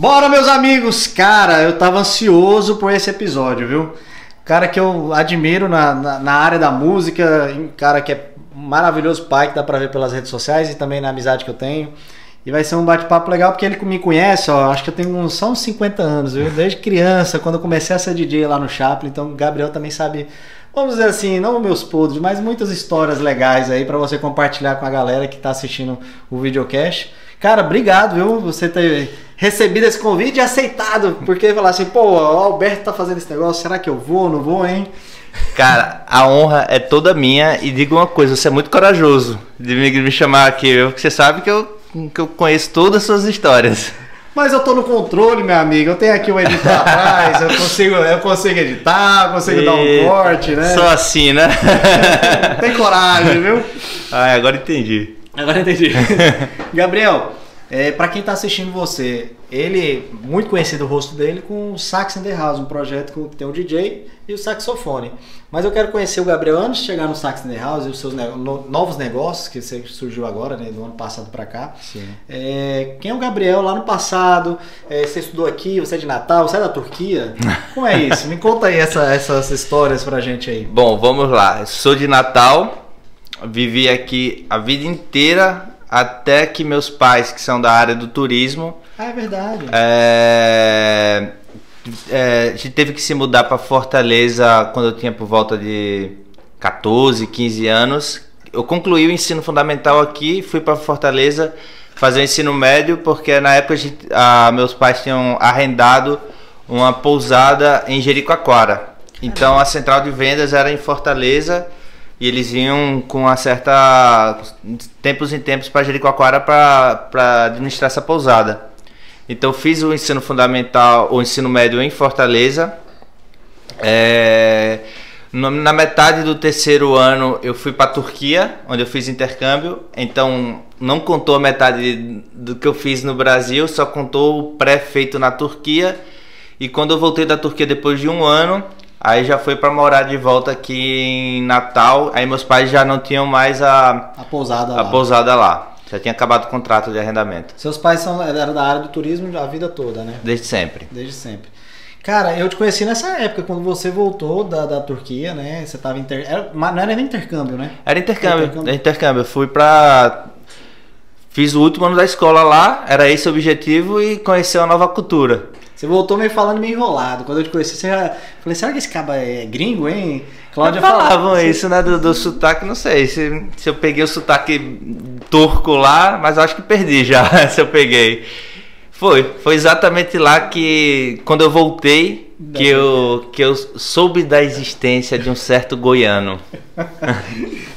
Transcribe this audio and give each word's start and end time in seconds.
Bora, 0.00 0.30
meus 0.30 0.48
amigos! 0.48 1.06
Cara, 1.06 1.60
eu 1.60 1.76
tava 1.76 1.98
ansioso 1.98 2.76
por 2.76 2.90
esse 2.90 3.10
episódio, 3.10 3.68
viu? 3.68 3.92
Cara 4.46 4.66
que 4.66 4.80
eu 4.80 5.12
admiro 5.12 5.68
na, 5.68 5.94
na, 5.94 6.18
na 6.18 6.32
área 6.32 6.58
da 6.58 6.70
música, 6.70 7.54
um 7.54 7.68
cara 7.68 8.00
que 8.00 8.10
é 8.10 8.30
maravilhoso 8.56 9.24
pai, 9.24 9.48
que 9.48 9.54
dá 9.54 9.62
pra 9.62 9.78
ver 9.78 9.90
pelas 9.90 10.14
redes 10.14 10.30
sociais 10.30 10.70
e 10.70 10.74
também 10.74 11.02
na 11.02 11.10
amizade 11.10 11.44
que 11.44 11.50
eu 11.50 11.54
tenho. 11.54 11.92
E 12.46 12.50
vai 12.50 12.64
ser 12.64 12.76
um 12.76 12.84
bate-papo 12.86 13.30
legal 13.30 13.52
porque 13.52 13.66
ele 13.66 13.76
me 13.84 13.98
conhece, 13.98 14.50
ó, 14.50 14.72
acho 14.72 14.82
que 14.82 14.88
eu 14.88 14.94
tenho 14.94 15.28
só 15.28 15.50
uns 15.50 15.60
50 15.60 16.02
anos, 16.02 16.32
viu? 16.32 16.48
Desde 16.48 16.78
criança, 16.78 17.38
quando 17.38 17.56
eu 17.56 17.60
comecei 17.60 17.94
a 17.94 17.98
ser 17.98 18.14
DJ 18.14 18.46
lá 18.46 18.58
no 18.58 18.70
Chaplin, 18.70 19.10
então 19.10 19.30
o 19.30 19.34
Gabriel 19.34 19.68
também 19.68 19.90
sabe, 19.90 20.26
vamos 20.74 20.92
dizer 20.92 21.10
assim, 21.10 21.38
não 21.38 21.60
meus 21.60 21.84
podres, 21.84 22.18
mas 22.18 22.40
muitas 22.40 22.70
histórias 22.70 23.20
legais 23.20 23.70
aí 23.70 23.84
para 23.84 23.98
você 23.98 24.16
compartilhar 24.16 24.76
com 24.76 24.86
a 24.86 24.90
galera 24.90 25.28
que 25.28 25.36
tá 25.36 25.50
assistindo 25.50 25.98
o 26.30 26.38
videocast. 26.38 27.12
Cara, 27.38 27.62
obrigado, 27.62 28.14
viu? 28.14 28.40
Você 28.40 28.68
ter 28.68 29.10
recebido 29.40 29.86
esse 29.86 29.98
convite 29.98 30.36
e 30.36 30.40
aceitado, 30.40 31.16
porque 31.24 31.54
falar 31.54 31.70
assim, 31.70 31.86
pô, 31.86 32.12
o 32.12 32.18
Alberto 32.18 32.84
tá 32.84 32.92
fazendo 32.92 33.16
esse 33.16 33.30
negócio, 33.30 33.62
será 33.62 33.78
que 33.78 33.88
eu 33.88 33.96
vou, 33.96 34.28
não 34.28 34.42
vou, 34.42 34.66
hein? 34.66 34.86
Cara, 35.56 36.04
a 36.06 36.28
honra 36.28 36.66
é 36.68 36.78
toda 36.78 37.14
minha 37.14 37.58
e 37.62 37.70
digo 37.70 37.96
uma 37.96 38.06
coisa, 38.06 38.36
você 38.36 38.48
é 38.48 38.50
muito 38.50 38.68
corajoso 38.68 39.40
de 39.58 39.74
me, 39.74 39.90
me 39.90 40.10
chamar 40.10 40.46
aqui, 40.46 40.84
porque 40.84 41.00
você 41.00 41.10
sabe 41.10 41.40
que 41.40 41.50
eu, 41.50 41.80
que 42.14 42.20
eu 42.20 42.26
conheço 42.26 42.68
todas 42.68 42.98
as 42.98 43.04
suas 43.04 43.24
histórias. 43.24 43.90
Mas 44.34 44.52
eu 44.52 44.60
tô 44.60 44.74
no 44.74 44.84
controle, 44.84 45.42
meu 45.42 45.56
amigo. 45.56 45.90
Eu 45.90 45.96
tenho 45.96 46.14
aqui 46.14 46.30
o 46.30 46.38
editor 46.38 46.72
atrás, 46.72 47.40
eu 47.40 47.48
consigo, 47.48 47.94
eu 47.96 48.18
consigo 48.18 48.58
editar, 48.60 49.32
consigo 49.32 49.60
e... 49.60 49.64
dar 49.64 49.74
um 49.74 50.08
corte, 50.08 50.50
né? 50.52 50.74
Só 50.74 50.88
assim, 50.88 51.32
né? 51.32 51.48
Tem 52.60 52.74
coragem, 52.74 53.42
viu? 53.42 53.62
Ah, 54.12 54.32
agora 54.34 54.56
entendi. 54.56 55.16
Agora 55.34 55.60
entendi. 55.60 55.92
Gabriel, 56.72 57.32
é, 57.70 57.92
para 57.92 58.08
quem 58.08 58.18
está 58.20 58.32
assistindo 58.32 58.72
você, 58.72 59.30
ele, 59.50 60.10
muito 60.24 60.50
conhecido 60.50 60.84
o 60.84 60.88
rosto 60.88 61.14
dele 61.14 61.40
com 61.40 61.72
o 61.72 61.78
Sax 61.78 62.16
in 62.16 62.22
the 62.22 62.34
House, 62.34 62.58
um 62.58 62.64
projeto 62.64 63.12
que 63.12 63.36
tem 63.36 63.46
o 63.46 63.52
DJ 63.52 64.08
e 64.26 64.34
o 64.34 64.38
saxofone. 64.38 65.12
Mas 65.52 65.64
eu 65.64 65.70
quero 65.70 65.92
conhecer 65.92 66.20
o 66.20 66.24
Gabriel 66.24 66.58
antes 66.58 66.80
de 66.80 66.86
chegar 66.86 67.06
no 67.06 67.14
Sax 67.14 67.44
in 67.44 67.48
the 67.48 67.58
House 67.58 67.86
e 67.86 67.88
os 67.88 68.00
seus 68.00 68.12
no, 68.12 68.68
novos 68.68 68.96
negócios 68.96 69.46
que 69.46 69.62
você 69.62 69.84
surgiu 69.86 70.26
agora, 70.26 70.56
né, 70.56 70.70
do 70.72 70.82
ano 70.82 70.94
passado 70.94 71.30
para 71.30 71.46
cá. 71.46 71.74
É, 72.28 72.96
quem 73.00 73.12
é 73.12 73.14
o 73.14 73.18
Gabriel 73.18 73.62
lá 73.62 73.72
no 73.72 73.82
passado? 73.82 74.58
É, 74.88 75.06
você 75.06 75.20
estudou 75.20 75.46
aqui, 75.46 75.78
você 75.78 75.94
é 75.94 75.98
de 75.98 76.06
Natal, 76.06 76.48
você 76.48 76.56
é 76.56 76.60
da 76.60 76.68
Turquia? 76.68 77.36
Como 77.72 77.86
é 77.86 78.02
isso? 78.02 78.26
Me 78.26 78.36
conta 78.36 78.66
aí 78.66 78.78
essa, 78.78 79.04
essas 79.14 79.48
histórias 79.52 80.02
pra 80.02 80.20
gente 80.20 80.50
aí. 80.50 80.64
Bom, 80.64 80.98
vamos 80.98 81.30
lá. 81.30 81.64
sou 81.66 81.94
de 81.94 82.08
Natal, 82.08 82.90
vivi 83.44 83.88
aqui 83.88 84.44
a 84.50 84.58
vida 84.58 84.84
inteira 84.84 85.69
até 85.90 86.46
que 86.46 86.62
meus 86.62 86.88
pais, 86.88 87.32
que 87.32 87.40
são 87.40 87.60
da 87.60 87.72
área 87.72 87.94
do 87.94 88.06
turismo. 88.06 88.78
Ah, 88.96 89.06
é 89.06 89.12
verdade. 89.12 89.66
É, 89.72 91.28
é, 92.08 92.50
a 92.54 92.56
gente 92.56 92.70
teve 92.70 92.92
que 92.92 93.02
se 93.02 93.12
mudar 93.12 93.44
para 93.44 93.58
Fortaleza 93.58 94.70
quando 94.72 94.86
eu 94.86 94.96
tinha 94.96 95.10
por 95.10 95.26
volta 95.26 95.58
de 95.58 96.12
14, 96.60 97.26
15 97.26 97.66
anos. 97.66 98.20
Eu 98.52 98.62
concluí 98.62 99.06
o 99.06 99.10
ensino 99.10 99.42
fundamental 99.42 100.00
aqui, 100.00 100.42
fui 100.42 100.60
para 100.60 100.76
Fortaleza 100.76 101.54
fazer 101.94 102.20
o 102.20 102.22
ensino 102.22 102.54
médio, 102.54 102.98
porque 102.98 103.40
na 103.40 103.54
época 103.56 103.74
a 103.74 103.76
gente, 103.76 104.06
a, 104.12 104.50
meus 104.52 104.72
pais 104.72 105.02
tinham 105.02 105.36
arrendado 105.40 106.20
uma 106.68 106.92
pousada 106.92 107.84
em 107.88 108.00
Jericoacoara. 108.00 108.94
Então 109.20 109.58
a 109.58 109.64
central 109.64 110.02
de 110.02 110.10
vendas 110.10 110.52
era 110.52 110.72
em 110.72 110.76
Fortaleza 110.76 111.66
e 112.20 112.28
eles 112.28 112.52
iam 112.52 113.02
com 113.08 113.22
uma 113.22 113.36
certa. 113.36 114.38
tempos 115.00 115.32
em 115.32 115.40
tempos 115.40 115.70
para 115.70 115.84
Jericoacoara 115.84 116.38
para 116.38 117.46
administrar 117.46 117.86
essa 117.86 118.02
pousada. 118.02 118.68
Então 119.26 119.52
fiz 119.52 119.82
o 119.82 119.94
ensino 119.94 120.20
fundamental, 120.20 121.08
o 121.10 121.22
ensino 121.22 121.48
médio 121.48 121.80
em 121.80 121.88
Fortaleza. 121.88 122.74
É, 123.78 124.80
na 125.32 125.72
metade 125.72 126.22
do 126.22 126.34
terceiro 126.34 126.94
ano 126.94 127.38
eu 127.42 127.54
fui 127.54 127.72
para 127.72 127.86
Turquia, 127.86 128.56
onde 128.68 128.82
eu 128.82 128.86
fiz 128.86 129.08
intercâmbio. 129.08 129.84
Então 129.96 130.62
não 130.78 131.00
contou 131.00 131.36
a 131.36 131.40
metade 131.40 132.22
do 132.34 132.54
que 132.54 132.68
eu 132.68 132.74
fiz 132.74 133.02
no 133.02 133.14
Brasil, 133.14 133.66
só 133.66 133.86
contou 133.86 134.38
o 134.40 134.56
pré-feito 134.56 135.18
na 135.18 135.30
Turquia. 135.30 135.98
E 136.58 136.68
quando 136.68 136.90
eu 136.90 136.98
voltei 136.98 137.24
da 137.24 137.38
Turquia 137.38 137.66
depois 137.66 137.98
de 137.98 138.08
um 138.08 138.22
ano, 138.22 138.62
Aí 139.00 139.24
já 139.24 139.38
foi 139.38 139.56
para 139.56 139.70
morar 139.72 140.02
de 140.02 140.16
volta 140.18 140.50
aqui 140.50 141.00
em 141.00 141.42
Natal. 141.42 142.10
Aí 142.12 142.26
meus 142.26 142.44
pais 142.44 142.70
já 142.70 142.84
não 142.84 142.98
tinham 142.98 143.24
mais 143.24 143.62
a, 143.62 144.12
a 144.16 144.24
pousada 144.24 144.74
a 144.74 144.82
lá. 144.82 144.84
pousada 144.90 145.34
lá. 145.34 145.72
Já 145.90 145.98
tinha 145.98 146.12
acabado 146.12 146.44
o 146.44 146.48
contrato 146.48 146.92
de 146.92 146.98
arrendamento. 146.98 147.54
Seus 147.56 147.78
pais 147.78 148.00
são 148.00 148.22
eram 148.22 148.52
da 148.52 148.62
área 148.62 148.82
do 148.82 148.88
turismo 148.88 149.36
a 149.38 149.46
vida 149.46 149.68
toda, 149.68 150.04
né? 150.04 150.16
Desde 150.22 150.46
sempre. 150.46 150.86
Desde 150.90 151.14
sempre. 151.14 151.48
Cara, 152.02 152.38
eu 152.38 152.48
te 152.48 152.56
conheci 152.56 152.84
nessa 152.84 153.18
época, 153.18 153.42
quando 153.42 153.62
você 153.62 153.90
voltou 153.90 154.44
da, 154.44 154.66
da 154.66 154.80
Turquia, 154.80 155.34
né? 155.34 155.64
Você 155.66 155.76
tava 155.76 155.98
inter... 155.98 156.24
Era, 156.30 156.50
não 156.54 156.68
era 156.68 156.94
nem 156.94 157.04
intercâmbio, 157.04 157.56
né? 157.56 157.72
Era 157.84 157.98
intercâmbio, 157.98 158.36
era 158.36 158.44
intercâmbio. 158.46 158.74
Intercâmbio. 158.74 159.20
Eu 159.20 159.24
fui 159.24 159.46
pra. 159.46 160.26
Fiz 161.30 161.54
o 161.54 161.60
último 161.60 161.86
ano 161.86 161.96
da 161.96 162.04
escola 162.04 162.42
lá, 162.42 162.84
era 162.88 163.08
esse 163.08 163.28
o 163.28 163.32
objetivo 163.32 164.02
e 164.02 164.18
conhecer 164.18 164.58
uma 164.58 164.66
nova 164.66 164.88
cultura. 164.88 165.50
Você 165.80 165.86
voltou 165.86 166.18
meio 166.18 166.28
falando 166.28 166.60
meio 166.60 166.74
enrolado. 166.74 167.24
Quando 167.24 167.38
eu 167.38 167.44
te 167.44 167.48
conheci, 167.48 167.74
você 167.74 167.88
já. 167.88 168.14
Falei, 168.42 168.54
será 168.54 168.70
que 168.70 168.76
esse 168.76 168.88
caba 168.90 169.16
é 169.16 169.46
gringo, 169.46 169.88
hein? 169.88 170.22
Cláudia 170.52 170.78
falavam 170.82 171.28
falava, 171.30 171.42
isso, 171.42 171.70
né? 171.70 171.82
Do, 171.82 171.98
do 171.98 172.12
sotaque, 172.12 172.66
não 172.66 172.74
sei. 172.74 173.06
Se, 173.06 173.46
se 173.56 173.66
eu 173.66 173.74
peguei 173.74 174.04
o 174.04 174.06
sotaque 174.06 174.58
turco 175.30 175.72
lá, 175.72 176.18
mas 176.20 176.36
acho 176.36 176.54
que 176.54 176.60
perdi 176.60 177.02
já, 177.02 177.24
se 177.48 177.62
eu 177.62 177.68
peguei. 177.68 178.26
Foi, 178.90 179.22
foi 179.42 179.54
exatamente 179.54 180.18
lá 180.18 180.48
que 180.48 181.22
quando 181.24 181.40
eu 181.40 181.50
voltei 181.50 182.29
que 182.54 182.66
eu, 182.66 183.28
que 183.32 183.42
eu 183.42 183.54
soube 183.54 184.22
da 184.22 184.42
existência 184.42 185.18
de 185.18 185.28
um 185.28 185.34
certo 185.34 185.76
goiano. 185.76 186.40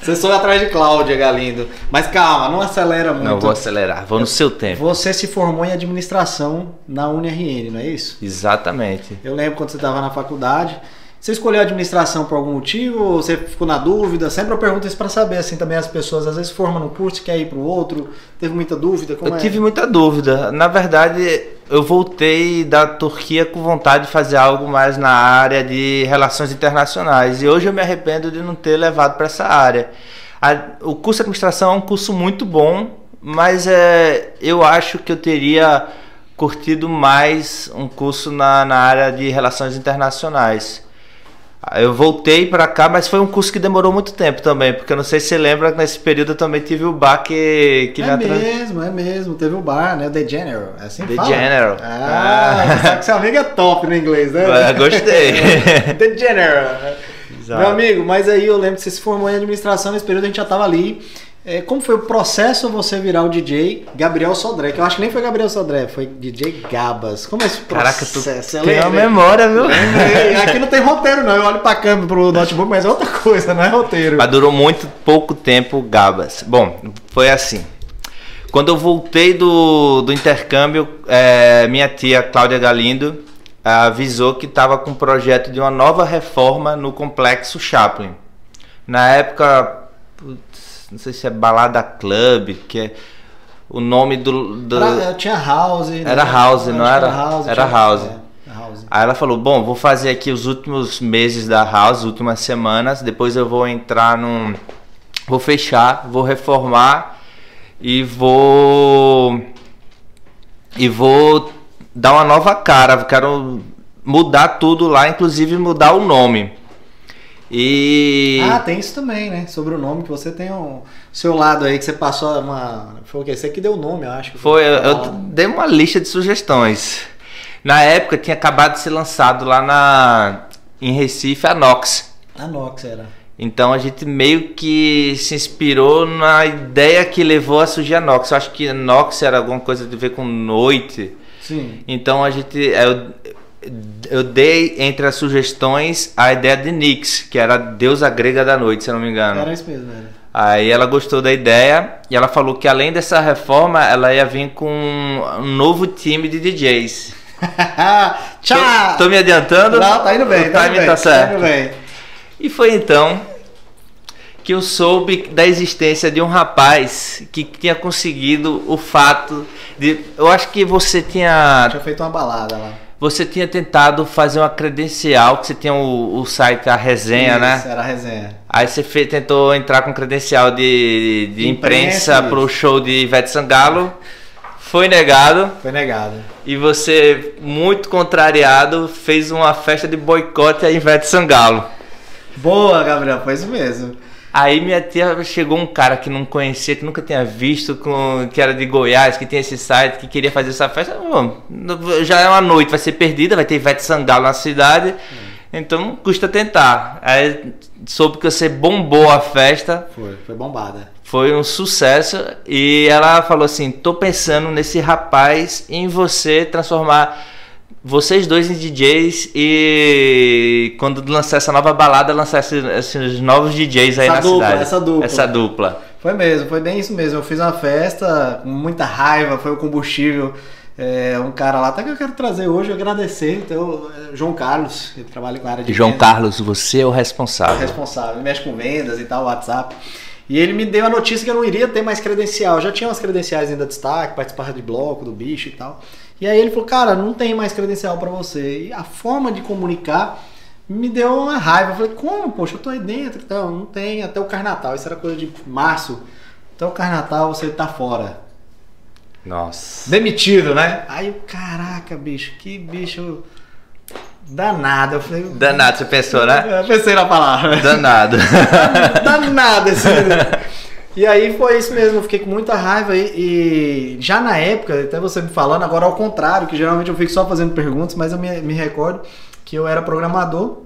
Você 0.01 0.16
soube 0.16 0.35
atrás 0.35 0.62
de 0.62 0.68
Cláudia 0.68 1.18
Galindo. 1.18 1.68
Mas 1.91 2.07
calma, 2.07 2.50
não 2.50 2.62
acelera 2.62 3.13
muito. 3.13 3.25
Não 3.25 3.40
vou 3.40 3.51
acelerar, 3.51 4.06
vou 4.06 4.19
no 4.19 4.28
seu 4.28 4.50
tempo. 4.50 4.81
Você 4.81 5.13
se 5.13 5.28
formou 5.28 5.66
em 5.66 5.72
administração 5.72 6.75
na 6.88 7.09
UniRN, 7.09 7.72
não 7.72 7.79
é 7.79 7.88
isso? 7.88 8.18
Exatamente. 8.22 9.18
Eu 9.24 9.35
lembro 9.35 9.56
quando 9.56 9.69
você 9.69 9.78
estava 9.78 10.00
na 10.00 10.09
faculdade. 10.09 10.80
Você 11.23 11.31
escolheu 11.31 11.61
a 11.61 11.63
administração 11.63 12.25
por 12.25 12.35
algum 12.35 12.51
motivo 12.51 13.01
ou 13.01 13.23
você 13.23 13.38
ficou 13.38 13.66
na 13.66 13.78
dúvida? 13.78 14.29
Sempre 14.29 14.51
eu 14.51 14.57
pergunto 14.57 14.85
isso 14.85 14.97
para 14.97 15.07
saber, 15.07 15.38
assim, 15.38 15.56
também 15.56 15.78
as 15.78 15.88
pessoas 15.88 16.28
às 16.28 16.35
vezes 16.35 16.51
formam 16.51 16.81
no 16.81 16.89
curso, 16.89 17.23
quer 17.23 17.38
ir 17.38 17.45
para 17.45 17.57
o 17.57 17.63
outro, 17.63 18.09
teve 18.38 18.53
muita 18.53 18.75
dúvida? 18.75 19.17
eu 19.22 19.33
é? 19.33 19.38
tive 19.38 19.57
muita 19.57 19.88
dúvida. 19.88 20.51
Na 20.51 20.67
verdade, 20.67 21.47
eu 21.69 21.81
voltei 21.81 22.66
da 22.66 22.85
Turquia 22.85 23.45
com 23.45 23.63
vontade 23.63 24.07
de 24.07 24.12
fazer 24.12 24.35
algo 24.35 24.67
mais 24.67 24.97
na 24.97 25.12
área 25.12 25.63
de 25.63 26.03
relações 26.09 26.51
internacionais 26.51 27.41
e 27.41 27.47
hoje 27.47 27.67
eu 27.67 27.72
me 27.72 27.81
arrependo 27.81 28.29
de 28.29 28.41
não 28.41 28.53
ter 28.53 28.75
levado 28.75 29.16
para 29.16 29.28
essa 29.28 29.45
área. 29.45 29.91
A, 30.41 30.57
o 30.81 30.94
curso 30.94 31.19
de 31.19 31.22
administração 31.22 31.72
é 31.72 31.78
um 31.78 31.81
curso 31.81 32.12
muito 32.12 32.45
bom, 32.45 33.00
mas 33.22 33.66
é, 33.66 34.33
eu 34.41 34.62
acho 34.62 35.00
que 35.00 35.13
eu 35.13 35.17
teria 35.17 35.88
curtido 36.35 36.89
mais 36.89 37.72
um 37.73 37.88
curso 37.88 38.29
na, 38.29 38.66
na 38.66 38.75
área 38.75 39.09
de 39.09 39.29
relações 39.29 39.78
internacionais. 39.78 40.83
Eu 41.75 41.94
voltei 41.94 42.46
para 42.46 42.68
cá, 42.68 42.90
mas 42.90 43.07
foi 43.07 43.19
um 43.19 43.25
curso 43.25 43.51
que 43.51 43.57
demorou 43.57 43.91
muito 43.91 44.13
tempo 44.13 44.41
também, 44.41 44.74
porque 44.74 44.91
eu 44.91 44.97
não 44.97 45.03
sei 45.03 45.19
se 45.19 45.28
você 45.28 45.38
lembra 45.38 45.72
que 45.72 45.78
nesse 45.78 45.97
período 45.97 46.34
eu 46.34 46.35
também 46.35 46.59
tive 46.59 46.84
o 46.84 46.91
bar 46.91 47.24
que. 47.24 47.91
que 47.96 48.01
é 48.01 48.18
mesmo, 48.18 48.79
trans... 48.81 48.88
é 48.88 48.91
mesmo, 48.91 49.35
teve 49.35 49.56
o 49.56 49.62
bar, 49.62 49.96
né? 49.96 50.09
The 50.09 50.28
General, 50.28 50.74
é 50.79 50.85
assim 50.85 51.06
The 51.06 51.16
fala? 51.16 51.28
General. 51.29 51.78
Ah, 51.81 52.63
ah. 52.63 52.81
sabe 52.84 52.97
que 52.97 53.06
seu 53.06 53.16
amigo 53.16 53.38
é 53.38 53.44
top 53.44 53.88
no 53.88 53.96
inglês, 53.96 54.34
né? 54.34 54.46
Ah, 54.46 54.74
gostei. 54.74 55.34
The 55.97 56.18
General. 56.18 56.96
Exato. 57.40 57.59
Meu 57.62 57.69
amigo, 57.69 58.06
mas 58.06 58.28
aí 58.28 58.45
eu 58.45 58.57
lembro 58.57 58.75
que 58.75 58.81
você 58.81 58.91
se 58.91 59.01
formou 59.01 59.30
em 59.30 59.35
administração, 59.35 59.94
nesse 59.94 60.06
período 60.06 60.25
a 60.25 60.28
gente 60.28 60.38
já 60.38 60.45
tava 60.45 60.66
ali. 60.66 61.01
É, 61.46 61.62
como 61.62 61.81
foi 61.81 61.96
o 61.96 62.00
processo 62.00 62.69
você 62.69 63.00
virar 63.00 63.24
o 63.24 63.30
DJ 63.30 63.86
Gabriel 63.95 64.34
Sodré? 64.34 64.72
Que 64.72 64.80
eu 64.80 64.86
acho 64.86 64.95
que 64.95 65.01
nem 65.01 65.12
foi 65.12 65.22
Gabriel 65.22 65.50
Sodré, 65.50 65.90
foi 65.90 66.06
DJ 66.06 66.63
Gabas. 66.72 67.25
Como 67.25 67.44
é 67.44 67.48
esse 67.48 67.57
processo? 67.57 68.54
Caraca, 68.54 68.62
tu 68.62 68.66
tem 68.66 68.80
uma 68.80 68.90
memória, 68.90 69.50
viu? 69.50 69.66
Aqui 70.42 70.57
não 70.57 70.68
tem 70.68 70.80
roteiro, 70.80 71.22
não. 71.22 71.36
Eu 71.36 71.44
olho 71.44 71.60
pra 71.60 71.75
câmera, 71.75 72.07
pro 72.07 72.31
notebook, 72.31 72.69
mas 72.69 72.86
é 72.86 72.88
outra 72.88 73.07
coisa, 73.19 73.54
não 73.54 73.62
é 73.62 73.68
roteiro. 73.68 74.16
Mas 74.16 74.31
durou 74.31 74.54
muito 74.54 74.88
pouco 75.04 75.36
tempo 75.36 75.81
Gabas. 75.81 76.45
Bom, 76.48 76.80
foi 77.12 77.30
assim. 77.30 77.66
Quando 78.50 78.69
eu 78.69 78.78
voltei 78.78 79.34
do, 79.34 80.01
do 80.01 80.13
intercâmbio, 80.13 80.88
é, 81.07 81.68
minha 81.68 81.89
tia 81.89 82.24
Cláudia 82.24 82.57
Galindo 82.57 83.22
avisou 83.62 84.36
que 84.36 84.46
estava 84.46 84.78
com 84.78 84.92
um 84.92 84.96
projeto 84.96 85.51
de 85.51 85.60
uma 85.60 85.72
nova 85.72 86.06
reforma 86.06 86.78
no 86.78 86.94
complexo 86.94 87.60
Chaplin. 87.60 88.16
Na 88.88 89.10
época, 89.10 89.82
não 90.94 91.00
sei 91.00 91.12
se 91.12 91.25
é 91.25 91.30
Balada 91.31 91.81
Club, 91.81 92.56
que 92.68 92.80
é 92.80 92.94
o 93.68 93.80
nome 93.80 94.16
do. 94.16 94.57
do... 94.57 94.78
Era, 94.78 95.16
tinha 95.16 95.36
House. 95.36 95.90
Né? 95.90 96.04
Era 96.06 96.24
House, 96.24 96.68
não 96.68 96.86
era? 96.86 97.10
House, 97.10 97.48
era 97.48 97.66
House. 97.66 98.04
É, 98.04 98.54
house. 98.54 98.86
Aí 98.92 99.01
ela 99.01 99.16
falou: 99.16 99.36
Bom, 99.36 99.63
vou 99.63 99.74
fazer 99.74 100.12
aqui 100.12 100.31
os 100.31 100.45
últimos 100.45 101.00
meses 101.01 101.48
da 101.48 101.63
House, 101.63 102.04
últimas 102.04 102.42
semanas, 102.42 103.01
depois 103.01 103.36
eu 103.36 103.50
vou 103.50 103.68
entrar 103.68 104.16
num. 104.16 104.54
Vou 105.28 105.40
fechar, 105.40 106.07
vou 106.07 106.22
reformar 106.22 107.18
e 107.81 108.04
vou. 108.04 109.44
E 110.78 110.88
vou 110.88 111.51
dar 111.96 112.13
uma 112.13 112.24
nova 112.24 112.54
cara, 112.54 113.04
quero 113.04 113.62
mudar 114.06 114.60
tudo 114.60 114.88
lá, 114.88 115.10
inclusive 115.10 115.57
mudar 115.57 115.94
o 115.94 116.06
nome. 116.06 116.54
E. 117.53 118.41
Ah, 118.50 118.59
tem 118.59 118.79
isso 118.79 118.95
também, 118.95 119.29
né? 119.29 119.45
Sobre 119.45 119.75
o 119.75 119.77
nome, 119.77 120.01
que 120.01 120.09
você 120.09 120.31
tem 120.31 120.51
um 120.51 120.81
seu 121.11 121.35
lado 121.35 121.65
aí, 121.65 121.77
que 121.77 121.85
você 121.85 121.94
passou 121.94 122.39
uma. 122.39 122.95
Foi 123.05 123.21
o 123.21 123.23
quê? 123.23 123.35
Você 123.35 123.50
que 123.50 123.61
deu 123.61 123.73
o 123.73 123.77
nome, 123.77 124.05
eu 124.05 124.11
acho. 124.11 124.35
Foi, 124.39 124.63
eu, 124.63 124.73
eu 124.73 125.11
dei 125.11 125.45
uma 125.45 125.67
lista 125.67 126.01
de 126.01 126.07
sugestões. 126.07 127.01
Na 127.63 127.81
época 127.81 128.17
tinha 128.17 128.33
acabado 128.33 128.73
de 128.73 128.79
ser 128.79 128.89
lançado 128.89 129.45
lá 129.45 129.61
na 129.61 130.47
em 130.81 130.91
Recife 130.94 131.45
a 131.45 131.53
Nox. 131.53 132.13
A 132.35 132.47
Nox 132.47 132.83
era. 132.83 133.05
Então 133.38 133.71
a 133.71 133.77
gente 133.77 134.05
meio 134.05 134.50
que 134.50 135.15
se 135.17 135.35
inspirou 135.35 136.05
na 136.05 136.45
ideia 136.45 137.05
que 137.05 137.23
levou 137.23 137.59
a 137.59 137.67
surgir 137.67 137.95
a 137.95 138.01
Nox. 138.01 138.31
Eu 138.31 138.38
acho 138.38 138.51
que 138.51 138.67
a 138.67 138.73
Nox 138.73 139.21
era 139.21 139.38
alguma 139.38 139.59
coisa 139.59 139.85
a 139.85 139.95
ver 139.95 140.09
com 140.09 140.25
noite. 140.25 141.15
Sim. 141.39 141.79
Então 141.88 142.23
a 142.23 142.31
gente. 142.31 142.57
Eu, 142.57 143.13
eu 144.10 144.24
dei 144.24 144.75
entre 144.77 145.06
as 145.06 145.15
sugestões 145.15 146.13
a 146.15 146.33
ideia 146.33 146.57
de 146.57 146.71
Nix, 146.71 147.27
que 147.30 147.38
era 147.38 147.56
a 147.56 147.57
deusa 147.57 148.10
grega 148.10 148.44
da 148.44 148.57
noite, 148.57 148.83
se 148.83 148.89
eu 148.89 148.94
não 148.94 149.01
me 149.01 149.10
engano. 149.10 149.42
Era 149.42 149.54
isso 149.54 149.63
mesmo, 149.68 149.92
era. 149.92 150.24
Aí 150.33 150.71
ela 150.71 150.88
gostou 150.88 151.21
da 151.21 151.31
ideia 151.31 151.95
e 152.10 152.15
ela 152.15 152.27
falou 152.27 152.56
que 152.56 152.68
além 152.68 152.92
dessa 152.92 153.19
reforma, 153.19 153.83
ela 153.86 154.12
ia 154.12 154.25
vir 154.25 154.50
com 154.50 154.68
um 154.68 155.45
novo 155.45 155.86
time 155.86 156.27
de 156.27 156.39
DJs. 156.39 157.13
Tchau! 158.42 158.57
Tô, 158.98 159.04
tô, 159.04 159.10
me 159.10 159.18
adiantando? 159.18 159.80
Não, 159.80 160.04
tá 160.04 160.15
indo 160.15 160.25
bem, 160.25 160.48
o 160.48 160.51
tá 160.51 160.68
indo 160.68 160.77
bem, 160.77 160.86
tá 160.88 160.98
certo. 160.98 161.30
Tá 161.30 161.36
indo 161.36 161.42
bem. 161.42 161.71
E 162.39 162.50
foi 162.50 162.74
então 162.74 163.21
que 164.44 164.54
eu 164.54 164.62
soube 164.62 165.30
da 165.31 165.45
existência 165.45 166.12
de 166.12 166.21
um 166.21 166.27
rapaz 166.27 167.24
que 167.31 167.44
tinha 167.44 167.75
conseguido 167.75 168.63
o 168.68 168.75
fato 168.75 169.45
de. 169.77 170.00
Eu 170.18 170.27
acho 170.27 170.50
que 170.50 170.65
você 170.65 171.01
tinha. 171.01 171.68
Tinha 171.69 171.83
feito 171.83 172.01
uma 172.01 172.10
balada 172.10 172.57
lá. 172.57 172.82
Você 173.03 173.25
tinha 173.25 173.45
tentado 173.45 174.05
fazer 174.05 174.39
uma 174.39 174.50
credencial, 174.50 175.39
que 175.39 175.47
você 175.47 175.53
tinha 175.53 175.73
o, 175.73 176.21
o 176.21 176.25
site, 176.25 176.69
a 176.69 176.75
resenha, 176.77 177.38
né? 177.38 177.57
Isso, 177.57 177.67
era 177.67 177.81
a 177.81 177.83
resenha. 177.83 178.33
Aí 178.47 178.65
você 178.65 178.81
fez, 178.81 179.09
tentou 179.09 179.53
entrar 179.53 179.81
com 179.81 179.94
credencial 179.94 180.51
de, 180.51 181.29
de 181.35 181.50
imprensa, 181.50 182.13
Imprensa, 182.13 182.23
pro 182.29 182.45
isso. 182.45 182.55
show 182.55 182.79
de 182.79 182.91
Ivete 182.91 183.29
Sangalo. 183.29 183.91
Foi 184.57 184.88
negado. 184.88 185.51
Foi 185.61 185.73
negado. 185.73 186.13
E 186.45 186.55
você, 186.55 187.33
muito 187.41 187.89
contrariado, 187.89 188.88
fez 188.88 189.31
uma 189.31 189.53
festa 189.53 189.85
de 189.85 189.97
boicote 189.97 190.65
a 190.65 190.71
Ivete 190.71 191.05
Sangalo. 191.05 191.65
Boa, 192.38 192.85
Gabriel, 192.85 193.19
foi 193.21 193.33
isso 193.33 193.47
mesmo. 193.47 193.97
Aí 194.33 194.59
minha 194.59 194.81
tia 194.81 195.24
chegou 195.24 195.59
um 195.59 195.68
cara 195.68 195.95
que 195.95 196.09
não 196.09 196.25
conhecia, 196.25 196.75
que 196.75 196.83
nunca 196.83 197.03
tinha 197.03 197.24
visto, 197.24 197.75
com, 197.75 198.27
que 198.33 198.41
era 198.41 198.51
de 198.51 198.65
Goiás, 198.65 199.15
que 199.15 199.27
tinha 199.27 199.41
esse 199.41 199.57
site, 199.59 199.97
que 200.00 200.07
queria 200.07 200.31
fazer 200.31 200.50
essa 200.50 200.68
festa. 200.68 200.95
Bom, 200.95 201.44
já 202.01 202.19
é 202.19 202.27
uma 202.27 202.41
noite, 202.41 202.69
vai 202.69 202.80
ser 202.80 202.94
perdida, 202.94 203.35
vai 203.35 203.45
ter 203.45 203.56
Ivete 203.56 203.83
Sangalo 203.83 204.24
na 204.24 204.33
cidade, 204.33 204.95
então 205.53 205.80
não 205.80 205.95
custa 205.95 206.27
tentar. 206.27 206.97
Aí 207.03 207.53
soube 207.85 208.18
que 208.18 208.25
você 208.25 208.50
bombou 208.50 209.07
a 209.07 209.19
festa, 209.19 209.88
Foi, 209.94 210.18
foi 210.25 210.33
bombada. 210.36 210.91
foi 211.03 211.36
um 211.36 211.44
sucesso, 211.44 212.18
e 212.47 212.88
ela 212.89 213.21
falou 213.21 213.45
assim: 213.45 213.69
tô 213.71 213.94
pensando 213.94 214.50
nesse 214.50 214.79
rapaz 214.79 215.65
em 215.69 215.88
você 215.88 216.44
transformar 216.44 217.24
vocês 217.83 218.25
dois 218.25 218.50
em 218.50 218.53
DJs 218.53 219.31
e 219.35 220.75
quando 220.80 221.03
lançar 221.12 221.38
essa 221.38 221.51
nova 221.51 221.74
balada, 221.74 222.13
lançar 222.13 222.39
esses, 222.39 222.63
esses 222.63 223.19
novos 223.19 223.53
DJs 223.53 224.00
aí 224.00 224.07
Essa 224.07 224.15
na 224.15 224.21
dupla, 224.21 224.45
cidade. 224.45 224.62
essa 224.62 224.80
dupla. 224.80 225.06
Essa 225.06 225.27
dupla. 225.27 225.81
Foi 226.00 226.13
mesmo, 226.13 226.47
foi 226.47 226.62
bem 226.62 226.80
isso 226.80 226.94
mesmo. 226.94 227.19
Eu 227.19 227.24
fiz 227.24 227.39
uma 227.39 227.51
festa 227.51 228.39
com 228.44 228.50
muita 228.50 228.85
raiva, 228.85 229.38
foi 229.38 229.51
o 229.51 229.57
combustível. 229.57 230.33
É, 230.77 231.19
um 231.19 231.31
cara 231.31 231.59
lá, 231.59 231.68
até 231.68 231.83
que 231.83 231.89
eu 231.89 231.97
quero 231.97 232.13
trazer 232.13 232.47
hoje, 232.47 232.71
agradecer, 232.71 233.35
então, 233.35 233.91
é, 234.12 234.15
João 234.15 234.33
Carlos, 234.33 234.91
ele 234.97 235.06
trabalha 235.06 235.38
com 235.39 235.47
a 235.47 235.51
área 235.51 235.63
de 235.63 235.71
João 235.71 235.91
vendas, 235.91 236.07
Carlos, 236.07 236.39
você 236.39 236.79
é 236.79 236.86
o 236.86 236.89
responsável. 236.89 237.59
responsável, 237.59 238.15
ele 238.15 238.24
mexe 238.24 238.41
com 238.41 238.56
vendas 238.56 239.00
e 239.00 239.06
tal, 239.06 239.25
WhatsApp. 239.25 239.75
E 240.27 240.39
ele 240.39 240.51
me 240.51 240.65
deu 240.65 240.86
a 240.86 240.89
notícia 240.89 241.24
que 241.24 241.29
eu 241.29 241.36
não 241.36 241.45
iria 241.45 241.68
ter 241.68 241.81
mais 241.81 242.00
credencial. 242.00 242.56
Eu 242.56 242.62
já 242.62 242.71
tinha 242.71 242.88
umas 242.88 242.97
credenciais 242.97 243.51
ainda 243.51 243.65
de 243.65 243.69
destaque, 243.69 244.15
participava 244.15 244.51
de 244.53 244.62
bloco, 244.62 245.06
do 245.06 245.12
bicho 245.12 245.50
e 245.50 245.51
tal. 245.51 245.79
E 246.24 246.25
aí 246.25 246.40
ele 246.40 246.52
falou, 246.52 246.64
cara, 246.64 246.96
não 246.96 247.14
tem 247.14 247.36
mais 247.36 247.52
credencial 247.52 247.98
pra 247.98 248.10
você. 248.10 248.68
E 248.68 248.74
a 248.74 248.81
forma 248.81 249.30
de 249.30 249.42
comunicar 249.42 250.24
me 250.70 250.88
deu 250.88 251.14
uma 251.24 251.38
raiva. 251.38 251.72
Eu 251.72 251.75
falei, 251.75 251.92
como, 251.96 252.31
poxa, 252.31 252.56
eu 252.56 252.60
tô 252.60 252.70
aí 252.70 252.80
dentro. 252.80 253.22
Então, 253.22 253.52
não 253.52 253.66
tem 253.66 254.02
até 254.04 254.22
o 254.22 254.24
Carnatal. 254.24 254.74
Isso 254.74 254.88
era 254.88 254.96
coisa 254.96 255.18
de 255.18 255.30
março. 255.46 256.02
Até 256.56 256.66
o 256.66 256.72
Carnatal 256.72 257.34
você 257.34 257.50
tá 257.50 257.68
fora. 257.68 258.22
Nossa. 259.25 259.92
Demitido, 259.92 260.56
né? 260.56 260.86
Aí 260.88 261.08
eu, 261.08 261.16
caraca, 261.28 261.98
bicho, 261.98 262.38
que 262.40 262.58
bicho 262.58 263.22
danado. 264.25 264.96
Eu 264.96 265.02
falei, 265.02 265.24
Danado, 265.24 265.78
você 265.78 265.84
pensou, 265.84 266.25
né? 266.25 266.62
Eu 266.62 266.64
pensei 266.64 266.96
na 266.96 267.04
palavra. 267.04 267.58
Danado. 267.58 268.16
Danado 269.04 269.70
esse. 269.70 269.90
E 270.95 271.06
aí 271.07 271.36
foi 271.38 271.57
isso 271.57 271.74
mesmo, 271.74 271.98
eu 271.98 272.04
fiquei 272.04 272.19
com 272.19 272.30
muita 272.30 272.56
raiva 272.56 272.95
e, 272.95 273.95
e 273.95 273.98
já 274.00 274.22
na 274.22 274.38
época, 274.38 274.81
até 274.81 275.00
você 275.00 275.22
me 275.22 275.30
falando, 275.30 275.63
agora 275.63 275.86
ao 275.86 275.95
contrário, 275.95 276.48
que 276.48 276.56
geralmente 276.56 276.90
eu 276.90 276.95
fico 276.95 277.12
só 277.12 277.28
fazendo 277.28 277.54
perguntas, 277.54 277.95
mas 277.95 278.12
eu 278.12 278.19
me, 278.19 278.30
me 278.42 278.54
recordo 278.54 279.01
que 279.44 279.56
eu 279.56 279.68
era 279.68 279.81
programador 279.81 280.62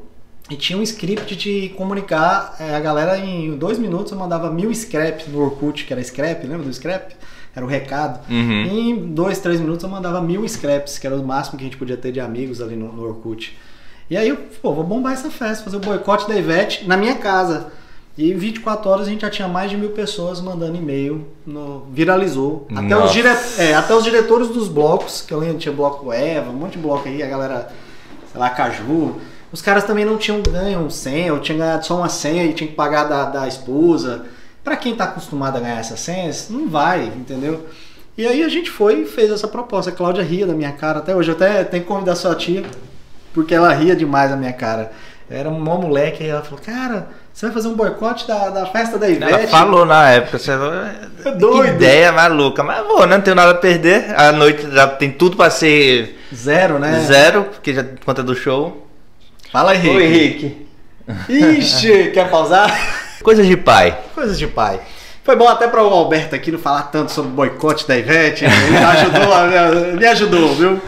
e 0.49 0.55
tinha 0.55 0.77
um 0.77 0.83
script 0.83 1.35
de 1.35 1.69
comunicar 1.77 2.55
é, 2.59 2.75
a 2.75 2.79
galera 2.79 3.17
em 3.17 3.57
dois 3.57 3.77
minutos 3.77 4.11
eu 4.11 4.17
mandava 4.17 4.49
mil 4.49 4.73
scraps 4.73 5.27
no 5.27 5.41
Orkut, 5.41 5.85
que 5.85 5.93
era 5.93 6.03
scrap, 6.03 6.45
lembra 6.45 6.65
do 6.65 6.73
scrap? 6.73 7.13
Era 7.55 7.65
o 7.65 7.67
recado. 7.69 8.19
Uhum. 8.29 8.63
E 8.65 8.89
em 8.91 8.95
dois, 9.13 9.39
três 9.39 9.59
minutos 9.59 9.83
eu 9.83 9.89
mandava 9.89 10.21
mil 10.21 10.47
scraps, 10.47 10.99
que 10.99 11.07
era 11.07 11.15
o 11.15 11.25
máximo 11.25 11.57
que 11.57 11.63
a 11.63 11.67
gente 11.67 11.77
podia 11.77 11.97
ter 11.97 12.11
de 12.11 12.19
amigos 12.19 12.61
ali 12.61 12.75
no, 12.75 12.93
no 12.93 13.03
Orkut. 13.03 13.57
E 14.09 14.15
aí 14.15 14.29
eu, 14.29 14.37
pô, 14.61 14.73
vou 14.73 14.83
bombar 14.83 15.13
essa 15.13 15.29
festa, 15.29 15.63
fazer 15.63 15.77
o 15.77 15.79
boicote 15.79 16.29
da 16.29 16.37
Ivete 16.37 16.87
na 16.87 16.95
minha 16.95 17.15
casa. 17.15 17.71
E 18.17 18.31
em 18.31 18.35
24 18.37 18.89
horas 18.89 19.07
a 19.07 19.09
gente 19.11 19.21
já 19.21 19.29
tinha 19.29 19.47
mais 19.47 19.69
de 19.69 19.77
mil 19.77 19.91
pessoas 19.91 20.41
mandando 20.41 20.75
e-mail, 20.75 21.27
no- 21.45 21.85
viralizou. 21.91 22.65
Até 22.75 22.97
os, 23.05 23.11
dire, 23.11 23.27
é, 23.59 23.75
até 23.75 23.93
os 23.93 24.03
diretores 24.03 24.47
dos 24.49 24.67
blocos, 24.67 25.21
que 25.21 25.31
eu 25.33 25.39
lembro 25.39 25.59
tinha 25.59 25.73
bloco 25.73 26.11
Eva, 26.11 26.49
um 26.49 26.53
monte 26.53 26.73
de 26.73 26.79
bloco 26.79 27.07
aí, 27.07 27.21
a 27.21 27.27
galera, 27.27 27.69
sei 28.31 28.39
lá, 28.39 28.49
Caju. 28.49 29.17
Os 29.51 29.61
caras 29.61 29.83
também 29.83 30.03
não 30.03 30.17
tinham 30.17 30.41
ganho 30.41 30.89
senha, 30.89 31.31
ou 31.33 31.39
tinham 31.39 31.59
ganhado 31.59 31.85
só 31.85 31.95
uma 31.97 32.09
senha 32.09 32.43
e 32.43 32.53
tinha 32.53 32.67
que 32.67 32.75
pagar 32.75 33.03
da, 33.03 33.25
da 33.25 33.47
esposa. 33.47 34.25
Pra 34.63 34.75
quem 34.75 34.95
tá 34.95 35.05
acostumado 35.05 35.55
a 35.57 35.59
ganhar 35.59 35.79
essas 35.79 35.99
senhas, 35.99 36.47
não 36.49 36.67
vai, 36.67 37.05
entendeu? 37.05 37.67
E 38.17 38.25
aí 38.27 38.43
a 38.43 38.49
gente 38.49 38.69
foi 38.71 39.01
e 39.03 39.05
fez 39.05 39.31
essa 39.31 39.47
proposta. 39.47 39.91
A 39.91 39.93
Cláudia 39.93 40.23
ria 40.23 40.45
da 40.47 40.53
minha 40.53 40.71
cara 40.71 40.99
até 40.99 41.15
hoje. 41.15 41.29
Eu 41.29 41.35
até 41.35 41.63
tenho 41.63 41.83
que 41.83 41.87
convidar 41.87 42.15
sua 42.15 42.33
tia, 42.35 42.63
porque 43.33 43.53
ela 43.53 43.71
ria 43.73 43.95
demais 43.95 44.31
da 44.31 44.35
minha 44.35 44.51
cara. 44.51 44.91
Eu 45.29 45.37
era 45.37 45.49
um 45.49 45.59
mó 45.59 45.77
moleque 45.77 46.23
e 46.23 46.27
ela 46.27 46.41
falou, 46.41 46.59
cara, 46.65 47.07
você 47.37 47.45
vai 47.45 47.53
fazer 47.53 47.67
um 47.67 47.75
boicote 47.75 48.27
da, 48.27 48.49
da 48.49 48.65
festa 48.65 48.97
da 48.97 49.07
Ivete? 49.07 49.31
Ela 49.31 49.47
falou 49.47 49.85
na 49.85 50.09
época, 50.09 50.39
você 50.39 50.51
É 51.23 51.31
doido. 51.33 51.65
Que 51.65 51.69
ideia 51.75 52.11
maluca. 52.11 52.63
Mas 52.63 52.83
vou, 52.83 53.05
né? 53.05 53.15
Não 53.15 53.21
tenho 53.21 53.35
nada 53.35 53.51
a 53.51 53.53
perder. 53.53 54.11
A 54.19 54.31
noite 54.31 54.67
já 54.71 54.87
tem 54.87 55.11
tudo 55.11 55.37
pra 55.37 55.51
ser 55.51 56.17
Zero, 56.33 56.79
né? 56.79 57.05
zero, 57.05 57.43
porque 57.43 57.75
já 57.75 57.85
conta 58.03 58.23
do 58.23 58.33
show. 58.33 58.87
Fala 59.51 59.75
Henrique. 59.75 60.67
Henrique. 61.27 61.59
Ixi, 61.59 62.09
quer 62.11 62.27
pausar? 62.27 62.75
Coisas 63.21 63.45
de 63.45 63.55
pai. 63.55 63.95
Coisas 64.15 64.39
de 64.39 64.47
pai. 64.47 64.79
Foi 65.23 65.35
bom 65.35 65.47
até 65.47 65.67
para 65.67 65.83
o 65.83 65.93
Alberto 65.93 66.33
aqui 66.33 66.51
não 66.51 66.57
falar 66.57 66.83
tanto 66.83 67.11
sobre 67.11 67.29
o 67.29 67.35
boicote 67.35 67.87
da 67.87 67.95
Ivete. 67.95 68.45
Ele 68.45 68.77
ajudou, 68.77 69.93
me 69.95 70.07
ajudou, 70.07 70.55
viu? 70.55 70.81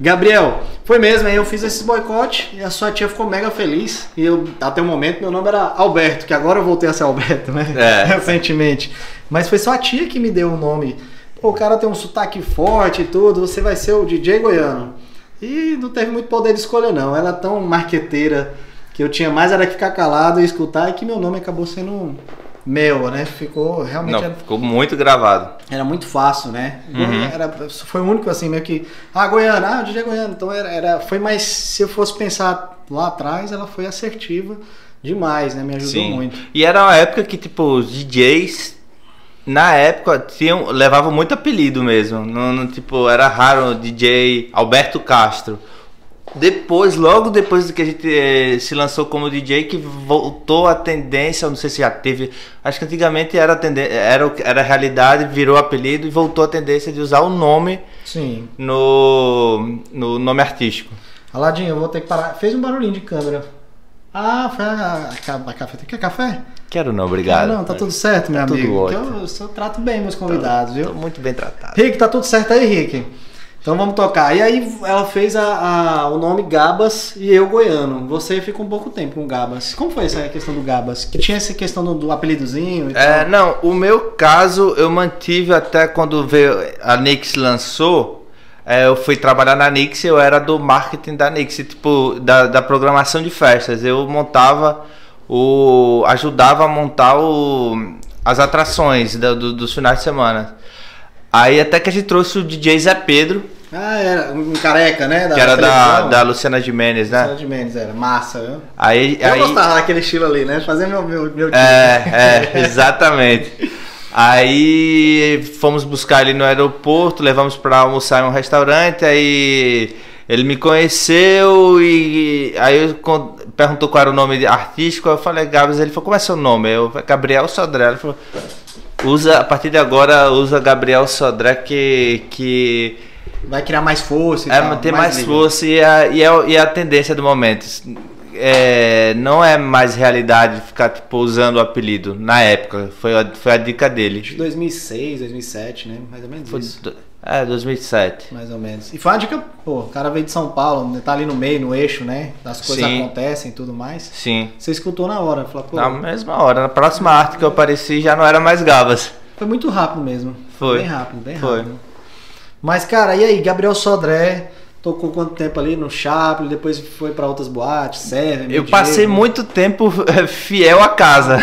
Gabriel, 0.00 0.60
foi 0.84 0.98
mesmo, 0.98 1.26
aí 1.26 1.36
eu 1.36 1.46
fiz 1.46 1.62
esse 1.62 1.82
boicote 1.82 2.50
e 2.54 2.62
a 2.62 2.68
sua 2.68 2.92
tia 2.92 3.08
ficou 3.08 3.26
mega 3.26 3.50
feliz. 3.50 4.08
E 4.14 4.22
eu, 4.22 4.46
até 4.60 4.82
o 4.82 4.84
momento, 4.84 5.20
meu 5.20 5.30
nome 5.30 5.48
era 5.48 5.72
Alberto, 5.76 6.26
que 6.26 6.34
agora 6.34 6.58
eu 6.58 6.64
voltei 6.64 6.86
a 6.88 6.92
ser 6.92 7.04
Alberto, 7.04 7.50
né? 7.52 7.66
É. 7.74 8.04
Recentemente. 8.14 8.94
Mas 9.30 9.48
foi 9.48 9.58
só 9.58 9.72
a 9.72 9.78
tia 9.78 10.06
que 10.06 10.20
me 10.20 10.30
deu 10.30 10.52
o 10.52 10.56
nome. 10.58 10.96
Pô, 11.40 11.48
o 11.48 11.54
cara 11.54 11.78
tem 11.78 11.88
um 11.88 11.94
sotaque 11.94 12.42
forte 12.42 13.00
e 13.00 13.06
tudo, 13.06 13.40
você 13.40 13.62
vai 13.62 13.76
ser 13.76 13.92
o 13.92 14.04
DJ 14.04 14.40
goiano. 14.40 14.94
E 15.40 15.76
não 15.80 15.88
teve 15.88 16.10
muito 16.10 16.28
poder 16.28 16.52
de 16.52 16.60
escolha, 16.60 16.92
não. 16.92 17.16
Ela 17.16 17.30
é 17.30 17.32
tão 17.32 17.60
marqueteira 17.60 18.54
que 18.92 19.02
eu 19.02 19.08
tinha 19.08 19.30
mais 19.30 19.52
era 19.52 19.66
que 19.66 19.72
ficar 19.72 19.90
calado 19.90 20.38
e 20.38 20.44
escutar 20.44 20.90
e 20.90 20.92
que 20.92 21.06
meu 21.06 21.18
nome 21.18 21.38
acabou 21.38 21.64
sendo 21.64 22.14
meu, 22.66 23.10
né? 23.10 23.24
Ficou 23.24 23.82
realmente 23.82 24.12
Não, 24.12 24.24
era, 24.24 24.34
ficou 24.34 24.58
muito 24.58 24.96
gravado. 24.96 25.50
era 25.70 25.84
muito 25.84 26.06
fácil, 26.06 26.50
né? 26.50 26.80
Uhum. 26.92 27.24
Era, 27.24 27.68
foi 27.68 28.00
o 28.00 28.04
único 28.04 28.30
assim, 28.30 28.48
meio 28.48 28.62
que. 28.62 28.86
Ah, 29.14 29.28
Goiânia, 29.28 29.68
ah, 29.68 29.82
DJ 29.82 30.02
Goiano. 30.02 30.34
Então 30.34 30.50
era, 30.50 30.70
era, 30.70 31.00
foi 31.00 31.18
mais. 31.18 31.42
Se 31.42 31.82
eu 31.82 31.88
fosse 31.88 32.16
pensar 32.16 32.82
lá 32.90 33.08
atrás, 33.08 33.52
ela 33.52 33.66
foi 33.66 33.86
assertiva 33.86 34.56
demais, 35.02 35.54
né? 35.54 35.62
Me 35.62 35.76
ajudou 35.76 35.92
Sim. 35.92 36.14
muito. 36.14 36.38
E 36.54 36.64
era 36.64 36.82
uma 36.82 36.96
época 36.96 37.22
que, 37.24 37.36
tipo, 37.36 37.62
os 37.62 37.90
DJs, 37.90 38.76
na 39.46 39.74
época, 39.74 40.18
tinham, 40.18 40.70
levavam 40.70 41.12
muito 41.12 41.34
apelido 41.34 41.82
mesmo. 41.82 42.24
Não, 42.24 42.52
não, 42.52 42.66
tipo, 42.66 43.08
era 43.08 43.28
raro 43.28 43.72
o 43.72 43.74
DJ 43.74 44.48
Alberto 44.52 44.98
Castro. 45.00 45.58
Depois, 46.34 46.96
logo 46.96 47.30
depois 47.30 47.70
que 47.70 47.82
a 47.82 47.84
gente 47.84 48.08
eh, 48.08 48.58
se 48.58 48.74
lançou 48.74 49.06
como 49.06 49.30
DJ, 49.30 49.64
que 49.64 49.76
voltou 49.76 50.66
a 50.66 50.74
tendência, 50.74 51.46
eu 51.46 51.50
não 51.50 51.56
sei 51.56 51.70
se 51.70 51.78
já 51.78 51.90
teve, 51.90 52.30
acho 52.62 52.78
que 52.78 52.84
antigamente 52.84 53.38
era 53.38 53.54
tendência, 53.56 53.92
era, 53.92 54.34
era 54.44 54.62
realidade, 54.62 55.24
virou 55.32 55.56
apelido 55.56 56.06
e 56.06 56.10
voltou 56.10 56.44
a 56.44 56.48
tendência 56.48 56.92
de 56.92 57.00
usar 57.00 57.20
o 57.20 57.28
nome 57.30 57.80
Sim. 58.04 58.48
no, 58.58 59.78
no 59.92 60.18
nome 60.18 60.42
artístico. 60.42 60.92
Aladinho, 61.32 61.70
eu 61.70 61.78
vou 61.78 61.88
ter 61.88 62.00
que 62.00 62.06
parar. 62.06 62.34
Fez 62.34 62.54
um 62.54 62.60
barulhinho 62.60 62.92
de 62.92 63.00
câmera. 63.00 63.44
Ah, 64.12 64.48
foi 64.54 64.64
a, 64.64 65.10
a, 65.34 65.50
a 65.50 65.52
café. 65.54 65.78
Quer 65.86 65.98
café? 65.98 66.42
Quero 66.70 66.92
não, 66.92 67.04
obrigado. 67.06 67.48
não, 67.48 67.64
tá 67.64 67.74
tudo 67.74 67.90
certo, 67.90 68.30
meu 68.30 68.40
Tá 68.40 68.46
tudo 68.46 68.58
amigo. 68.58 68.74
ótimo. 68.76 69.04
Que 69.26 69.42
eu, 69.42 69.46
eu 69.46 69.48
trato 69.48 69.80
bem 69.80 70.00
meus 70.00 70.14
convidados, 70.14 70.74
viu? 70.74 70.86
Tô 70.86 70.94
muito 70.94 71.20
bem 71.20 71.34
tratado. 71.34 71.74
Rick, 71.76 71.98
tá 71.98 72.06
tudo 72.08 72.24
certo 72.24 72.52
aí, 72.52 72.64
Rick? 72.66 73.04
Então 73.64 73.78
vamos 73.78 73.94
tocar. 73.94 74.36
E 74.36 74.42
aí 74.42 74.76
ela 74.84 75.06
fez 75.06 75.34
a, 75.34 75.42
a- 76.02 76.08
o 76.10 76.18
nome 76.18 76.42
Gabas 76.42 77.14
e 77.16 77.32
eu 77.32 77.48
goiano. 77.48 78.06
Você 78.08 78.38
ficou 78.42 78.66
um 78.66 78.68
pouco 78.68 78.90
tempo 78.90 79.14
com 79.14 79.26
Gabas. 79.26 79.74
Como 79.74 79.90
foi 79.90 80.04
essa 80.04 80.28
questão 80.28 80.52
do 80.52 80.60
Gabas? 80.60 81.06
Que 81.06 81.16
tinha 81.16 81.38
essa 81.38 81.54
questão 81.54 81.82
do, 81.82 81.94
do 81.94 82.12
apelidozinho 82.12 82.90
e 82.90 82.94
É, 82.94 83.24
não, 83.26 83.56
o 83.62 83.72
meu 83.72 84.10
caso 84.12 84.74
eu 84.76 84.90
mantive 84.90 85.54
até 85.54 85.88
quando 85.88 86.26
veio 86.26 86.58
a 86.82 86.98
Nix 86.98 87.36
lançou. 87.36 88.28
é, 88.66 88.84
eu 88.86 88.96
fui 88.96 89.16
trabalhar 89.16 89.56
na 89.56 89.70
Nix 89.70 90.04
eu 90.04 90.18
era 90.20 90.38
do 90.38 90.58
marketing 90.58 91.16
da 91.16 91.30
Nix, 91.30 91.56
tipo, 91.56 92.18
da, 92.20 92.46
da 92.46 92.60
programação 92.60 93.22
de 93.22 93.30
festas. 93.30 93.82
Eu 93.82 94.06
montava 94.06 94.84
o. 95.26 96.04
ajudava 96.06 96.66
a 96.66 96.68
montar 96.68 97.18
o, 97.18 97.94
as 98.22 98.38
atrações 98.38 99.16
da- 99.16 99.32
do- 99.32 99.54
dos 99.54 99.72
finais 99.72 100.00
de 100.00 100.04
semana. 100.04 100.56
Aí 101.32 101.58
até 101.58 101.80
que 101.80 101.88
a 101.88 101.92
gente 101.92 102.04
trouxe 102.04 102.38
o 102.38 102.44
DJ 102.44 102.78
Zé 102.78 102.94
Pedro, 102.94 103.42
Ah, 103.76 103.98
era 103.98 104.32
um 104.32 104.52
careca, 104.52 105.08
né? 105.08 105.28
que 105.34 105.40
era 105.40 105.56
da, 105.56 106.02
da 106.02 106.22
Luciana 106.22 106.60
Gimenez, 106.60 107.10
né? 107.10 107.22
Luciana 107.22 107.38
de 107.38 107.46
Mendes, 107.46 107.74
era 107.74 107.92
massa, 107.92 108.40
viu? 108.40 108.62
Aí, 108.76 109.18
Eu 109.20 109.32
aí, 109.32 109.40
gostava 109.40 109.74
daquele 109.74 109.98
estilo 109.98 110.26
ali, 110.26 110.44
né? 110.44 110.60
Fazer 110.60 110.86
meu, 110.86 111.02
meu, 111.02 111.24
meu 111.24 111.50
time. 111.50 111.60
É, 111.60 112.52
é, 112.54 112.60
exatamente. 112.62 113.72
Aí 114.12 115.42
fomos 115.60 115.82
buscar 115.82 116.22
ele 116.22 116.34
no 116.34 116.44
aeroporto, 116.44 117.20
levamos 117.20 117.56
para 117.56 117.78
almoçar 117.78 118.22
em 118.22 118.28
um 118.28 118.30
restaurante, 118.30 119.04
aí 119.04 119.96
ele 120.28 120.44
me 120.44 120.56
conheceu 120.56 121.82
e 121.82 122.54
aí 122.56 122.80
eu 122.80 122.94
perguntou 123.56 123.88
qual 123.88 124.02
era 124.02 124.10
o 124.10 124.14
nome 124.14 124.46
artístico, 124.46 125.08
eu 125.08 125.18
falei 125.18 125.46
Gabs, 125.46 125.80
ele 125.80 125.90
falou, 125.90 126.04
como 126.04 126.14
é 126.14 126.20
seu 126.20 126.36
nome? 126.36 126.70
Eu 126.70 126.90
falei, 126.90 127.04
Gabriel 127.04 127.48
Sodré, 127.48 127.88
ele 127.88 127.96
falou, 127.96 128.16
usa, 129.02 129.38
a 129.38 129.44
partir 129.44 129.68
de 129.68 129.78
agora 129.78 130.30
usa 130.30 130.60
Gabriel 130.60 131.08
Sodré 131.08 131.56
que, 131.56 132.22
que 132.30 133.13
Vai 133.48 133.62
criar 133.62 133.80
mais 133.82 134.00
força 134.00 134.48
e 134.48 134.52
é, 134.52 134.60
tal. 134.60 134.76
ter 134.78 134.92
mais, 134.92 135.16
livre. 135.16 135.32
força 135.32 135.66
e 135.66 135.82
a, 135.82 136.06
e, 136.08 136.24
a, 136.24 136.44
e 136.46 136.56
a 136.56 136.66
tendência 136.66 137.14
do 137.14 137.22
momento. 137.22 137.64
É, 138.36 139.14
não 139.14 139.44
é 139.44 139.56
mais 139.56 139.94
realidade 139.94 140.60
ficar 140.62 140.88
tipo, 140.88 141.18
usando 141.18 141.56
o 141.56 141.60
apelido. 141.60 142.16
Na 142.18 142.40
época, 142.40 142.90
foi 143.00 143.14
a, 143.16 143.30
foi 143.32 143.52
a 143.52 143.56
dica 143.56 143.88
dele. 143.88 144.20
Que 144.22 144.34
2006, 144.34 145.20
2007, 145.20 145.88
né? 145.88 145.98
Mais 146.10 146.24
ou 146.24 146.28
menos 146.30 146.50
Foi, 146.50 146.58
isso. 146.60 146.82
do- 146.82 146.94
é, 147.22 147.44
2007. 147.46 148.34
Mais 148.34 148.50
ou 148.50 148.58
menos. 148.58 148.92
E 148.92 148.98
foi 148.98 149.12
uma 149.12 149.18
dica, 149.18 149.38
pô, 149.64 149.80
o 149.80 149.88
cara 149.88 150.10
veio 150.10 150.24
de 150.24 150.32
São 150.32 150.48
Paulo, 150.50 150.92
né, 150.92 151.00
tá 151.02 151.12
ali 151.12 151.24
no 151.24 151.34
meio, 151.34 151.60
no 151.60 151.74
eixo, 151.74 152.04
né? 152.04 152.32
As 152.44 152.60
coisas 152.60 152.84
Sim. 152.84 153.02
acontecem 153.02 153.50
e 153.50 153.54
tudo 153.54 153.72
mais. 153.72 154.02
Sim. 154.12 154.50
Você 154.58 154.72
escutou 154.72 155.06
na 155.06 155.20
hora, 155.20 155.44
falou, 155.44 155.66
pô, 155.68 155.76
Na 155.76 155.88
mesma 155.88 156.42
hora, 156.42 156.60
na 156.60 156.68
próxima 156.68 157.10
arte 157.12 157.38
que 157.38 157.44
eu 157.44 157.48
apareci 157.48 158.00
já 158.00 158.16
não 158.16 158.26
era 158.26 158.40
mais 158.40 158.60
Gabas. 158.62 159.12
foi 159.36 159.46
muito 159.46 159.70
rápido 159.70 160.02
mesmo. 160.02 160.34
Foi. 160.58 160.78
Bem 160.78 160.86
rápido, 160.88 161.20
bem 161.22 161.38
Foi. 161.38 161.64
Mas, 162.64 162.86
cara, 162.86 163.14
e 163.14 163.22
aí, 163.22 163.42
Gabriel 163.42 163.74
Sodré, 163.74 164.46
tocou 164.82 165.10
quanto 165.10 165.34
tempo 165.34 165.60
ali 165.60 165.76
no 165.76 165.90
Chaplin, 165.90 166.48
depois 166.48 166.78
foi 166.78 167.10
pra 167.10 167.26
outras 167.26 167.46
boates, 167.46 168.00
Seven, 168.00 168.50
Eu 168.50 168.64
passei 168.64 169.06
muito 169.06 169.44
tempo 169.44 169.92
eh, 170.08 170.26
fiel 170.26 170.82
à 170.82 170.88
casa. 170.88 171.38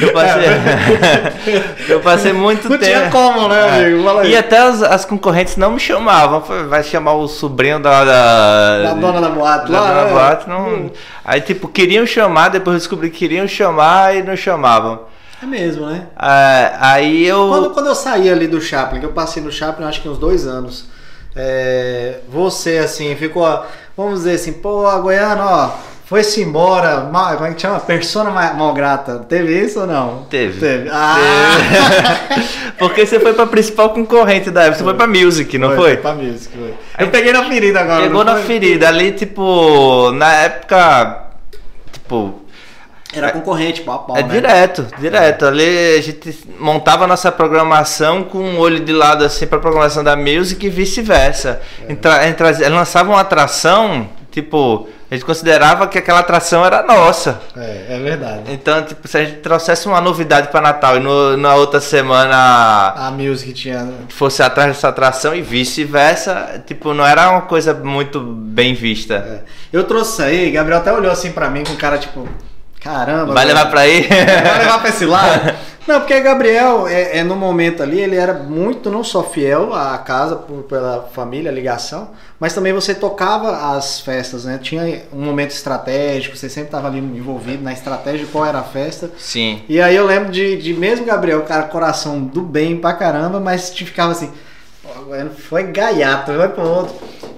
Eu 0.00 0.12
passei, 0.12 0.42
eu 1.88 2.00
passei 2.00 2.32
muito 2.32 2.68
Não 2.68 2.78
tempo. 2.78 2.84
tinha 2.90 3.10
como, 3.10 3.46
né, 3.46 3.60
É. 3.60 3.84
amigo? 3.86 4.02
Fala 4.02 4.22
aí. 4.22 4.30
E 4.32 4.36
até 4.36 4.58
as, 4.58 4.82
as 4.82 5.04
concorrentes 5.04 5.56
não 5.56 5.72
me 5.72 5.78
chamavam. 5.78 6.42
Vai 6.68 6.82
chamar 6.82 7.12
o 7.12 7.28
sobrinho 7.28 7.78
da. 7.78 8.04
Da, 8.04 8.82
Da 8.82 8.94
dona 8.94 9.20
da 9.20 9.28
boate 9.28 9.70
da 9.70 9.80
lá, 9.80 9.86
dona 9.88 10.00
da 10.00 10.04
né? 10.06 10.10
boate, 10.12 10.48
não- 10.48 10.90
Aí, 11.24 11.40
tipo, 11.42 11.68
queriam 11.68 12.04
chamar, 12.06 12.48
depois 12.48 12.74
eu 12.74 12.78
descobri 12.80 13.08
que 13.08 13.18
queriam 13.18 13.46
chamar 13.46 14.16
e 14.16 14.22
não 14.24 14.34
chamavam. 14.34 15.11
É 15.42 15.46
mesmo, 15.46 15.86
né? 15.86 16.06
Ah, 16.16 16.76
aí 16.92 17.26
eu. 17.26 17.48
Quando, 17.48 17.70
quando 17.70 17.86
eu 17.86 17.94
saí 17.94 18.30
ali 18.30 18.46
do 18.46 18.60
Chaplin, 18.60 19.00
que 19.00 19.06
eu 19.06 19.12
passei 19.12 19.42
no 19.42 19.50
Chaplin 19.50 19.86
acho 19.86 20.00
que 20.00 20.08
uns 20.08 20.18
dois 20.18 20.46
anos, 20.46 20.86
é, 21.34 22.20
você 22.28 22.78
assim, 22.78 23.14
ficou, 23.16 23.44
vamos 23.96 24.20
dizer 24.20 24.34
assim, 24.34 24.52
pô, 24.52 24.86
a 24.86 24.98
Goiânia, 25.00 25.44
ó, 25.44 25.70
foi-se 26.04 26.42
embora, 26.42 27.00
mal, 27.10 27.34
como 27.34 27.46
é 27.46 27.54
que 27.54 27.60
chama? 27.60 27.80
Persona 27.80 28.30
ma- 28.30 28.52
mal 28.52 28.72
grata. 28.74 29.20
Teve 29.28 29.58
isso 29.58 29.80
ou 29.80 29.86
não? 29.86 30.24
Teve. 30.30 30.60
Teve. 30.60 30.88
Ah! 30.92 31.56
Porque 32.78 33.06
você 33.06 33.18
foi 33.18 33.32
pra 33.32 33.46
principal 33.46 33.90
concorrente 33.90 34.50
da 34.50 34.62
época, 34.62 34.78
você 34.78 34.84
foi 34.84 34.94
pra 34.94 35.06
Music, 35.06 35.56
não 35.58 35.74
foi? 35.74 35.96
Pra 35.96 36.14
music, 36.14 36.56
foi. 36.56 36.74
Eu 36.98 37.08
peguei 37.10 37.32
na 37.32 37.44
ferida 37.44 37.80
agora. 37.80 38.02
Pegou 38.02 38.24
na 38.24 38.34
foi? 38.34 38.42
ferida. 38.42 38.88
Ali, 38.88 39.12
tipo, 39.12 40.10
na 40.12 40.32
época. 40.34 41.22
Tipo, 41.92 42.41
Era 43.14 43.30
concorrente, 43.32 43.82
pau 43.82 43.94
a 43.94 43.98
pau, 43.98 44.16
É 44.16 44.22
né? 44.22 44.28
direto, 44.28 44.86
direto. 44.98 45.46
Ali 45.46 45.96
a 45.98 46.02
gente 46.02 46.38
montava 46.58 47.04
a 47.04 47.06
nossa 47.06 47.30
programação 47.30 48.24
com 48.24 48.38
um 48.38 48.58
olho 48.58 48.80
de 48.80 48.92
lado 48.92 49.24
assim 49.24 49.46
para 49.46 49.58
programação 49.58 50.02
da 50.02 50.16
music 50.16 50.64
e 50.66 50.70
vice-versa. 50.70 51.60
É. 51.86 51.92
Entra, 51.92 52.26
entra, 52.28 52.68
lançava 52.70 53.10
uma 53.10 53.20
atração, 53.20 54.08
tipo, 54.30 54.88
a 55.10 55.14
gente 55.14 55.26
considerava 55.26 55.86
que 55.86 55.98
aquela 55.98 56.20
atração 56.20 56.64
era 56.64 56.82
nossa. 56.84 57.38
É, 57.54 57.86
é 57.90 57.98
verdade. 57.98 58.44
Então, 58.48 58.82
tipo, 58.82 59.06
se 59.06 59.18
a 59.18 59.24
gente 59.24 59.40
trouxesse 59.40 59.86
uma 59.86 60.00
novidade 60.00 60.48
para 60.48 60.62
Natal 60.62 60.96
e 60.96 61.00
no- 61.00 61.36
na 61.36 61.54
outra 61.54 61.80
semana 61.82 62.94
A 62.96 63.10
music 63.10 63.52
tinha. 63.52 63.86
fosse 64.08 64.42
atrás 64.42 64.68
dessa 64.68 64.88
atração 64.88 65.34
e 65.34 65.42
vice-versa, 65.42 66.62
tipo, 66.66 66.94
não 66.94 67.06
era 67.06 67.30
uma 67.30 67.42
coisa 67.42 67.74
muito 67.74 68.20
bem 68.20 68.72
vista. 68.74 69.14
é. 69.16 69.52
Eu 69.72 69.84
trouxe 69.84 70.22
aí, 70.22 70.50
Gabriel 70.50 70.80
até 70.80 70.92
olhou 70.92 71.10
assim 71.12 71.32
pra 71.32 71.48
mim 71.50 71.62
com 71.64 71.74
cara 71.76 71.96
tipo. 71.98 72.26
Caramba. 72.82 73.32
Vai 73.32 73.44
levar 73.44 73.66
pra 73.66 73.80
aí? 73.80 74.06
Vai 74.08 74.58
levar 74.58 74.80
pra 74.80 74.88
esse 74.88 75.06
lado? 75.06 75.54
Não, 75.86 75.98
porque 75.98 76.20
Gabriel, 76.20 76.86
é, 76.86 77.18
é, 77.18 77.24
no 77.24 77.34
momento 77.34 77.82
ali, 77.82 78.00
ele 78.00 78.14
era 78.14 78.34
muito, 78.34 78.88
não 78.88 79.02
só 79.02 79.24
fiel 79.24 79.74
à 79.74 79.98
casa, 79.98 80.36
por, 80.36 80.62
pela 80.62 81.08
família, 81.12 81.50
ligação, 81.50 82.10
mas 82.38 82.54
também 82.54 82.72
você 82.72 82.94
tocava 82.94 83.76
as 83.76 84.00
festas, 84.00 84.44
né? 84.44 84.60
Tinha 84.62 85.02
um 85.12 85.20
momento 85.24 85.50
estratégico, 85.50 86.36
você 86.36 86.48
sempre 86.48 86.68
estava 86.68 86.86
ali 86.86 86.98
envolvido 87.00 87.64
na 87.64 87.72
estratégia 87.72 88.24
de 88.26 88.30
qual 88.30 88.46
era 88.46 88.60
a 88.60 88.62
festa. 88.62 89.10
Sim. 89.18 89.62
E 89.68 89.80
aí 89.80 89.96
eu 89.96 90.06
lembro 90.06 90.30
de, 90.30 90.56
de 90.56 90.72
mesmo 90.72 91.04
Gabriel, 91.04 91.42
cara, 91.42 91.64
coração 91.64 92.20
do 92.22 92.42
bem 92.42 92.76
pra 92.76 92.92
caramba, 92.92 93.40
mas 93.40 93.70
te 93.70 93.84
ficava 93.84 94.12
assim, 94.12 94.30
"Pô, 94.84 95.02
Goiano 95.06 95.30
foi 95.30 95.64
gaiato, 95.64 96.32
vai 96.32 96.48
pro 96.48 96.62
outro. 96.62 96.94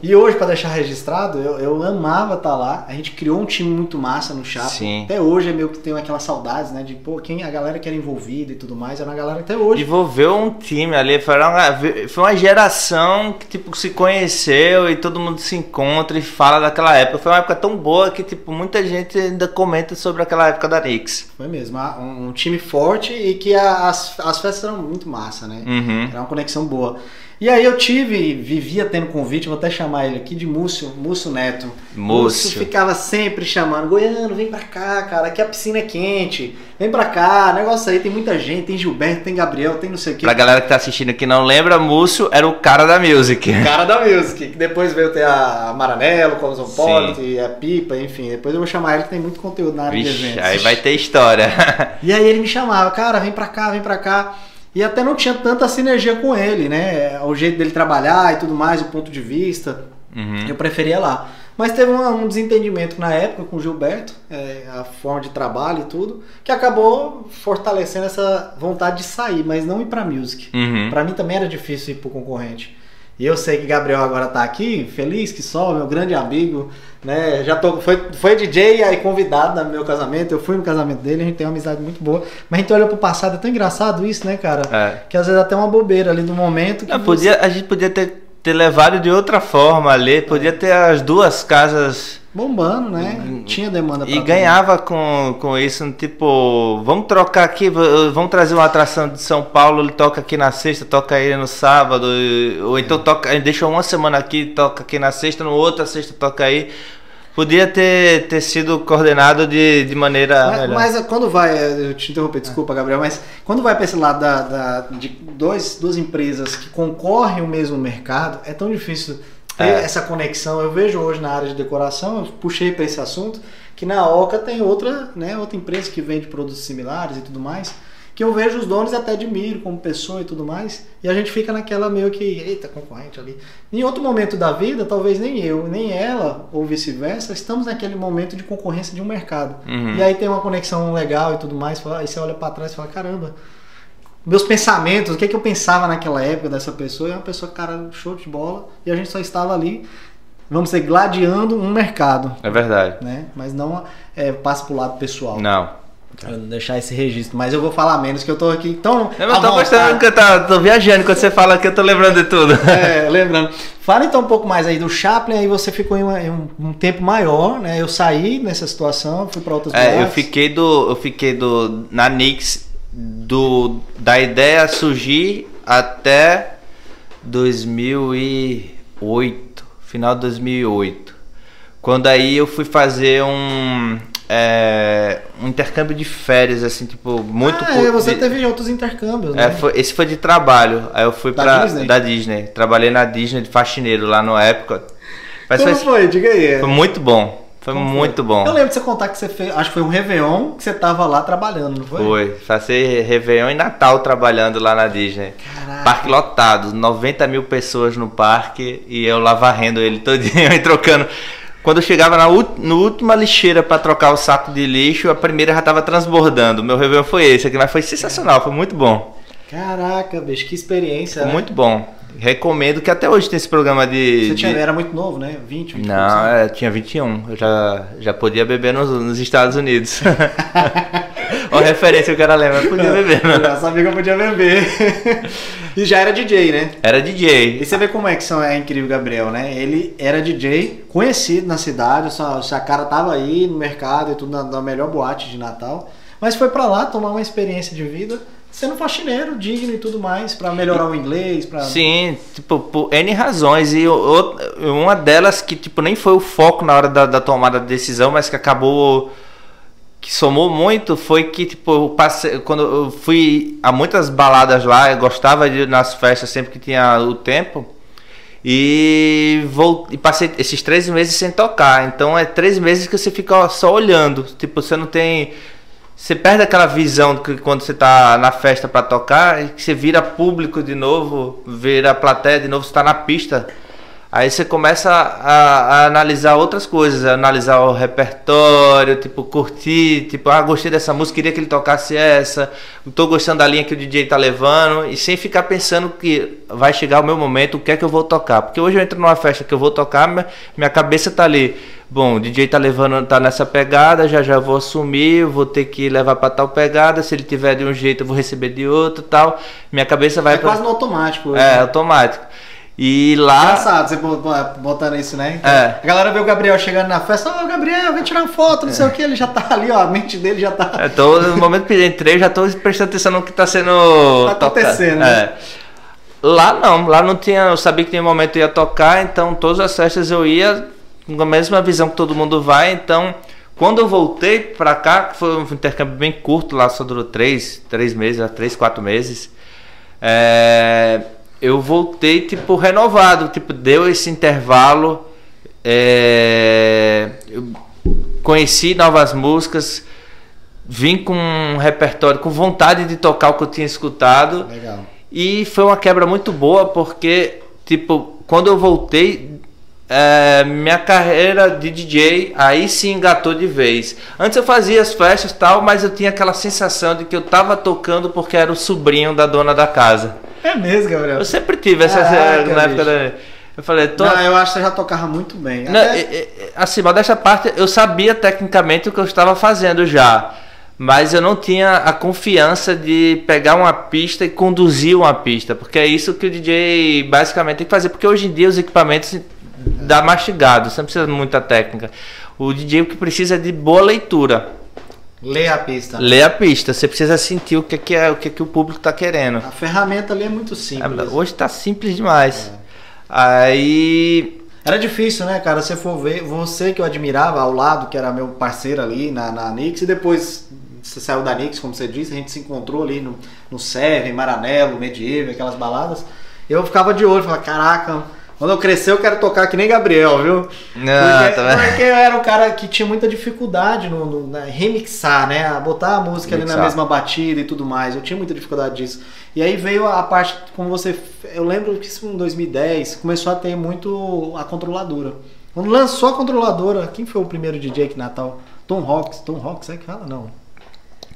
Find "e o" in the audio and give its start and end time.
253.75-253.93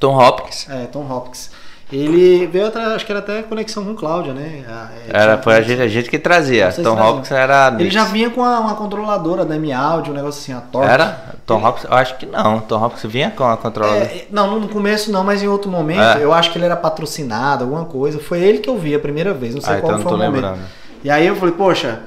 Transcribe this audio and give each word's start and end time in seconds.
Tom 0.01 0.17
Hopkins. 0.17 0.67
É, 0.71 0.87
Tom 0.87 1.07
Hawks. 1.11 1.51
Ele 1.91 2.47
veio 2.47 2.67
atrás, 2.67 2.89
acho 2.93 3.07
que 3.07 3.11
era 3.13 3.21
até 3.21 3.43
conexão 3.43 3.83
com 3.83 3.95
Cláudia, 3.95 4.35
né? 4.35 4.63
É, 5.09 5.23
Era, 5.23 5.39
foi 5.39 5.55
a 5.57 5.63
gente, 5.63 5.81
a 5.81 5.89
gente 5.89 6.11
que 6.11 6.19
trazia. 6.19 6.71
Tom. 6.71 7.01
Hopkins 7.01 7.31
era. 7.31 7.69
Ele 7.69 7.85
mix. 7.85 7.95
já 7.95 8.05
vinha 8.05 8.29
com 8.29 8.45
a- 8.45 8.61
uma 8.61 8.75
controladora 8.75 9.43
da 9.45 9.57
M 9.57 9.73
Audio, 9.73 10.13
um 10.13 10.17
negócio 10.17 10.39
assim, 10.41 10.53
a 10.53 10.61
Torque. 10.61 10.91
Era? 10.91 11.37
Tom 11.47 11.65
Hopkins? 11.67 11.85
Eu 11.91 11.97
acho 11.97 12.17
que 12.19 12.27
não. 12.27 12.61
Tom 12.61 12.85
Hopkins 12.85 13.11
vinha 13.11 13.31
com 13.31 13.45
a 13.45 13.57
controladora. 13.57 14.05
É, 14.05 14.27
não, 14.31 14.61
no 14.61 14.69
começo 14.69 15.11
não, 15.11 15.25
mas 15.25 15.43
em 15.43 15.49
outro 15.49 15.71
momento, 15.71 16.19
É. 16.19 16.23
eu 16.23 16.31
acho 16.35 16.53
que 16.53 16.59
ele 16.59 16.67
era 16.67 16.77
patrocinado, 16.77 17.65
alguma 17.65 17.87
coisa. 17.87 18.19
Foi 18.19 18.39
ele 18.41 18.59
que 18.59 18.69
eu 18.69 18.77
vi 18.77 18.95
a 18.95 18.99
primeira 18.99 19.33
vez, 19.33 19.55
não 19.55 19.63
sei 19.63 19.77
ah, 19.77 19.81
qual 19.81 19.93
então 19.93 20.03
foi 20.03 20.11
tô 20.11 20.15
o 20.17 20.19
momento. 20.19 20.35
lembrando. 20.35 20.61
E 21.03 21.09
aí 21.09 21.27
eu 21.27 21.37
falei, 21.37 21.55
poxa, 21.55 22.01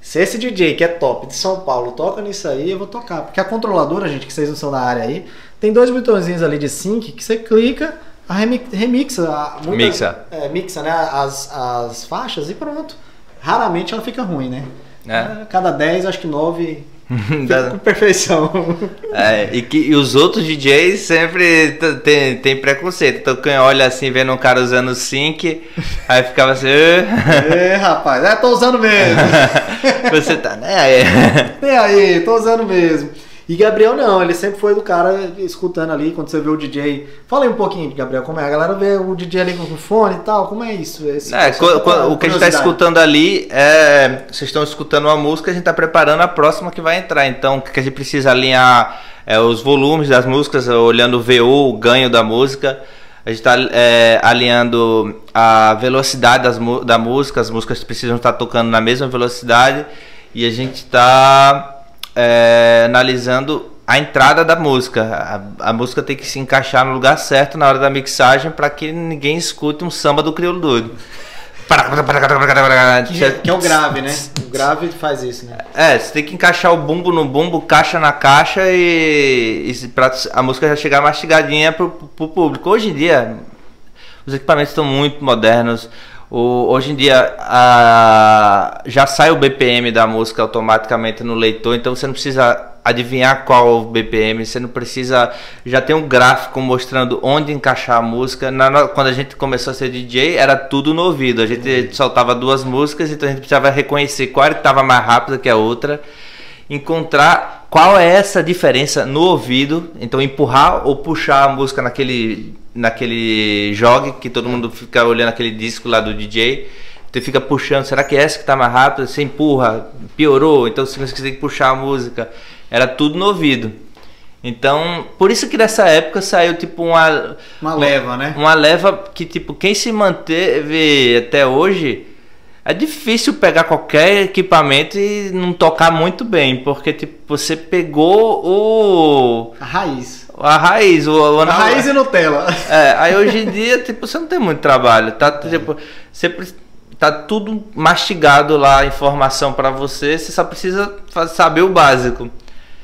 se 0.00 0.20
esse 0.20 0.38
DJ 0.38 0.74
que 0.74 0.84
é 0.84 0.88
top 0.88 1.26
de 1.26 1.34
São 1.34 1.60
Paulo 1.60 1.90
toca 1.92 2.22
nisso 2.22 2.46
aí, 2.46 2.70
eu 2.70 2.78
vou 2.78 2.86
tocar. 2.86 3.22
Porque 3.22 3.40
a 3.40 3.44
controladora, 3.44 4.06
gente, 4.08 4.24
que 4.24 4.32
vocês 4.32 4.48
não 4.48 4.54
são 4.54 4.70
da 4.70 4.78
área 4.78 5.02
aí, 5.02 5.26
tem 5.58 5.72
dois 5.72 5.90
botõezinhos 5.90 6.44
ali 6.44 6.58
de 6.58 6.68
sync 6.68 7.10
que 7.10 7.24
você 7.24 7.36
clica, 7.38 7.94
a 8.28 8.34
remi- 8.34 8.66
remixa. 8.72 9.28
A, 9.28 9.58
muita- 9.64 9.70
Mixa. 9.76 10.18
É, 10.30 10.48
mixa, 10.48 10.82
né? 10.82 10.90
As, 10.90 11.50
as 11.52 12.04
faixas 12.04 12.50
e 12.50 12.54
pronto. 12.54 12.96
Raramente 13.40 13.92
ela 13.94 14.02
fica 14.02 14.22
ruim, 14.22 14.48
né? 14.48 14.62
É. 15.08 15.44
Cada 15.48 15.70
10, 15.70 16.04
acho 16.06 16.18
que 16.18 16.26
9 16.26 16.84
fica 17.28 17.62
Da- 17.62 17.70
com 17.70 17.78
perfeição. 17.78 18.50
É, 19.18 19.48
e, 19.52 19.62
que, 19.62 19.78
e 19.78 19.94
os 19.94 20.14
outros 20.14 20.44
DJs 20.44 21.00
sempre 21.00 21.78
tem, 22.04 22.36
tem 22.36 22.60
preconceito. 22.60 23.20
Então 23.20 23.36
quem 23.36 23.56
olha 23.58 23.86
assim, 23.86 24.10
vendo 24.10 24.30
um 24.32 24.36
cara 24.36 24.60
usando 24.60 24.94
sync, 24.94 25.62
aí 26.08 26.22
ficava 26.24 26.52
assim. 26.52 26.66
"Ah, 26.68 27.54
é, 27.54 27.76
rapaz, 27.76 28.22
é, 28.24 28.36
tô 28.36 28.48
usando 28.48 28.78
mesmo. 28.78 29.20
Você 30.10 30.36
tá, 30.36 30.56
né? 30.56 31.00
É. 31.00 31.04
E 31.62 31.70
aí, 31.70 32.20
tô 32.20 32.36
usando 32.36 32.64
mesmo. 32.66 33.08
E 33.48 33.54
Gabriel 33.54 33.94
não, 33.94 34.20
ele 34.20 34.34
sempre 34.34 34.58
foi 34.58 34.74
do 34.74 34.80
cara 34.82 35.30
escutando 35.38 35.92
ali, 35.92 36.10
quando 36.10 36.28
você 36.28 36.40
vê 36.40 36.48
o 36.48 36.56
DJ. 36.56 37.08
Fala 37.28 37.44
aí 37.44 37.48
um 37.48 37.54
pouquinho 37.54 37.94
Gabriel, 37.94 38.24
como 38.24 38.40
é? 38.40 38.44
A 38.44 38.50
galera 38.50 38.74
vê 38.74 38.96
o 38.96 39.14
DJ 39.14 39.40
ali 39.42 39.52
com 39.54 39.62
o 39.62 39.76
fone 39.76 40.16
e 40.16 40.18
tal, 40.18 40.48
como 40.48 40.64
é 40.64 40.74
isso? 40.74 41.06
Esse- 41.08 41.32
É, 41.32 41.50
o 41.50 41.52
que 41.52 41.64
a 41.64 41.78
gente 41.78 42.10
tá 42.10 42.16
curiosidade. 42.18 42.54
escutando 42.56 42.98
ali 42.98 43.46
é. 43.50 44.22
Vocês 44.32 44.48
estão 44.48 44.64
escutando 44.64 45.04
uma 45.04 45.16
música, 45.16 45.52
a 45.52 45.54
gente 45.54 45.62
tá 45.62 45.72
preparando 45.72 46.22
a 46.22 46.28
próxima 46.28 46.72
que 46.72 46.80
vai 46.80 46.98
entrar. 46.98 47.26
Então, 47.28 47.58
o 47.58 47.62
que 47.62 47.78
a 47.78 47.82
gente 47.82 47.92
precisa 47.94 48.32
alinhar 48.32 49.00
é 49.24 49.38
os 49.38 49.60
volumes 49.62 50.08
das 50.08 50.26
músicas, 50.26 50.66
olhando 50.66 51.18
o 51.18 51.20
VU, 51.22 51.68
o 51.70 51.78
ganho 51.78 52.10
da 52.10 52.24
música. 52.24 52.80
A 53.24 53.30
gente 53.30 53.38
está 53.38 53.54
alinhando 54.22 55.20
a 55.32 55.74
velocidade 55.74 56.44
das, 56.44 56.58
da 56.84 56.98
música, 56.98 57.40
as 57.40 57.50
músicas 57.50 57.82
precisam 57.84 58.16
estar 58.16 58.32
tocando 58.34 58.68
na 58.70 58.80
mesma 58.80 59.06
velocidade. 59.08 59.86
E 60.34 60.46
a 60.46 60.50
gente 60.50 60.76
está 60.76 61.75
analisando 62.86 63.70
a 63.86 63.98
entrada 63.98 64.44
da 64.44 64.56
música. 64.56 65.48
A, 65.60 65.70
a 65.70 65.72
música 65.72 66.02
tem 66.02 66.16
que 66.16 66.26
se 66.26 66.38
encaixar 66.38 66.84
no 66.84 66.92
lugar 66.92 67.18
certo 67.18 67.56
na 67.56 67.68
hora 67.68 67.78
da 67.78 67.88
mixagem 67.90 68.50
para 68.50 68.68
que 68.68 68.90
ninguém 68.92 69.36
escute 69.36 69.84
um 69.84 69.90
samba 69.90 70.22
do 70.22 70.32
crioulo 70.32 70.60
doido. 70.60 70.94
Que, 73.12 73.24
é- 73.24 73.30
que 73.32 73.50
é 73.50 73.52
o 73.52 73.58
grave, 73.58 74.00
né? 74.00 74.14
O 74.46 74.50
grave 74.50 74.88
faz 74.88 75.22
isso, 75.24 75.46
né? 75.46 75.58
É, 75.74 75.98
você 75.98 76.12
tem 76.12 76.24
que 76.24 76.32
encaixar 76.34 76.72
o 76.72 76.76
bumbo 76.76 77.10
no 77.12 77.24
bumbo, 77.24 77.60
caixa 77.60 77.98
na 77.98 78.12
caixa 78.12 78.62
e, 78.70 79.72
e 79.72 79.88
pra 79.88 80.12
a 80.32 80.42
música 80.42 80.68
já 80.68 80.76
chegar 80.76 81.00
mastigadinha 81.02 81.72
pro, 81.72 81.90
pro 81.90 82.28
público. 82.28 82.70
Hoje 82.70 82.90
em 82.90 82.94
dia, 82.94 83.36
os 84.24 84.32
equipamentos 84.32 84.70
estão 84.70 84.84
muito 84.84 85.24
modernos. 85.24 85.90
O, 86.30 86.66
hoje 86.68 86.90
em 86.92 86.96
dia 86.96 87.34
a, 87.38 88.82
já 88.84 89.06
sai 89.06 89.30
o 89.30 89.36
BPM 89.36 89.92
da 89.92 90.06
música 90.06 90.42
automaticamente 90.42 91.22
no 91.22 91.34
leitor, 91.34 91.76
então 91.76 91.94
você 91.94 92.06
não 92.06 92.12
precisa 92.14 92.72
adivinhar 92.84 93.44
qual 93.44 93.80
o 93.80 93.84
BPM, 93.84 94.44
você 94.44 94.58
não 94.60 94.68
precisa. 94.68 95.32
Já 95.64 95.80
tem 95.80 95.94
um 95.94 96.06
gráfico 96.06 96.60
mostrando 96.60 97.18
onde 97.22 97.52
encaixar 97.52 97.98
a 97.98 98.02
música. 98.02 98.50
Na- 98.50 98.70
na- 98.70 98.88
quando 98.88 99.08
a 99.08 99.12
gente 99.12 99.34
começou 99.36 99.70
a 99.72 99.74
ser 99.74 99.88
DJ, 99.88 100.36
era 100.36 100.56
tudo 100.56 100.94
no 100.94 101.02
ouvido. 101.02 101.42
A 101.42 101.46
gente 101.46 101.94
soltava 101.94 102.34
duas 102.34 102.62
músicas, 102.64 103.10
então 103.10 103.28
a 103.28 103.30
gente 103.30 103.40
precisava 103.40 103.70
reconhecer 103.70 104.28
qual 104.28 104.46
estava 104.50 104.82
mais 104.82 105.04
rápida 105.04 105.38
que 105.38 105.48
a 105.48 105.56
outra 105.56 106.00
encontrar 106.68 107.66
qual 107.70 107.96
é 107.98 108.06
essa 108.06 108.42
diferença 108.42 109.04
no 109.06 109.20
ouvido, 109.20 109.90
então 110.00 110.20
empurrar 110.20 110.86
ou 110.86 110.96
puxar 110.96 111.44
a 111.44 111.48
música 111.48 111.80
naquele 111.82 112.54
naquele 112.76 113.72
jogue 113.74 114.12
que 114.20 114.30
todo 114.30 114.48
mundo 114.48 114.70
fica 114.70 115.04
olhando 115.04 115.30
aquele 115.30 115.50
disco 115.50 115.88
lá 115.88 116.00
do 116.00 116.14
DJ, 116.14 116.68
você 117.12 117.20
fica 117.20 117.40
puxando, 117.40 117.84
será 117.84 118.04
que 118.04 118.14
é 118.14 118.22
essa 118.22 118.38
que 118.38 118.44
tá 118.44 118.54
mais 118.54 118.70
rápida? 118.70 119.06
Você 119.06 119.22
empurra, 119.22 119.88
piorou, 120.16 120.68
então 120.68 120.84
você 120.84 121.22
tem 121.22 121.32
que 121.32 121.40
puxar 121.40 121.70
a 121.70 121.74
música, 121.74 122.30
era 122.70 122.86
tudo 122.86 123.18
no 123.18 123.26
ouvido. 123.26 123.72
Então, 124.44 125.06
por 125.18 125.30
isso 125.30 125.48
que 125.48 125.56
nessa 125.56 125.88
época 125.88 126.20
saiu 126.20 126.54
tipo 126.56 126.84
uma 126.84 127.36
Uma 127.60 127.74
leva, 127.74 128.16
né? 128.16 128.34
uma 128.36 128.54
leva 128.54 129.04
que, 129.14 129.24
tipo, 129.24 129.54
quem 129.54 129.74
se 129.74 129.90
manteve 129.90 131.16
até 131.16 131.46
hoje, 131.46 132.06
é 132.64 132.74
difícil 132.74 133.34
pegar 133.34 133.64
qualquer 133.64 134.24
equipamento 134.24 134.98
e 134.98 135.30
não 135.32 135.52
tocar 135.52 135.90
muito 135.90 136.24
bem, 136.24 136.62
porque, 136.62 136.92
tipo, 136.92 137.14
você 137.26 137.56
pegou 137.56 138.44
o... 138.44 139.54
A 139.58 139.64
raiz. 139.64 140.25
A 140.38 140.56
raiz, 140.56 141.06
o... 141.06 141.12
o 141.12 141.40
A 141.40 141.44
raiz 141.46 141.86
e 141.86 141.92
Nutella. 141.92 142.46
É, 142.68 142.94
aí 142.98 143.16
hoje 143.16 143.38
em 143.38 143.50
dia, 143.50 143.78
tipo, 143.82 144.06
você 144.06 144.18
não 144.18 144.26
tem 144.26 144.38
muito 144.38 144.60
trabalho, 144.60 145.12
tá, 145.12 145.30
tipo, 145.32 145.76
você 146.12 146.28
tá 146.98 147.10
tudo 147.12 147.62
mastigado 147.74 148.56
lá, 148.56 148.80
a 148.80 148.86
informação 148.86 149.52
pra 149.52 149.70
você, 149.70 150.18
você 150.18 150.32
só 150.32 150.44
precisa 150.44 150.94
saber 151.34 151.62
o 151.62 151.68
básico. 151.68 152.30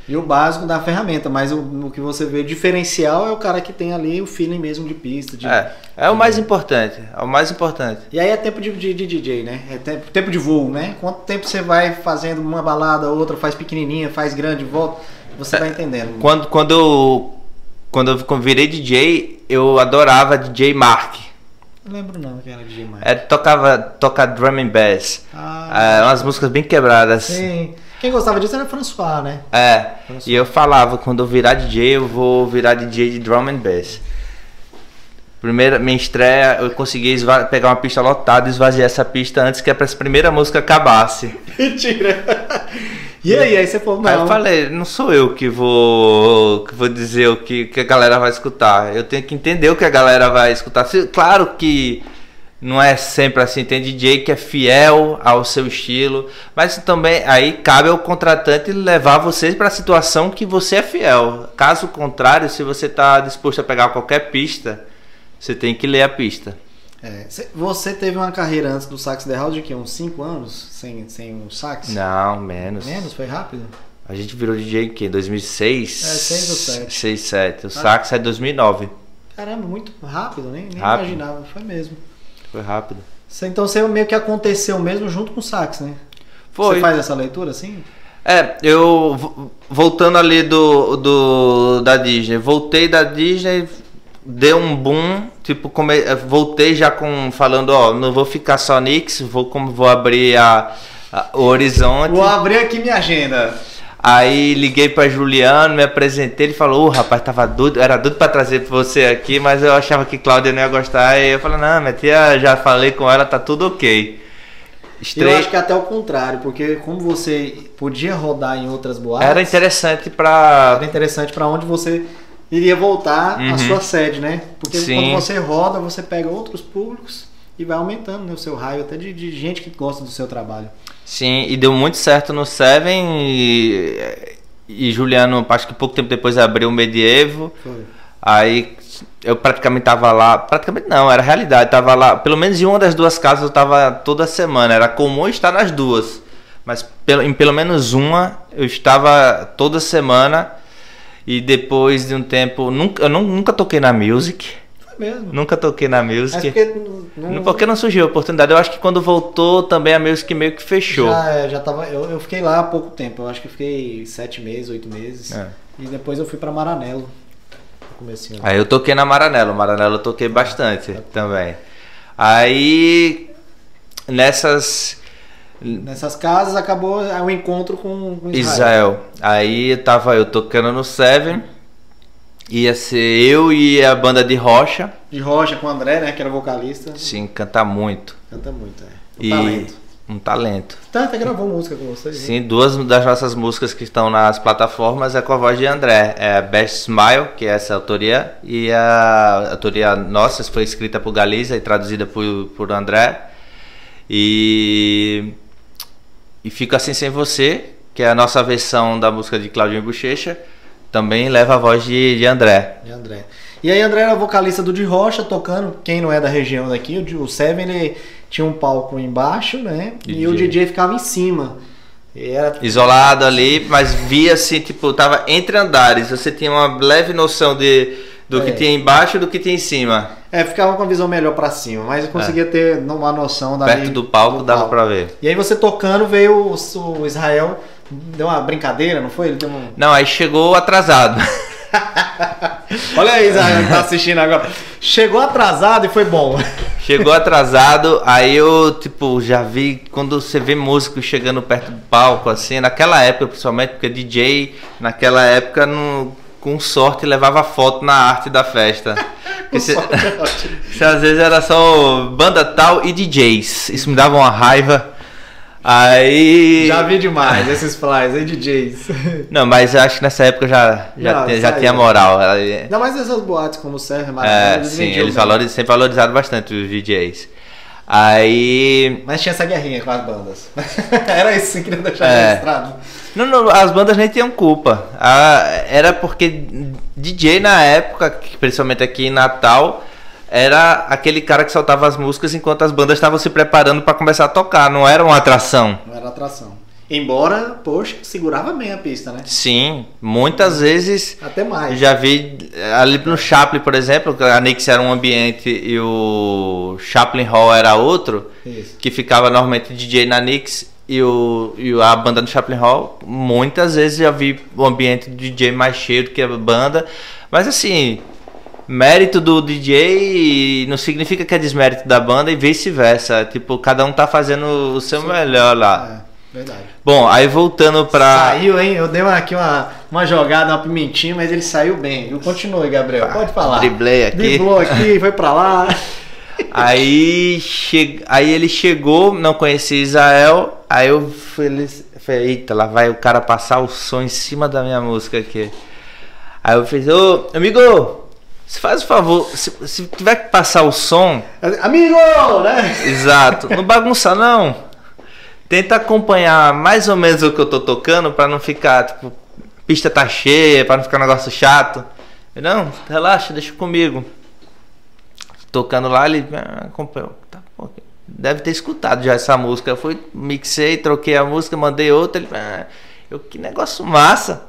E 0.09 0.17
o 0.17 0.21
básico 0.23 0.67
da 0.67 0.81
ferramenta, 0.81 1.31
mas 1.31 1.53
o, 1.53 1.59
o 1.61 1.91
que 1.91 2.01
você 2.01 2.27
vê 2.27 2.43
diferencial 2.43 3.27
é 3.29 3.31
o 3.31 3.37
cara 3.37 3.61
que 3.61 3.73
tem 3.73 3.93
ali 3.95 4.21
o 4.21 4.27
feeling 4.27 4.59
mesmo 4.59 4.87
de 4.87 4.95
pista. 4.95 5.37
De... 5.37 5.47
É, 5.47 5.73
é 5.97 6.11
o 6.11 6.17
mais 6.17 6.37
importante, 6.39 7.01
é 7.17 7.23
o 7.23 7.27
mais 7.29 7.51
importante. 7.53 8.01
E 8.13 8.19
aí 8.19 8.29
é 8.29 8.37
tempo 8.37 8.61
de, 8.61 8.73
de- 8.73 8.93
de 8.93 9.07
DJ, 9.07 9.45
né? 9.45 9.61
É 9.71 9.77
tempo, 9.79 10.11
tempo 10.11 10.31
de 10.31 10.39
voo, 10.39 10.69
né? 10.69 10.97
Quanto 11.01 11.21
tempo 11.21 11.47
você 11.47 11.63
vai 11.63 11.95
fazendo 11.95 12.41
uma 12.43 12.61
balada, 12.61 13.09
outra 13.11 13.37
faz 13.37 13.55
pequenininha, 13.55 14.11
faz 14.11 14.35
grande, 14.35 14.65
volta, 14.65 15.01
você 15.39 15.57
vai 15.57 15.69
entendendo. 15.69 16.19
Quando, 16.21 16.49
quando 16.49 16.73
eu 16.73 17.32
quando 17.93 18.11
eu 18.11 18.39
virei 18.41 18.67
DJ, 18.67 19.45
eu 19.49 19.79
adorava 19.79 20.37
DJ 20.39 20.73
Mark. 20.73 21.15
Não 21.85 21.93
lembro 21.95 22.19
não 22.19 22.39
que 22.39 22.49
era 22.49 22.63
DJ 22.65 22.87
mais. 22.87 23.03
É, 23.05 23.15
tocava 23.15 23.77
toca 23.77 24.25
drum 24.27 24.59
and 24.59 24.69
bass. 24.69 25.25
Ah, 25.35 25.99
É, 26.01 26.03
umas 26.03 26.23
músicas 26.23 26.49
bem 26.49 26.63
quebradas. 26.63 27.25
sim. 27.25 27.75
Quem 28.01 28.11
gostava 28.11 28.41
disso 28.41 28.57
era 28.57 28.65
François, 28.65 29.23
né? 29.23 29.43
É, 29.53 29.91
e 30.27 30.35
eu 30.35 30.45
falava, 30.45 30.99
quando 30.99 31.23
eu 31.23 31.27
virar 31.27 31.55
DJ, 31.55 31.99
eu 31.99 32.09
vou 32.09 32.49
virar 32.49 32.75
DJ 32.75 33.11
de 33.11 33.19
drum 33.21 33.49
and 33.49 33.59
bass. 33.59 34.01
Primeira, 35.41 35.79
minha 35.79 35.97
estreia, 35.97 36.59
eu 36.61 36.71
consegui 36.71 37.17
pegar 37.49 37.69
uma 37.69 37.77
pista 37.77 38.01
lotada 38.01 38.49
e 38.49 38.51
esvaziar 38.51 38.87
essa 38.87 39.05
pista 39.05 39.43
antes 39.43 39.61
que 39.61 39.71
a 39.71 39.75
primeira 39.75 40.33
música 40.33 40.59
acabasse. 40.59 41.33
Mentira. 41.57 42.25
E 43.25 43.37
aí, 43.37 43.57
aí 43.57 43.67
você 43.67 43.79
falou, 43.79 44.03
não. 44.03 44.11
Aí 44.11 44.19
eu 44.19 44.27
falei, 44.27 44.69
não 44.69 44.85
sou 44.85 45.13
eu 45.13 45.35
que 45.35 45.49
vou, 45.49 46.65
que 46.65 46.75
vou 46.75 46.89
dizer 46.89 47.29
o 47.29 47.37
que, 47.37 47.67
que 47.67 47.81
a 47.81 47.85
galera 47.85 48.19
vai 48.19 48.31
escutar. 48.31 48.97
Eu 48.97 49.05
tenho 49.05 49.23
que 49.23 49.35
entender 49.35 49.71
o 49.71 49.77
que 49.77 49.85
a 49.85 49.91
galera 49.91 50.29
vai 50.29 50.51
escutar. 50.51 50.85
Claro 51.13 51.55
que 51.57 52.03
não 52.61 52.83
é 52.83 52.97
sempre 52.97 53.43
assim. 53.43 53.65
Tem 53.65 53.81
DJ 53.81 54.21
que 54.21 54.33
é 54.33 54.37
fiel 54.37 55.21
ao 55.23 55.45
seu 55.45 55.69
estilo, 55.69 56.29
mas 56.55 56.77
também 56.79 57.23
aí 57.25 57.53
cabe 57.55 57.89
ao 57.89 57.99
contratante 57.99 58.73
levar 58.73 59.19
vocês 59.19 59.55
para 59.55 59.69
a 59.69 59.71
situação 59.71 60.29
que 60.31 60.45
você 60.45 60.77
é 60.77 60.83
fiel. 60.83 61.49
Caso 61.57 61.89
contrário, 61.89 62.51
se 62.51 62.65
você 62.65 62.87
está 62.87 63.21
disposto 63.21 63.61
a 63.61 63.65
pegar 63.65 63.91
qualquer 63.91 64.31
pista, 64.31 64.85
você 65.39 65.55
tem 65.55 65.75
que 65.75 65.87
ler 65.87 66.03
a 66.03 66.09
pista. 66.09 66.57
É, 67.03 67.27
você 67.53 67.93
teve 67.93 68.17
uma 68.17 68.31
carreira 68.31 68.71
antes 68.71 68.87
do 68.87 68.97
Sax 68.97 69.25
The 69.25 69.35
House 69.35 69.55
de 69.55 69.63
que? 69.63 69.75
Uns 69.75 69.91
5 69.91 70.23
anos 70.23 70.69
sem, 70.71 71.09
sem 71.09 71.45
o 71.45 71.51
sax? 71.51 71.89
Não, 71.89 72.39
menos. 72.39 72.87
Menos? 72.87 73.13
Foi 73.13 73.27
rápido? 73.27 73.65
A 74.09 74.15
gente 74.15 74.37
virou 74.37 74.55
DJ 74.55 74.85
em 74.85 74.89
que? 74.91 75.09
2006? 75.09 76.05
É, 76.05 76.07
6 76.07 76.51
ou 76.51 76.57
7. 76.57 76.95
6, 76.95 77.21
7. 77.21 77.65
O 77.65 77.67
ah. 77.67 77.71
sax 77.71 78.13
é 78.13 78.19
2009. 78.19 78.89
Caramba, 79.35 79.67
muito 79.67 79.93
rápido, 80.05 80.49
nem, 80.51 80.67
nem 80.67 80.79
rápido. 80.79 81.09
imaginava. 81.09 81.45
Foi 81.53 81.63
mesmo. 81.63 81.97
Foi 82.53 82.61
rápido. 82.61 83.01
Então 83.43 83.67
você 83.67 83.83
meio 83.89 84.07
que 84.07 84.15
aconteceu 84.15 84.79
mesmo 84.79 85.09
junto 85.09 85.33
com 85.33 85.41
o 85.41 85.43
sax, 85.43 85.81
né? 85.81 85.95
Foi. 86.53 86.77
Você 86.77 86.81
faz 86.81 86.99
essa 86.99 87.15
leitura 87.15 87.51
assim? 87.51 87.83
É, 88.25 88.59
eu 88.63 89.51
voltando 89.69 90.19
ali 90.19 90.43
do, 90.45 90.97
do 90.97 91.81
da 91.81 91.97
Disney, 91.97 92.37
voltei 92.37 92.87
da 92.87 93.03
Disney, 93.03 93.69
deu 94.25 94.57
um 94.57 94.77
boom, 94.77 95.29
tipo, 95.43 95.69
come, 95.69 96.01
voltei 96.27 96.75
já 96.75 96.91
com 96.91 97.31
falando, 97.33 97.71
ó, 97.71 97.93
não 97.93 98.13
vou 98.13 98.25
ficar 98.25 98.59
só 98.59 98.81
Nix, 98.81 99.21
vou 99.21 99.47
como 99.47 99.71
vou 99.73 99.89
abrir 99.89 100.37
a, 100.37 100.73
a, 101.13 101.27
o 101.35 101.43
horizonte. 101.43 102.13
Vou 102.13 102.23
abrir 102.23 102.59
aqui 102.59 102.79
minha 102.79 102.97
agenda. 102.97 103.55
Aí 104.05 104.55
liguei 104.55 104.89
para 104.89 105.09
Juliano, 105.09 105.75
me 105.75 105.83
apresentei, 105.83 106.47
ele 106.47 106.55
falou: 106.55 106.85
"Ô, 106.85 106.87
oh, 106.87 106.89
rapaz, 106.89 107.23
tava 107.23 107.47
doido, 107.47 107.81
era 107.81 107.97
doido 107.97 108.17
para 108.17 108.29
trazer 108.29 108.61
você 108.61 109.05
aqui, 109.07 109.39
mas 109.39 109.63
eu 109.63 109.73
achava 109.73 110.05
que 110.05 110.19
Cláudia 110.19 110.53
não 110.53 110.61
ia 110.61 110.69
gostar". 110.69 111.21
E 111.21 111.31
eu 111.31 111.39
falei: 111.39 111.59
"Não, 111.59 111.81
minha 111.81 111.93
tia, 111.93 112.37
já 112.39 112.57
falei 112.57 112.91
com 112.91 113.09
ela, 113.09 113.25
tá 113.25 113.39
tudo 113.39 113.67
OK". 113.67 114.21
Estre... 115.01 115.25
Eu 115.25 115.37
acho 115.37 115.51
que 115.51 115.57
é 115.57 115.59
até 115.59 115.75
o 115.75 115.83
contrário, 115.83 116.39
porque 116.41 116.77
como 116.77 117.01
você 117.01 117.57
podia 117.77 118.15
rodar 118.15 118.57
em 118.57 118.69
outras 118.69 118.99
boates, 118.99 119.29
era 119.29 119.43
interessante 119.43 120.11
para 120.11 120.75
Era 120.77 120.85
interessante 120.85 121.33
para 121.33 121.47
onde 121.47 121.67
você 121.67 122.05
iria 122.53 122.77
voltar 122.77 123.41
uhum. 123.41 123.55
à 123.55 123.59
sua 123.59 123.81
sede, 123.81 124.21
né? 124.21 124.43
Porque 124.61 124.77
Sim. 124.77 124.95
quando 124.95 125.13
você 125.13 125.39
roda, 125.39 125.81
você 125.81 126.03
pega 126.03 126.29
outros 126.29 126.61
públicos 126.61 127.25
e 127.59 127.65
vai 127.65 127.79
aumentando 127.79 128.25
né, 128.25 128.33
o 128.33 128.39
seu 128.39 128.55
raio 128.55 128.83
até 128.83 128.97
de, 128.97 129.13
de 129.13 129.33
gente 129.33 129.63
que 129.63 129.71
gosta 129.71 130.05
do 130.05 130.11
seu 130.11 130.27
trabalho. 130.27 130.69
Sim, 131.05 131.47
e 131.49 131.57
deu 131.57 131.73
muito 131.73 131.97
certo 131.97 132.33
no 132.33 132.45
Seven 132.45 133.27
e, 133.27 134.37
e 134.69 134.93
Juliano, 134.93 135.45
acho 135.49 135.67
que 135.67 135.75
pouco 135.75 135.95
tempo 135.95 136.11
depois 136.11 136.37
abriu 136.37 136.69
o 136.69 136.73
Medievo. 136.73 137.51
Foi. 137.63 137.85
Aí 138.21 138.77
eu 139.25 139.35
praticamente 139.35 139.85
tava 139.85 140.13
lá, 140.13 140.37
praticamente 140.37 140.89
não, 140.89 141.11
era 141.11 141.23
realidade, 141.23 141.71
tava 141.71 141.95
lá, 141.95 142.17
pelo 142.17 142.37
menos 142.37 142.61
em 142.61 142.67
uma 142.67 142.79
das 142.79 142.95
duas 142.95 143.19
casas 143.19 143.45
eu 143.45 143.51
tava 143.51 143.91
toda 143.91 144.27
semana, 144.27 144.75
era 144.75 144.89
comum 144.89 145.27
estar 145.27 145.51
nas 145.51 145.71
duas, 145.71 146.23
mas 146.65 146.83
pelo, 147.05 147.23
em 147.23 147.33
pelo 147.33 147.53
menos 147.53 147.95
uma 147.95 148.39
eu 148.53 148.65
estava 148.65 149.45
toda 149.57 149.81
semana 149.81 150.53
e 151.27 151.41
depois 151.41 152.09
de 152.09 152.15
um 152.15 152.23
tempo, 152.23 152.71
nunca, 152.71 153.03
eu 153.03 153.09
nunca 153.09 153.53
toquei 153.53 153.81
na 153.81 153.93
music, 153.93 154.55
mesmo. 155.03 155.33
Nunca 155.33 155.57
toquei 155.57 155.89
na 155.89 156.03
Music. 156.03 156.41
Porque 156.41 156.75
não, 157.17 157.43
porque 157.43 157.67
não 157.67 157.77
surgiu 157.77 158.05
a 158.05 158.07
oportunidade. 158.07 158.53
Eu 158.53 158.59
acho 158.59 158.71
que 158.71 158.79
quando 158.79 159.01
voltou 159.01 159.63
também 159.65 159.95
a 159.95 159.99
Music 159.99 160.33
meio 160.35 160.53
que 160.53 160.63
fechou. 160.63 161.11
Já, 161.11 161.31
é, 161.31 161.49
já 161.49 161.61
tava. 161.61 161.87
Eu, 161.87 162.11
eu 162.11 162.21
fiquei 162.21 162.41
lá 162.41 162.61
há 162.61 162.63
pouco 162.63 162.91
tempo. 162.91 163.23
Eu 163.23 163.29
acho 163.29 163.41
que 163.41 163.49
fiquei 163.49 164.07
sete 164.07 164.41
meses, 164.41 164.71
oito 164.71 164.89
meses. 164.89 165.33
É. 165.33 165.49
E 165.79 165.87
depois 165.87 166.19
eu 166.19 166.27
fui 166.27 166.39
para 166.39 166.51
Maranello. 166.51 167.09
Comecinho. 167.99 168.41
Aí 168.43 168.57
eu 168.57 168.67
toquei 168.67 168.95
na 168.95 169.05
Maranello. 169.05 169.55
Maranello 169.55 169.97
eu 169.97 170.03
toquei 170.03 170.29
bastante 170.29 170.93
também. 171.13 171.57
Aí 172.17 173.31
nessas 174.07 175.01
nessas 175.65 176.17
casas 176.17 176.57
acabou 176.57 177.01
o 177.01 177.31
encontro 177.31 177.77
com, 177.77 178.17
com 178.17 178.31
Israel. 178.31 178.39
Israel. 178.41 179.01
Aí 179.21 179.77
tava 179.77 180.15
eu 180.17 180.27
tocando 180.27 180.73
no 180.73 180.85
Seven 180.85 181.43
Ia 182.53 182.75
ser 182.75 182.99
eu 182.99 183.51
e 183.51 183.83
a 183.83 183.95
banda 183.95 184.23
de 184.23 184.35
Rocha. 184.35 184.93
De 185.11 185.19
Rocha 185.19 185.57
com 185.57 185.67
o 185.67 185.71
André, 185.71 186.01
né? 186.01 186.13
Que 186.13 186.21
era 186.21 186.31
vocalista. 186.31 186.93
Sim, 186.99 187.27
canta 187.27 187.65
muito. 187.65 188.15
Canta 188.29 188.53
muito, 188.53 188.83
é. 188.83 188.87
Um 189.19 189.25
e 189.25 189.31
talento. 189.31 189.75
Um 190.07 190.19
talento. 190.19 190.79
Tá, 190.93 191.05
até 191.05 191.17
gravou 191.17 191.49
música 191.49 191.77
com 191.77 191.87
vocês. 191.87 192.15
Sim, 192.17 192.41
né? 192.41 192.47
duas 192.47 192.77
das 192.77 193.07
nossas 193.07 193.35
músicas 193.35 193.73
que 193.73 193.85
estão 193.85 194.11
nas 194.11 194.39
plataformas 194.39 195.15
é 195.15 195.23
com 195.23 195.33
a 195.33 195.39
voz 195.39 195.57
de 195.57 195.67
André. 195.67 196.15
É 196.19 196.43
Best 196.43 196.83
Smile, 196.83 197.29
que 197.39 197.47
é 197.47 197.51
essa 197.51 197.75
autoria, 197.75 198.35
e 198.45 198.71
a 198.71 199.53
autoria 199.53 199.97
nossa 199.97 200.45
foi 200.45 200.65
escrita 200.65 201.01
por 201.01 201.13
Galiza 201.13 201.57
e 201.57 201.61
traduzida 201.61 202.05
por, 202.05 202.49
por 202.57 202.71
André. 202.71 203.31
E. 204.11 205.33
E 206.45 206.51
Fico 206.51 206.75
Assim 206.77 206.95
Sem 206.95 207.11
Você, 207.11 207.65
que 207.95 208.03
é 208.03 208.09
a 208.09 208.15
nossa 208.15 208.43
versão 208.43 208.99
da 208.99 209.11
música 209.11 209.39
de 209.39 209.49
Claudinho 209.49 209.83
Bochecha 209.83 210.39
também 210.93 211.31
leva 211.31 211.55
a 211.55 211.57
voz 211.57 211.85
de, 211.85 212.19
de 212.19 212.27
André. 212.27 212.77
De 212.85 212.93
André. 212.93 213.25
E 213.63 213.71
aí 213.71 213.81
André 213.81 214.03
era 214.03 214.15
vocalista 214.15 214.63
do 214.63 214.73
De 214.73 214.85
Rocha, 214.85 215.23
tocando, 215.23 215.79
quem 215.83 216.03
não 216.03 216.13
é 216.13 216.21
da 216.21 216.29
região 216.29 216.69
daqui, 216.69 216.99
o 216.99 217.27
Seven 217.27 217.71
ele 217.71 217.97
tinha 218.29 218.45
um 218.45 218.53
palco 218.53 218.99
embaixo, 218.99 219.57
né? 219.57 219.95
DJ. 220.05 220.23
E 220.23 220.27
o 220.27 220.37
DJ 220.37 220.67
ficava 220.67 220.93
em 220.93 220.99
cima. 220.99 221.57
Era... 222.15 222.59
Isolado 222.61 223.25
ali, 223.25 223.65
mas 223.71 223.95
via-se, 223.95 224.61
tipo, 224.61 224.93
tava 224.93 225.25
entre 225.27 225.57
andares. 225.57 226.11
Você 226.11 226.31
tinha 226.31 226.51
uma 226.51 226.77
leve 226.77 227.15
noção 227.15 227.57
de, 227.57 227.97
do 228.29 228.43
é. 228.43 228.45
que 228.45 228.53
tinha 228.53 228.71
embaixo 228.71 229.17
e 229.17 229.21
do 229.21 229.29
que 229.29 229.39
tinha 229.39 229.55
em 229.55 229.59
cima. 229.59 230.11
É, 230.33 230.45
ficava 230.45 230.75
com 230.77 230.83
a 230.83 230.87
visão 230.87 231.07
melhor 231.07 231.35
para 231.35 231.51
cima, 231.51 231.85
mas 231.85 232.07
eu 232.07 232.11
conseguia 232.11 232.45
é. 232.45 232.47
ter 232.47 232.79
uma 232.79 233.13
noção 233.13 233.59
da 233.59 233.67
Perto 233.67 233.91
do 233.91 234.05
palco 234.05 234.39
do 234.39 234.45
dava 234.45 234.67
para 234.67 234.87
ver. 234.87 235.15
E 235.21 235.29
aí 235.29 235.35
você 235.35 235.55
tocando, 235.55 236.07
veio 236.07 236.35
o, 236.35 237.01
o 237.01 237.07
Israel 237.07 237.61
Deu 237.93 238.27
uma 238.27 238.41
brincadeira, 238.41 239.01
não 239.01 239.11
foi? 239.11 239.29
Ele 239.29 239.37
deu 239.37 239.49
uma... 239.49 239.69
Não, 239.77 239.93
aí 239.93 240.07
chegou 240.07 240.55
atrasado. 240.55 241.21
Olha 242.97 243.13
aí, 243.13 243.29
Israel, 243.29 243.65
que 243.65 243.69
tá 243.69 243.81
assistindo 243.81 244.19
agora. 244.19 244.49
Chegou 244.81 245.21
atrasado 245.21 245.85
e 245.85 245.89
foi 245.89 246.05
bom. 246.05 246.39
Chegou 246.81 247.13
atrasado, 247.13 248.03
aí 248.05 248.35
eu, 248.35 248.77
tipo, 248.81 249.21
já 249.21 249.41
vi 249.43 249.85
quando 249.93 250.21
você 250.21 250.41
vê 250.41 250.55
músico 250.55 251.01
chegando 251.01 251.41
perto 251.41 251.71
do 251.71 251.81
palco, 251.83 252.29
assim, 252.29 252.59
naquela 252.59 253.01
época, 253.03 253.29
principalmente, 253.29 253.71
porque 253.71 253.89
DJ, 253.89 254.57
naquela 254.81 255.23
época, 255.23 255.65
no, 255.65 256.13
com 256.43 256.59
sorte, 256.59 257.07
levava 257.07 257.45
foto 257.45 257.85
na 257.85 257.95
arte 257.95 258.29
da 258.29 258.43
festa. 258.43 258.97
se, 259.59 259.77
se 260.77 260.85
às 260.85 261.01
vezes 261.01 261.19
era 261.19 261.41
só 261.41 262.07
banda 262.07 262.45
tal 262.45 262.85
e 262.85 262.93
DJs. 262.93 263.69
Isso 263.71 263.89
me 263.89 263.95
dava 263.95 264.17
uma 264.17 264.29
raiva. 264.29 264.91
Aí. 265.65 266.67
Já 266.67 266.83
vi 266.83 266.99
demais 266.99 267.49
esses 267.49 267.77
flyers 267.77 268.17
aí, 268.17 268.25
DJs. 268.25 268.89
Não, 269.31 269.47
mas 269.47 269.77
acho 269.77 269.99
que 269.99 270.03
nessa 270.03 270.25
época 270.25 270.49
já, 270.49 270.89
já, 270.99 271.27
Não, 271.27 271.41
já 271.41 271.53
tinha 271.53 271.73
moral. 271.73 272.19
Ainda 272.19 272.79
mais 272.81 272.97
essas 272.97 273.23
boates 273.23 273.61
como 273.61 273.77
o 273.77 273.79
Serra, 273.79 274.13
É, 274.27 274.57
eles 274.57 274.69
sim, 274.69 274.91
eles 274.91 275.15
valorizam, 275.15 275.55
sempre 275.55 275.69
valorizaram 275.69 276.13
bastante 276.13 276.53
os 276.53 276.69
DJs. 276.69 277.29
Aí. 277.95 279.03
Mas 279.05 279.21
tinha 279.21 279.35
essa 279.35 279.45
guerrinha 279.45 279.83
com 279.83 279.91
as 279.91 280.03
bandas. 280.03 280.49
era 281.07 281.37
isso 281.37 281.59
que 281.59 281.65
queria 281.65 281.81
deixar 281.81 282.07
é. 282.07 282.29
registrado. 282.29 282.73
Não, 283.15 283.27
não, 283.27 283.51
as 283.51 283.71
bandas 283.71 283.99
nem 283.99 284.09
tinham 284.09 284.31
culpa. 284.31 284.87
era 285.69 285.93
porque 285.93 286.47
DJ 286.97 287.41
na 287.41 287.63
época, 287.63 288.19
principalmente 288.41 288.83
aqui 288.83 289.09
em 289.09 289.11
Natal 289.11 289.85
era 290.31 290.87
aquele 290.89 291.21
cara 291.21 291.45
que 291.45 291.53
soltava 291.53 291.87
as 291.87 291.99
músicas 291.99 292.35
enquanto 292.35 292.63
as 292.63 292.73
bandas 292.73 292.97
estavam 292.97 293.19
se 293.19 293.29
preparando 293.29 293.83
para 293.83 293.93
começar 293.93 294.25
a 294.25 294.29
tocar, 294.29 294.71
não 294.71 294.89
era 294.89 295.05
uma 295.05 295.19
atração. 295.19 295.79
Não 295.87 295.95
era 295.95 296.09
atração. 296.09 296.53
Embora, 296.95 297.59
poxa, 297.65 297.97
segurava 298.03 298.53
bem 298.53 298.71
a 298.71 298.77
pista, 298.77 299.13
né? 299.13 299.23
Sim, 299.25 299.87
muitas 299.99 300.61
vezes. 300.61 301.17
Até 301.23 301.43
mais. 301.43 301.79
Já 301.79 301.95
vi 301.95 302.37
ali 302.79 302.99
no 302.99 303.17
Chaplin, 303.17 303.61
por 303.61 303.75
exemplo, 303.75 304.15
a 304.21 304.39
Nix 304.43 304.69
era 304.69 304.83
um 304.83 304.93
ambiente 304.93 305.49
e 305.49 305.81
o 305.81 306.77
Chaplin 306.79 307.25
Hall 307.25 307.55
era 307.55 307.77
outro, 307.77 308.31
Isso. 308.45 308.77
que 308.79 308.91
ficava 308.91 309.31
normalmente 309.31 309.73
DJ 309.73 310.05
na 310.05 310.21
Nix 310.21 310.71
e, 310.87 311.03
o, 311.03 311.55
e 311.57 311.73
a 311.81 311.97
banda 311.97 312.21
do 312.21 312.29
Chaplin 312.29 312.57
Hall. 312.57 312.99
Muitas 313.07 313.75
vezes 313.75 313.97
já 313.97 314.11
vi 314.11 314.39
o 314.55 314.67
ambiente 314.67 315.09
do 315.09 315.17
DJ 315.17 315.51
mais 315.51 315.77
cheio 315.77 316.05
do 316.05 316.11
que 316.11 316.21
a 316.21 316.29
banda, 316.29 316.85
mas 317.31 317.49
assim, 317.49 318.01
mérito 318.69 319.19
do 319.19 319.41
DJ 319.41 320.67
não 320.69 320.77
significa 320.77 321.25
que 321.25 321.35
é 321.35 321.39
desmérito 321.39 321.89
da 321.89 321.99
banda 321.99 322.31
e 322.31 322.37
vice-versa. 322.37 323.25
Tipo, 323.25 323.59
cada 323.59 323.85
um 323.85 323.93
tá 323.93 324.07
fazendo 324.07 324.75
o 324.75 324.81
seu 324.81 325.01
Sim. 325.01 325.09
melhor 325.09 325.57
lá. 325.57 326.02
É, 326.02 326.02
verdade. 326.33 326.65
Bom, 326.85 327.07
aí 327.09 327.29
voltando 327.29 327.85
pra. 327.87 328.31
Saiu, 328.31 328.61
hein? 328.61 328.73
Eu 328.73 328.89
dei 328.89 329.03
uma, 329.03 329.17
aqui 329.17 329.35
uma, 329.35 329.69
uma 329.91 330.07
jogada, 330.07 330.53
uma 330.53 330.63
pimentinha, 330.63 331.15
mas 331.15 331.31
ele 331.31 331.43
saiu 331.43 331.77
bem. 331.77 332.19
Continue, 332.19 332.71
Gabriel. 332.71 333.09
Pode 333.09 333.33
falar. 333.33 333.59
Driblei 333.59 334.07
aqui. 334.07 334.17
Driblou 334.17 334.59
aqui, 334.59 334.99
foi 335.01 335.13
pra 335.13 335.33
lá. 335.33 335.69
Aí, 336.51 337.41
che... 337.41 338.03
aí 338.07 338.31
ele 338.31 338.49
chegou, 338.49 339.15
não 339.15 339.35
conhecia 339.35 339.83
Israel. 339.83 340.65
Aí 340.69 340.89
eu 340.89 341.11
falei, 341.11 341.69
falei, 341.99 342.27
eita, 342.29 342.55
lá 342.55 342.67
vai 342.67 342.89
o 342.89 342.95
cara 342.95 343.21
passar 343.21 343.61
o 343.61 343.69
som 343.69 344.03
em 344.03 344.09
cima 344.09 344.49
da 344.49 344.63
minha 344.63 344.81
música 344.81 345.19
aqui. 345.19 345.51
Aí 346.43 346.57
eu 346.57 346.67
fiz, 346.67 346.89
ô 346.89 347.29
amigo, 347.35 348.09
Se 348.47 348.59
faz 348.59 348.83
o 348.83 348.87
favor, 348.87 349.29
se, 349.35 349.51
se 349.69 349.87
tiver 349.87 350.17
que 350.17 350.31
passar 350.31 350.63
o 350.63 350.73
som. 350.73 351.23
Amigo, 351.63 351.97
né? 352.43 352.75
Exato. 352.87 353.49
Não 353.55 353.63
bagunça, 353.63 354.15
não. 354.15 354.72
Tenta 355.53 355.77
acompanhar 355.77 356.55
mais 356.55 356.89
ou 356.89 356.97
menos 356.97 357.23
o 357.23 357.31
que 357.31 357.39
eu 357.39 357.45
tô 357.45 357.61
tocando 357.61 358.11
pra 358.11 358.27
não 358.27 358.41
ficar, 358.41 358.85
tipo, 358.85 359.13
pista 359.67 359.91
tá 359.91 360.09
cheia, 360.09 360.65
pra 360.65 360.79
não 360.79 360.85
ficar 360.85 360.97
um 360.97 361.01
negócio 361.01 361.31
chato. 361.31 361.85
Não, 362.35 362.73
relaxa, 362.89 363.35
deixa 363.35 363.53
comigo. 363.53 364.03
Tocando 365.51 365.91
lá, 365.91 366.09
ele 366.09 366.27
ah, 366.33 366.69
acompanhou. 366.69 367.13
Tá, 367.31 367.41
deve 368.09 368.41
ter 368.41 368.51
escutado 368.51 369.05
já 369.05 369.13
essa 369.13 369.37
música. 369.37 369.71
Eu 369.71 369.77
fui, 369.77 370.01
mixei, 370.15 370.79
troquei 370.79 371.19
a 371.19 371.23
música, 371.23 371.55
mandei 371.55 371.93
outra. 371.93 372.23
Ele, 372.23 372.29
ah, 372.33 372.65
eu, 373.11 373.19
que 373.19 373.37
negócio 373.37 373.85
massa. 373.85 374.47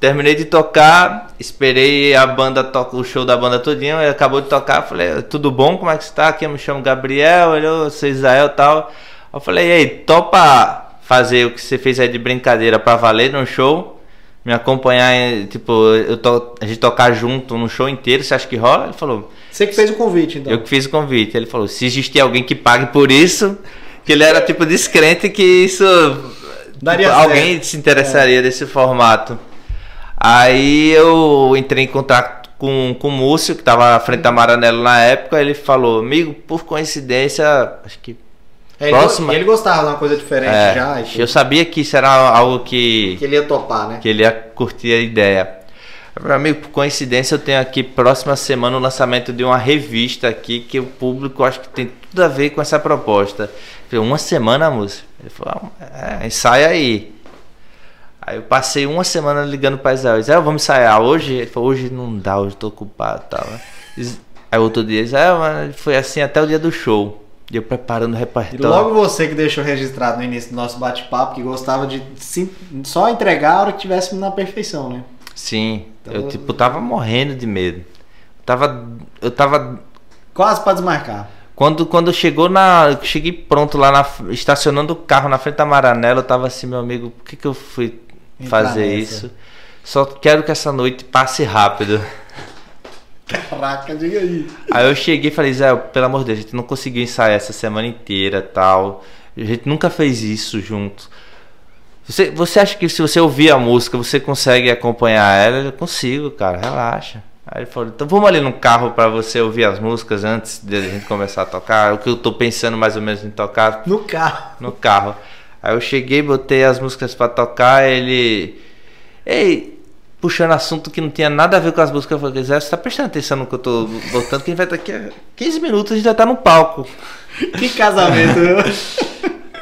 Terminei 0.00 0.34
de 0.34 0.46
tocar, 0.46 1.28
esperei 1.38 2.16
a 2.16 2.26
banda 2.26 2.64
tocar 2.64 2.96
o 2.96 3.04
show 3.04 3.24
da 3.24 3.36
banda 3.36 3.60
todinha, 3.60 4.02
ele 4.02 4.10
acabou 4.10 4.40
de 4.40 4.48
tocar, 4.48 4.82
falei, 4.82 5.22
tudo 5.22 5.52
bom? 5.52 5.78
Como 5.78 5.88
é 5.88 5.96
que 5.96 6.02
você 6.04 6.12
tá? 6.12 6.26
Aqui 6.26 6.44
eu 6.44 6.50
me 6.50 6.58
chamo 6.58 6.82
Gabriel, 6.82 7.56
eu 7.56 7.88
sou 7.90 8.08
Israel 8.08 8.48
tal. 8.48 8.92
Eu 9.36 9.40
falei, 9.40 9.70
ei, 9.70 9.86
topa 9.86 10.96
fazer 11.02 11.44
o 11.46 11.50
que 11.50 11.60
você 11.60 11.76
fez 11.76 12.00
aí 12.00 12.08
de 12.08 12.18
brincadeira 12.18 12.78
pra 12.78 12.96
valer 12.96 13.30
no 13.30 13.44
show? 13.46 14.00
Me 14.42 14.50
acompanhar, 14.50 15.12
tipo, 15.48 15.72
eu 15.94 16.16
to, 16.16 16.54
a 16.58 16.66
gente 16.66 16.78
tocar 16.78 17.12
junto 17.12 17.58
no 17.58 17.68
show 17.68 17.86
inteiro, 17.86 18.24
você 18.24 18.32
acha 18.32 18.48
que 18.48 18.56
rola? 18.56 18.84
Ele 18.84 18.92
falou. 18.94 19.30
Você 19.50 19.66
que 19.66 19.74
fez 19.74 19.90
o 19.90 19.94
convite, 19.94 20.38
então. 20.38 20.50
Eu 20.50 20.62
que 20.62 20.68
fiz 20.68 20.86
o 20.86 20.90
convite. 20.90 21.36
Ele 21.36 21.44
falou, 21.44 21.68
se 21.68 21.84
existir 21.84 22.18
alguém 22.18 22.42
que 22.42 22.54
pague 22.54 22.86
por 22.86 23.12
isso, 23.12 23.58
que 24.06 24.12
ele 24.12 24.24
era 24.24 24.40
tipo 24.40 24.64
descrente 24.64 25.28
que 25.28 25.42
isso. 25.42 25.84
Daria 26.80 27.08
tipo, 27.08 27.20
alguém 27.20 27.62
se 27.62 27.76
interessaria 27.76 28.40
desse 28.40 28.64
formato. 28.64 29.38
Aí 30.16 30.92
eu 30.92 31.52
entrei 31.58 31.84
em 31.84 31.88
contato 31.88 32.48
com, 32.56 32.96
com 32.98 33.08
o 33.08 33.12
Múcio, 33.12 33.54
que 33.54 33.60
estava 33.60 33.96
à 33.96 34.00
frente 34.00 34.22
da 34.22 34.32
Maranello 34.32 34.82
na 34.82 34.98
época. 35.02 35.38
Ele 35.38 35.52
falou, 35.52 36.00
amigo, 36.00 36.32
por 36.32 36.64
coincidência, 36.64 37.46
acho 37.84 37.98
que. 37.98 38.16
É, 38.78 38.90
próxima- 38.90 39.32
ele, 39.32 39.40
ele 39.42 39.50
gostava 39.50 39.80
de 39.82 39.86
uma 39.88 39.96
coisa 39.96 40.16
diferente 40.16 40.54
é, 40.54 40.74
já. 40.74 41.02
eu 41.16 41.26
sabia 41.26 41.64
que 41.64 41.80
isso 41.80 41.96
era 41.96 42.08
algo 42.10 42.60
que, 42.64 43.16
Que 43.18 43.24
ele 43.24 43.36
ia 43.36 43.42
topar, 43.44 43.88
né? 43.88 43.98
que 44.02 44.08
ele 44.08 44.22
ia 44.22 44.30
curtir 44.32 44.92
a 44.92 44.98
ideia. 45.00 45.50
Falei, 46.18 46.36
Amigo, 46.36 46.60
por 46.62 46.68
coincidência, 46.70 47.34
eu 47.34 47.38
tenho 47.38 47.60
aqui 47.60 47.82
próxima 47.82 48.34
semana 48.36 48.76
o 48.76 48.80
lançamento 48.80 49.32
de 49.32 49.44
uma 49.44 49.56
revista 49.58 50.28
aqui 50.28 50.60
que 50.60 50.80
o 50.80 50.84
público 50.86 51.44
acho 51.44 51.60
que 51.60 51.68
tem 51.68 51.90
tudo 52.10 52.22
a 52.24 52.28
ver 52.28 52.50
com 52.50 52.60
essa 52.62 52.78
proposta. 52.78 53.50
Uma 53.92 54.18
semana, 54.18 54.70
moço? 54.70 55.04
Ele 55.20 55.30
falou, 55.30 55.70
ah, 55.80 56.18
é, 56.22 56.26
ensaia 56.26 56.68
aí. 56.68 57.14
Aí 58.20 58.36
eu 58.36 58.42
passei 58.42 58.86
uma 58.86 59.04
semana 59.04 59.42
ligando 59.44 59.78
para 59.78 59.94
Israel. 59.94 60.18
Israel, 60.18 60.42
vamos 60.42 60.62
ensaiar 60.62 61.00
hoje? 61.00 61.32
Ele 61.34 61.46
falou, 61.46 61.68
hoje 61.70 61.90
não 61.90 62.18
dá, 62.18 62.38
hoje 62.38 62.56
tô 62.56 62.68
ocupado 62.68 63.22
tal. 63.30 63.46
Is- 63.96 64.20
Aí 64.50 64.58
outro 64.58 64.82
dia, 64.84 65.02
Israel, 65.02 65.38
foi 65.76 65.96
assim 65.96 66.20
até 66.20 66.40
o 66.40 66.46
dia 66.46 66.58
do 66.58 66.70
show. 66.72 67.22
E 67.50 67.56
eu 67.56 67.62
preparando 67.62 68.14
o 68.14 68.16
E 68.16 68.18
repertório. 68.20 68.68
logo 68.68 68.94
você 68.94 69.28
que 69.28 69.34
deixou 69.34 69.62
registrado 69.62 70.16
no 70.18 70.24
início 70.24 70.50
do 70.50 70.56
nosso 70.56 70.78
bate-papo 70.78 71.34
que 71.36 71.42
gostava 71.42 71.86
de 71.86 72.02
sim- 72.16 72.50
só 72.82 73.08
entregar 73.08 73.52
a 73.52 73.60
hora 73.60 73.72
que 73.72 73.78
tivesse 73.78 74.14
na 74.16 74.30
perfeição, 74.32 74.88
né? 74.90 75.04
Sim, 75.34 75.86
eu 76.04 76.16
Então- 76.16 76.28
tipo 76.28 76.52
tava 76.52 76.80
morrendo 76.80 77.34
de 77.36 77.46
medo. 77.46 77.84
Tava, 78.44 78.86
eu 79.20 79.30
tava 79.30 79.78
Quase 80.34 80.60
pra 80.60 80.72
desmarcar. 80.72 81.28
Quando, 81.54 81.86
quando 81.86 82.12
chegou 82.12 82.48
na. 82.48 82.88
eu 82.90 83.02
Cheguei 83.04 83.32
pronto 83.32 83.78
lá, 83.78 83.90
na, 83.90 84.04
estacionando 84.30 84.92
o 84.92 84.96
carro 84.96 85.28
na 85.28 85.38
frente 85.38 85.56
da 85.56 85.64
Maranela, 85.64 86.18
eu 86.20 86.24
tava 86.24 86.46
assim, 86.46 86.66
meu 86.66 86.78
amigo, 86.78 87.10
por 87.10 87.24
que, 87.24 87.36
que 87.36 87.46
eu 87.46 87.54
fui 87.54 87.98
Entrar 88.38 88.50
fazer 88.64 88.86
nessa. 88.86 88.98
isso? 89.16 89.30
Só 89.82 90.04
quero 90.04 90.42
que 90.42 90.50
essa 90.50 90.70
noite 90.72 91.04
passe 91.04 91.44
rápido. 91.44 92.00
Caraca, 93.26 93.94
diga 93.96 94.20
aí. 94.20 94.46
Aí 94.70 94.86
eu 94.88 94.94
cheguei 94.94 95.30
e 95.30 95.34
falei, 95.34 95.52
Zé, 95.52 95.74
pelo 95.74 96.06
amor 96.06 96.20
de 96.20 96.26
Deus, 96.26 96.38
a 96.38 96.42
gente 96.42 96.54
não 96.56 96.62
conseguiu 96.62 97.02
ensaiar 97.02 97.32
essa 97.36 97.52
semana 97.52 97.86
inteira 97.86 98.40
tal. 98.40 99.04
A 99.36 99.44
gente 99.44 99.68
nunca 99.68 99.90
fez 99.90 100.22
isso 100.22 100.60
junto. 100.60 101.10
Você, 102.06 102.30
você 102.30 102.60
acha 102.60 102.76
que 102.78 102.88
se 102.88 103.02
você 103.02 103.18
ouvir 103.18 103.50
a 103.50 103.58
música, 103.58 103.98
você 103.98 104.20
consegue 104.20 104.70
acompanhar 104.70 105.34
ela? 105.44 105.56
Eu 105.64 105.72
consigo, 105.72 106.30
cara, 106.30 106.58
relaxa. 106.58 107.22
Aí 107.44 107.62
ele 107.62 107.66
falou, 107.70 107.88
então 107.88 108.06
vamos 108.06 108.28
ali 108.28 108.40
no 108.40 108.52
carro 108.52 108.92
pra 108.92 109.08
você 109.08 109.40
ouvir 109.40 109.64
as 109.64 109.78
músicas 109.80 110.24
antes 110.24 110.60
de 110.62 110.76
a 110.76 110.80
gente 110.80 111.06
começar 111.06 111.42
a 111.42 111.46
tocar. 111.46 111.94
O 111.94 111.98
que 111.98 112.08
eu 112.08 112.16
tô 112.16 112.32
pensando 112.32 112.76
mais 112.76 112.94
ou 112.96 113.02
menos 113.02 113.24
em 113.24 113.30
tocar 113.30 113.82
No 113.86 114.00
carro. 114.04 114.56
no 114.60 114.70
carro. 114.72 115.16
Aí 115.62 115.74
eu 115.74 115.80
cheguei, 115.80 116.22
botei 116.22 116.64
as 116.64 116.78
músicas 116.78 117.12
pra 117.14 117.28
tocar, 117.28 117.88
ele. 117.88 118.60
Ei, 119.24 119.75
puxando 120.26 120.50
assunto 120.50 120.90
que 120.90 121.00
não 121.00 121.08
tinha 121.08 121.30
nada 121.30 121.56
a 121.56 121.60
ver 121.60 121.70
com 121.70 121.80
as 121.80 121.92
músicas. 121.92 122.20
Eu 122.20 122.28
falei, 122.28 122.42
Zé, 122.42 122.58
você 122.58 122.68
tá 122.68 122.76
prestando 122.76 123.06
atenção 123.06 123.36
no 123.36 123.46
que 123.46 123.54
eu 123.54 123.60
tô 123.60 123.86
botando? 124.10 124.42
Que 124.42 124.50
a 124.50 124.54
gente 124.54 124.56
vai 124.56 124.66
estar 124.66 124.74
aqui 124.74 124.90
a 124.90 125.10
15 125.36 125.60
minutos, 125.60 125.92
a 125.92 125.94
gente 125.94 126.04
já 126.04 126.14
tá 126.14 126.26
no 126.26 126.36
palco. 126.36 126.86
Que 127.58 127.68
casamento, 127.68 128.38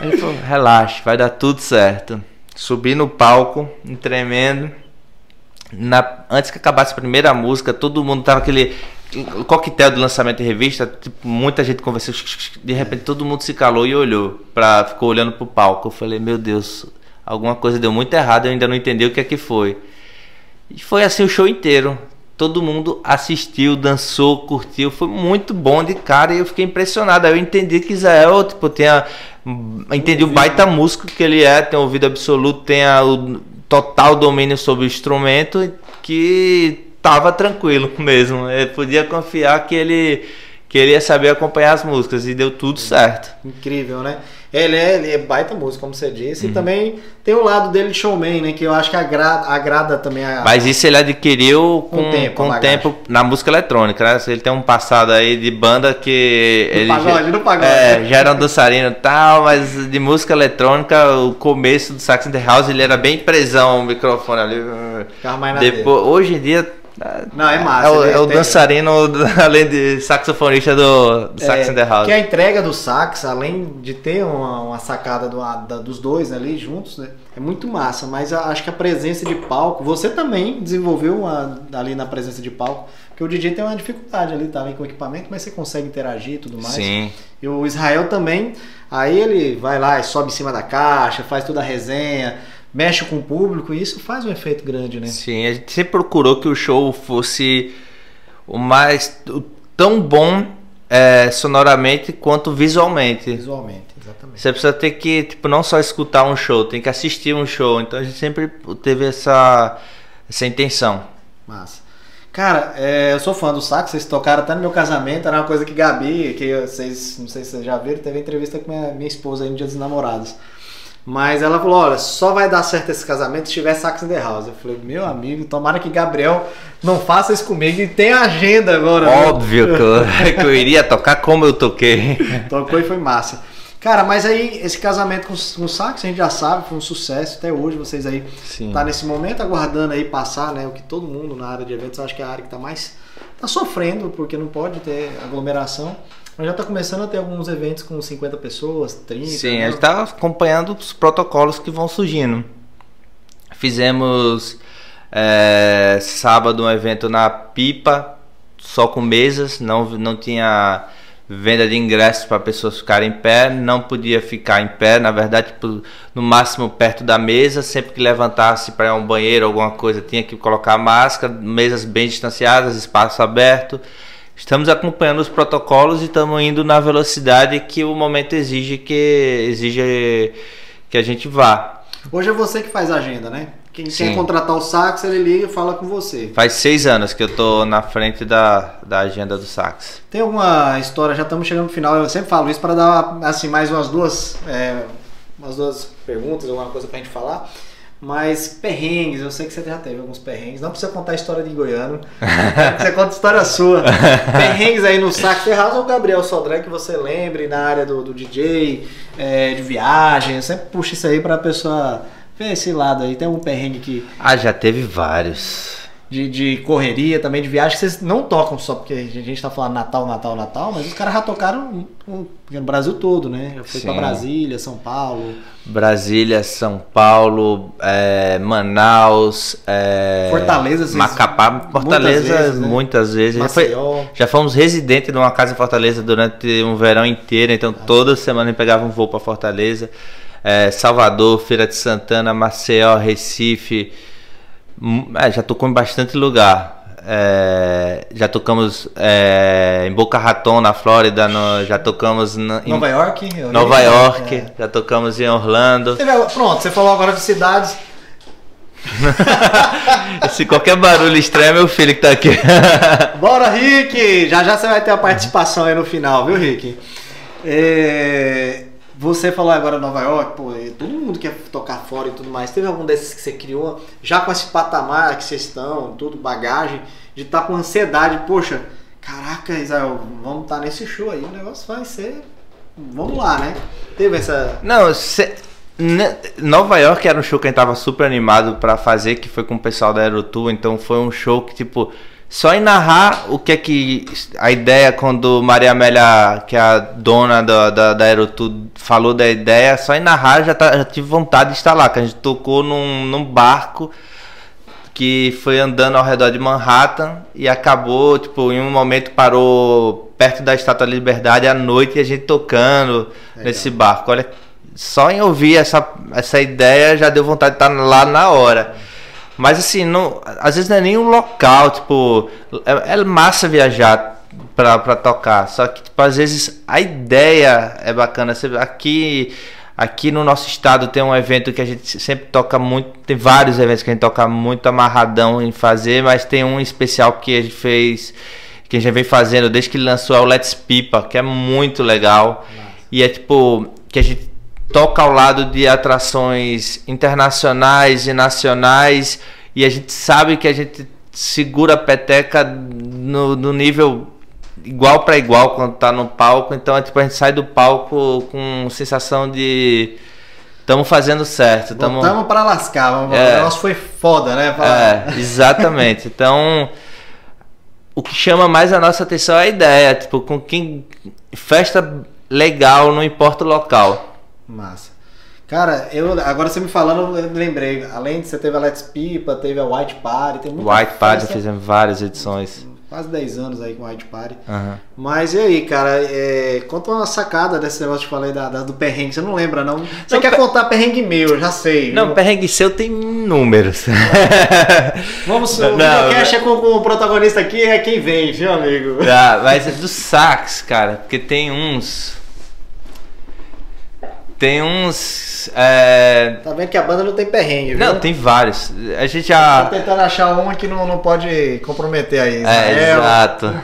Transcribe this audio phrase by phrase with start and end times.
[0.00, 2.22] ele falou, relaxa, vai dar tudo certo.
[2.55, 3.68] Subi no palco,
[4.00, 4.70] tremendo.
[5.72, 8.77] Na, antes que acabasse a primeira música, todo mundo tava aquele
[9.48, 12.14] coquetel do lançamento de revista, tipo, muita gente conversou,
[12.62, 15.88] de repente todo mundo se calou e olhou, pra, ficou olhando pro palco.
[15.88, 16.87] Eu falei, meu Deus,
[17.27, 19.77] alguma coisa deu muito errado, eu ainda não entendi o que é que foi.
[20.70, 21.98] E foi assim o show inteiro.
[22.37, 27.27] Todo mundo assistiu, dançou, curtiu, foi muito bom de cara e eu fiquei impressionado.
[27.27, 29.07] Aí eu entendi que Israel, tipo, tem a,
[29.92, 34.59] entendi o baita músico que ele é, tem ouvido absoluto, tem a, o total domínio
[34.59, 35.72] sobre o instrumento
[36.03, 38.50] que tava tranquilo mesmo.
[38.50, 40.24] Eu podia confiar que ele
[40.68, 43.33] que ele ia saber acompanhar as músicas e deu tudo certo.
[43.44, 44.18] Incrível, né?
[44.55, 46.45] Ele é, ele é baita músico, como você disse.
[46.45, 46.53] Uhum.
[46.53, 48.53] E também tem o lado dele de showman, né?
[48.53, 50.43] Que eu acho que agrada, agrada também a.
[50.45, 54.21] Mas isso ele adquiriu Com com, o tempo, com tempo na música eletrônica, né?
[54.29, 57.67] Ele tem um passado aí de banda que No ele pagode, no pagode.
[57.67, 62.27] É, já era um dançarino e tal, mas de música eletrônica, o começo do Sax
[62.27, 64.62] in the House ele era bem presão o microfone ali.
[65.59, 66.73] Depois, hoje em dia
[67.33, 68.91] Não, é massa, É o, é o dançarino
[69.43, 72.07] além de saxofonista do, do Sax in the House.
[72.07, 75.99] Que a entrega do sax, além de ter uma, uma sacada do- a- da- dos
[75.99, 78.07] dois ali juntos, né, é muito massa.
[78.07, 82.41] Mas eu acho que a presença de palco, você também desenvolveu uma, ali na presença
[82.41, 84.63] de palco, porque o DJ tem uma dificuldade ali, tá?
[84.63, 86.75] Vem com equipamento, mas você consegue interagir e tudo mais.
[86.75, 87.11] Sim.
[87.43, 88.55] E o Israel também,
[88.91, 92.39] aí ele vai lá e sobe em cima da caixa, faz toda a resenha,
[92.75, 95.07] mexe com o público, e isso faz um efeito grande, né?
[95.07, 97.73] Sim, a gente sempre procurou que o show fosse
[98.47, 99.43] o mais o-
[99.77, 100.47] tão bom
[100.91, 103.35] é, sonoramente quanto visualmente.
[103.35, 104.41] Visualmente, exatamente.
[104.41, 107.81] Você precisa ter que, tipo, não só escutar um show, tem que assistir um show.
[107.81, 108.49] Então a gente sempre
[108.83, 109.79] teve essa,
[110.29, 111.05] essa intenção.
[111.46, 111.83] Massa.
[112.33, 115.46] Cara, é, eu sou fã do sax, vocês tocaram até no meu casamento, era uma
[115.46, 118.92] coisa que Gabi, que vocês, não sei se vocês já viram, teve entrevista com minha,
[118.92, 120.35] minha esposa aí no Dia dos Namorados.
[121.07, 124.19] Mas ela falou, olha, só vai dar certo esse casamento se tiver sax in the
[124.19, 124.46] house.
[124.46, 126.48] Eu falei, meu amigo, tomara que Gabriel
[126.83, 129.11] não faça isso comigo e tem agenda agora.
[129.11, 130.05] Óbvio que eu,
[130.40, 132.17] que eu iria tocar como eu toquei.
[132.48, 133.42] Tocou e foi massa.
[133.79, 136.81] Cara, mas aí esse casamento com, com o sax, a gente já sabe, foi um
[136.81, 137.77] sucesso até hoje.
[137.77, 138.73] Vocês aí Sim.
[138.73, 140.67] tá nesse momento aguardando aí passar, né?
[140.67, 142.59] O que todo mundo na área de eventos, acho que é a área que tá
[142.59, 142.96] mais,
[143.38, 145.94] tá sofrendo porque não pode ter aglomeração.
[146.37, 149.27] Mas já está começando a ter alguns eventos com 50 pessoas, 30.
[149.27, 149.63] Sim, né?
[149.63, 152.45] a gente está acompanhando os protocolos que vão surgindo.
[153.53, 154.59] Fizemos
[155.13, 158.19] é, sábado um evento na Pipa,
[158.59, 160.87] só com mesas, não, não tinha
[161.29, 165.55] venda de ingressos para pessoas ficarem em pé, não podia ficar em pé, na verdade,
[166.15, 170.37] no máximo perto da mesa, sempre que levantasse para um banheiro, alguma coisa, tinha que
[170.37, 173.81] colocar máscara, mesas bem distanciadas, espaço aberto.
[174.37, 180.33] Estamos acompanhando os protocolos e estamos indo na velocidade que o momento exige que exige
[180.91, 181.83] que a gente vá.
[182.11, 183.49] Hoje é você que faz a agenda, né?
[183.73, 184.09] Quem Sim.
[184.09, 186.31] quer contratar o sax, ele liga e fala com você.
[186.35, 190.01] Faz seis anos que eu tô na frente da, da agenda do sax.
[190.11, 193.49] Tem alguma história, já estamos chegando no final, eu sempre falo isso para dar assim
[193.49, 194.85] mais umas duas, é,
[195.39, 197.51] umas duas perguntas, alguma coisa pra gente falar.
[198.05, 200.61] Mas perrengues, eu sei que você já teve alguns perrengues.
[200.61, 202.00] Não precisa contar a história de Goiano.
[202.79, 203.83] você conta a história sua.
[204.31, 208.13] perrengues aí no Sax Ferraz ou Gabriel Sodré que você lembre na área do, do
[208.13, 208.87] DJ,
[209.17, 210.37] é, de viagem.
[210.37, 212.02] Eu sempre puxo isso aí pra pessoa
[212.38, 213.17] ver esse lado aí.
[213.17, 215.84] Tem algum perrengue que, Ah, já teve vários.
[216.15, 219.50] De, de correria, também de viagem, que vocês não tocam só porque a gente tá
[219.50, 223.56] falando Natal, Natal, Natal, mas os caras já tocaram no, no Brasil todo, né?
[223.65, 223.96] Foi pra Sim.
[223.96, 225.35] Brasília, São Paulo.
[225.67, 233.42] Brasília, São Paulo, é, Manaus, é, Fortaleza, vocês- Macapá, Fortaleza muitas vezes, né?
[233.42, 233.75] Já, foi-
[234.15, 238.44] já fomos residentes de uma casa em Fortaleza durante um verão inteiro, então toda semana
[238.44, 239.90] a gente pegava um voo para Fortaleza.
[240.44, 243.92] É, Salvador, Feira de Santana, Maceió, Recife.
[244.81, 246.83] Hum, é, já tocou em bastante lugar.
[247.06, 252.88] É, já tocamos é, em Boca Raton, na Flórida, no- já tocamos na- em Nova
[252.88, 253.29] York?
[253.52, 253.94] Nova lembro.
[253.94, 254.46] York, É.
[254.58, 255.98] já tocamos em Orlando.
[256.00, 257.77] Agora- Pronto, você falou agora de cidades.
[260.31, 262.31] Se qualquer barulho estranho é meu filho que tá aqui.
[263.20, 264.29] Bora, Rick!
[264.29, 266.79] Já já você vai ter a participação aí no final, viu, Rick?
[267.44, 268.64] É,
[269.05, 272.50] Você falou agora Nova York, pô, todo mundo quer tocar fora e tudo mais.
[272.50, 276.81] Teve algum desses que você criou, já com esse patamar que vocês estão, tudo, bagagem,
[277.15, 278.63] de estar com ansiedade, poxa,
[279.02, 282.23] caraca, Israel, vamos estar nesse show aí, o negócio vai ser.
[282.79, 283.55] Vamos lá, né?
[283.98, 284.59] Teve essa.
[284.63, 285.35] Não, cê-
[285.79, 289.29] ne- Nova York era um show que a gente tava super animado pra fazer, que
[289.29, 291.92] foi com o pessoal da Aerotour, então foi um show que, tipo,
[292.29, 294.04] só em narrar o que é que.
[294.38, 299.29] A ideia, quando Maria Amélia, que é a dona da, da, da Aerotour, falou da
[299.29, 302.16] ideia, só em narrar já, tá- já tive vontade de estar lá, que a gente
[302.16, 303.90] tocou num, num barco
[304.92, 310.42] que foi andando ao redor de Manhattan e acabou, tipo, em um momento parou perto
[310.42, 314.10] da Estátua da Liberdade à noite e a gente tocando nesse barco.
[314.12, 314.29] Olha,
[314.75, 318.75] só em ouvir essa, essa ideia já deu vontade de estar lá na hora.
[319.37, 322.31] Mas assim, não, às vezes não é nem um local, tipo,
[322.65, 324.25] é, é massa viajar
[324.55, 325.49] pra, pra tocar.
[325.49, 328.35] Só que, tipo, às vezes a ideia é bacana.
[328.35, 329.35] Você, aqui,
[329.77, 332.91] aqui no nosso estado tem um evento que a gente sempre toca muito.
[333.01, 337.15] Tem vários eventos que a gente toca muito amarradão em fazer, mas tem um especial
[337.15, 338.15] que a gente fez,
[338.69, 341.83] que a gente vem fazendo desde que lançou é o Let's Pipa, que é muito
[341.83, 342.47] legal.
[342.91, 344.34] E é tipo, que a gente
[344.73, 349.21] toca ao lado de atrações internacionais e nacionais
[349.54, 354.08] e a gente sabe que a gente segura a peteca no, no nível
[354.65, 358.23] igual para igual quando tá no palco, então é tipo a gente sai do palco
[358.33, 359.96] com sensação de
[360.60, 363.33] estamos fazendo certo, estamos Voltamos pra lascar, vamos- É.
[363.33, 364.52] o negócio foi foda, né?
[364.52, 366.08] Pra- é, exatamente.
[366.08, 366.71] Então,
[367.94, 370.87] o que chama mais a nossa atenção é a ideia, tipo, com quem
[371.37, 374.13] festa legal, não importa o local.
[374.47, 374.90] Massa.
[375.47, 377.87] Cara, eu agora você me falando, eu lembrei.
[377.92, 381.27] Além de você teve a Let's Pipa, teve a White Party, tem muita White Party
[381.27, 382.67] fizemos várias edições.
[382.88, 384.37] Quase 10 anos aí com White Party.
[384.49, 384.79] Aham.
[384.97, 386.01] Mas e aí, cara?
[386.03, 389.13] é, conta uma sacada desse negócio que eu falei da, da- do perrengue.
[389.13, 389.79] Você não lembra, não?
[389.79, 391.92] Você Não, quer pe- contar perrengue meu, eu já sei.
[391.92, 392.15] Não, viu?
[392.15, 393.85] perrengue seu tem números.
[395.27, 398.99] Vamos, o Não, videocast é com, com o protagonista aqui, é quem vem, viu, amigo?
[399.11, 402.15] Ah, mas é do sax, cara, porque tem uns.
[404.39, 405.49] Tem uns.
[405.55, 407.79] é, Tá vendo que a banda não tem perrengue, viu?
[407.79, 408.73] Não, tem vários.
[408.99, 409.65] A gente Tô já.
[409.67, 412.45] tentando achar uma que não, não pode comprometer aí.
[412.45, 413.55] É, exato.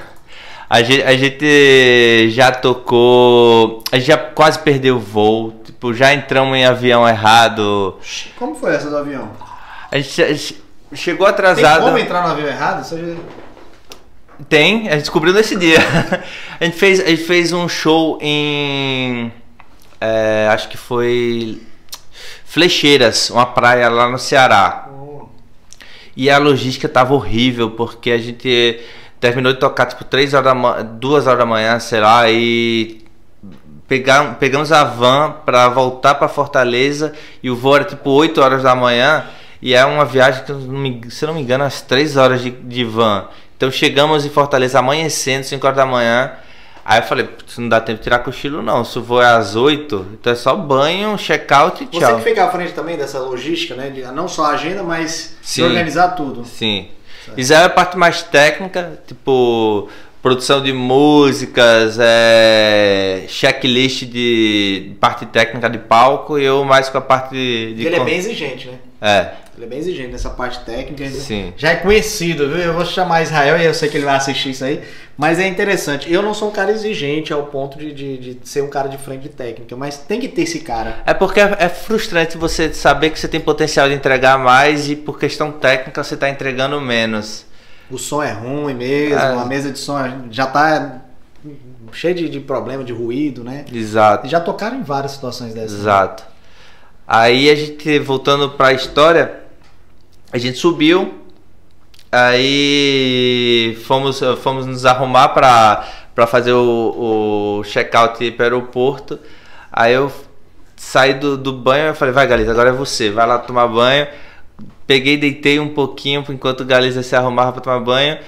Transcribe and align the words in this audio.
A 0.68 0.83
gente, 0.83 1.03
a 1.03 1.16
gente 1.16 2.31
já 2.31 2.53
tocou. 2.53 3.83
A 3.91 3.97
gente 3.99 4.07
já 4.07 4.16
quase 4.16 4.61
perdeu 4.61 4.97
o 4.97 5.01
voo. 5.01 5.53
Tipo, 5.64 5.93
já 5.93 6.14
entramos 6.14 6.57
em 6.57 6.64
avião 6.64 7.07
errado. 7.09 7.99
Como 8.39 8.55
foi 8.55 8.75
essa 8.77 8.89
do 8.89 8.97
avião? 8.97 9.29
A 9.91 9.97
gente, 9.99 10.23
a 10.23 10.29
gente 10.33 10.62
chegou 10.95 11.27
Tem 11.27 11.35
atrasado. 11.35 11.83
como 11.83 11.99
entrar 11.99 12.23
no 12.23 12.29
avião 12.33 12.47
errado? 12.49 12.83
Isso 12.85 12.97
já- 12.97 13.16
Tem, 14.49 14.89
a 14.89 14.93
gente 14.93 15.01
descobriu 15.01 15.35
nesse 15.35 15.57
dia. 15.57 15.79
a, 16.61 16.64
gente 16.64 16.77
fez, 16.79 17.01
a 17.01 17.07
gente 17.09 17.25
fez 17.25 17.53
um 17.53 17.68
show 17.68 18.16
em. 18.23 19.33
É, 20.01 20.48
acho 20.51 20.68
que 20.68 20.76
foi. 20.76 21.61
Flecheiras, 22.44 23.30
uma 23.30 23.46
praia 23.46 23.88
lá 23.88 24.09
no 24.09 24.18
Ceará. 24.18 24.88
E 26.16 26.28
a 26.28 26.38
logística 26.38 26.88
tava 26.88 27.14
horrível, 27.14 27.70
porque 27.70 28.11
a 28.11 28.18
gente 28.18 28.80
terminou 29.20 29.53
de 29.53 29.61
tocar 29.61 29.86
tipo 29.86 30.05
3 30.05 30.34
horas 30.34 30.46
da 30.46 30.55
manhã, 30.55 30.84
2 30.84 31.26
horas 31.26 31.38
da 31.38 31.46
manhã, 31.46 31.78
sei 31.78 32.01
lá, 32.01 32.28
e 32.28 33.05
pegar, 33.86 34.36
pegamos 34.36 34.72
a 34.72 34.82
van 34.84 35.36
para 35.44 35.68
voltar 35.68 36.14
para 36.14 36.28
Fortaleza 36.28 37.12
e 37.42 37.51
o 37.51 37.57
voo 37.57 37.76
era 37.76 37.84
tipo 37.84 38.11
8 38.11 38.40
horas 38.40 38.62
da 38.62 38.74
manhã 38.74 39.24
e 39.61 39.74
é 39.74 39.84
uma 39.84 40.05
viagem 40.05 40.42
que, 40.44 41.11
se 41.11 41.26
não 41.26 41.34
me 41.34 41.40
engano, 41.42 41.64
às 41.64 41.82
3 41.82 42.16
horas 42.16 42.42
de, 42.42 42.51
de 42.51 42.84
van. 42.84 43.28
Então 43.57 43.70
chegamos 43.70 44.24
em 44.24 44.30
Fortaleza 44.30 44.78
amanhecendo, 44.78 45.44
5 45.44 45.66
horas 45.66 45.76
da 45.76 45.86
manhã. 45.86 46.32
Aí 46.85 47.01
eu 47.01 47.03
falei, 47.05 47.28
não 47.59 47.68
dá 47.68 47.81
tempo 47.81 47.99
de 47.99 48.05
tirar 48.05 48.20
cochilo 48.20 48.62
não. 48.62 48.85
Se 48.85 48.99
voo 48.99 49.22
é 49.22 49.26
às 49.26 49.57
8, 49.57 50.07
então 50.14 50.33
é 50.33 50.37
só 50.37 50.57
banho, 50.57 51.16
check-out 51.16 51.85
e 51.85 51.87
tchau. 51.87 52.01
Você 52.01 52.14
que 52.16 52.28
fica 52.31 52.45
à 52.45 52.51
frente 52.51 52.72
também 52.72 52.97
dessa 52.97 53.18
logística, 53.18 53.74
né? 53.74 53.91
De, 53.91 54.03
não 54.12 54.26
só 54.26 54.47
a 54.47 54.51
agenda, 54.51 54.83
mas 54.83 55.37
Sim. 55.43 55.64
organizar 55.64 56.11
tudo. 56.11 56.45
Sim. 56.45 56.89
Isso 57.37 57.53
é 57.53 57.64
a 57.64 57.68
parte 57.68 57.97
mais 57.97 58.22
técnica, 58.22 58.99
tipo 59.07 59.89
produção 60.22 60.62
de 60.62 60.72
músicas, 60.72 61.99
é, 61.99 63.24
checklist 63.26 64.05
de 64.05 64.93
parte 65.01 65.24
técnica 65.26 65.68
de 65.68 65.78
palco 65.78 66.39
e 66.39 66.45
eu 66.45 66.64
mais 66.64 66.89
com 66.89 66.99
a 66.99 67.01
parte 67.01 67.35
de. 67.35 67.74
de 67.74 67.87
ele 67.87 67.97
é 67.97 68.05
bem 68.05 68.16
exigente, 68.16 68.68
né? 68.68 68.78
É. 69.01 69.49
Ele 69.61 69.66
é 69.66 69.68
bem 69.68 69.78
exigente 69.78 70.08
nessa 70.08 70.30
parte 70.30 70.61
técnica. 70.61 71.06
Sim. 71.11 71.52
Já 71.54 71.72
é 71.72 71.76
conhecido, 71.76 72.48
viu? 72.48 72.56
Eu 72.56 72.72
vou 72.72 72.84
chamar 72.86 73.20
Israel 73.20 73.58
e 73.58 73.64
eu 73.66 73.74
sei 73.74 73.90
que 73.90 73.98
ele 73.98 74.06
vai 74.06 74.16
assistir 74.16 74.50
isso 74.50 74.64
aí. 74.64 74.82
Mas 75.18 75.38
é 75.38 75.46
interessante. 75.46 76.11
Eu 76.11 76.22
não 76.22 76.32
sou 76.32 76.48
um 76.48 76.50
cara 76.50 76.72
exigente 76.72 77.30
ao 77.30 77.42
ponto 77.42 77.78
de, 77.78 77.92
de, 77.92 78.16
de 78.16 78.48
ser 78.48 78.62
um 78.62 78.70
cara 78.70 78.88
de 78.88 78.96
frente 78.96 79.24
de 79.24 79.28
técnica, 79.28 79.76
mas 79.76 79.98
tem 79.98 80.18
que 80.18 80.28
ter 80.28 80.42
esse 80.42 80.61
cara. 80.61 81.02
É 81.04 81.12
porque 81.12 81.40
é, 81.40 81.56
é 81.58 81.68
frustrante 81.68 82.38
você 82.38 82.72
saber 82.72 83.11
que 83.11 83.20
você 83.20 83.28
tem 83.28 83.38
potencial 83.38 83.86
de 83.86 83.94
entregar 83.94 84.38
mais 84.38 84.88
e 84.88 84.96
por 84.96 85.18
questão 85.18 85.52
técnica 85.52 86.02
você 86.02 86.14
está 86.14 86.30
entregando 86.30 86.80
menos. 86.80 87.44
O 87.90 87.98
som 87.98 88.22
é 88.22 88.32
ruim 88.32 88.72
mesmo, 88.72 89.18
é. 89.18 89.34
a 89.34 89.44
mesa 89.44 89.70
de 89.70 89.78
som 89.78 89.98
já 90.30 90.44
está 90.44 91.02
cheia 91.92 92.14
de, 92.14 92.30
de 92.30 92.40
problema, 92.40 92.82
de 92.82 92.94
ruído, 92.94 93.44
né? 93.44 93.66
Exato. 93.70 94.26
Já 94.26 94.40
tocaram 94.40 94.78
em 94.78 94.82
várias 94.82 95.12
situações 95.12 95.52
dessas. 95.52 95.72
Né? 95.72 95.78
Exato. 95.80 96.22
Né? 96.22 96.30
Aí 97.12 97.50
a 97.50 97.56
gente, 97.56 97.98
voltando 97.98 98.50
para 98.50 98.68
a 98.68 98.72
história, 98.72 99.39
a 100.33 100.39
gente 100.39 100.59
subiu, 100.59 101.14
aí 102.11 103.76
fomos, 103.85 104.20
fomos 104.43 104.66
nos 104.66 104.87
arrumar 104.87 105.31
para 105.31 106.26
fazer 106.26 106.53
o, 106.53 107.59
o 107.61 107.64
check-out 107.64 108.31
para 108.33 108.43
o 108.43 108.45
aeroporto. 108.45 109.18
Aí 109.72 109.93
eu 109.95 110.11
saí 110.76 111.14
do, 111.14 111.37
do 111.37 111.53
banho 111.53 111.91
e 111.91 111.95
falei, 111.95 112.14
vai 112.14 112.26
Galiza, 112.26 112.53
agora 112.53 112.70
é 112.70 112.72
você, 112.72 113.11
vai 113.11 113.26
lá 113.26 113.39
tomar 113.39 113.68
banho. 113.68 114.07
Peguei, 114.87 115.16
deitei 115.16 115.61
um 115.61 115.68
pouquinho 115.68 116.24
enquanto 116.28 116.61
o 116.61 116.64
Galiza 116.64 117.03
se 117.03 117.14
arrumava 117.14 117.53
para 117.53 117.61
tomar 117.61 117.81
banho. 117.81 118.18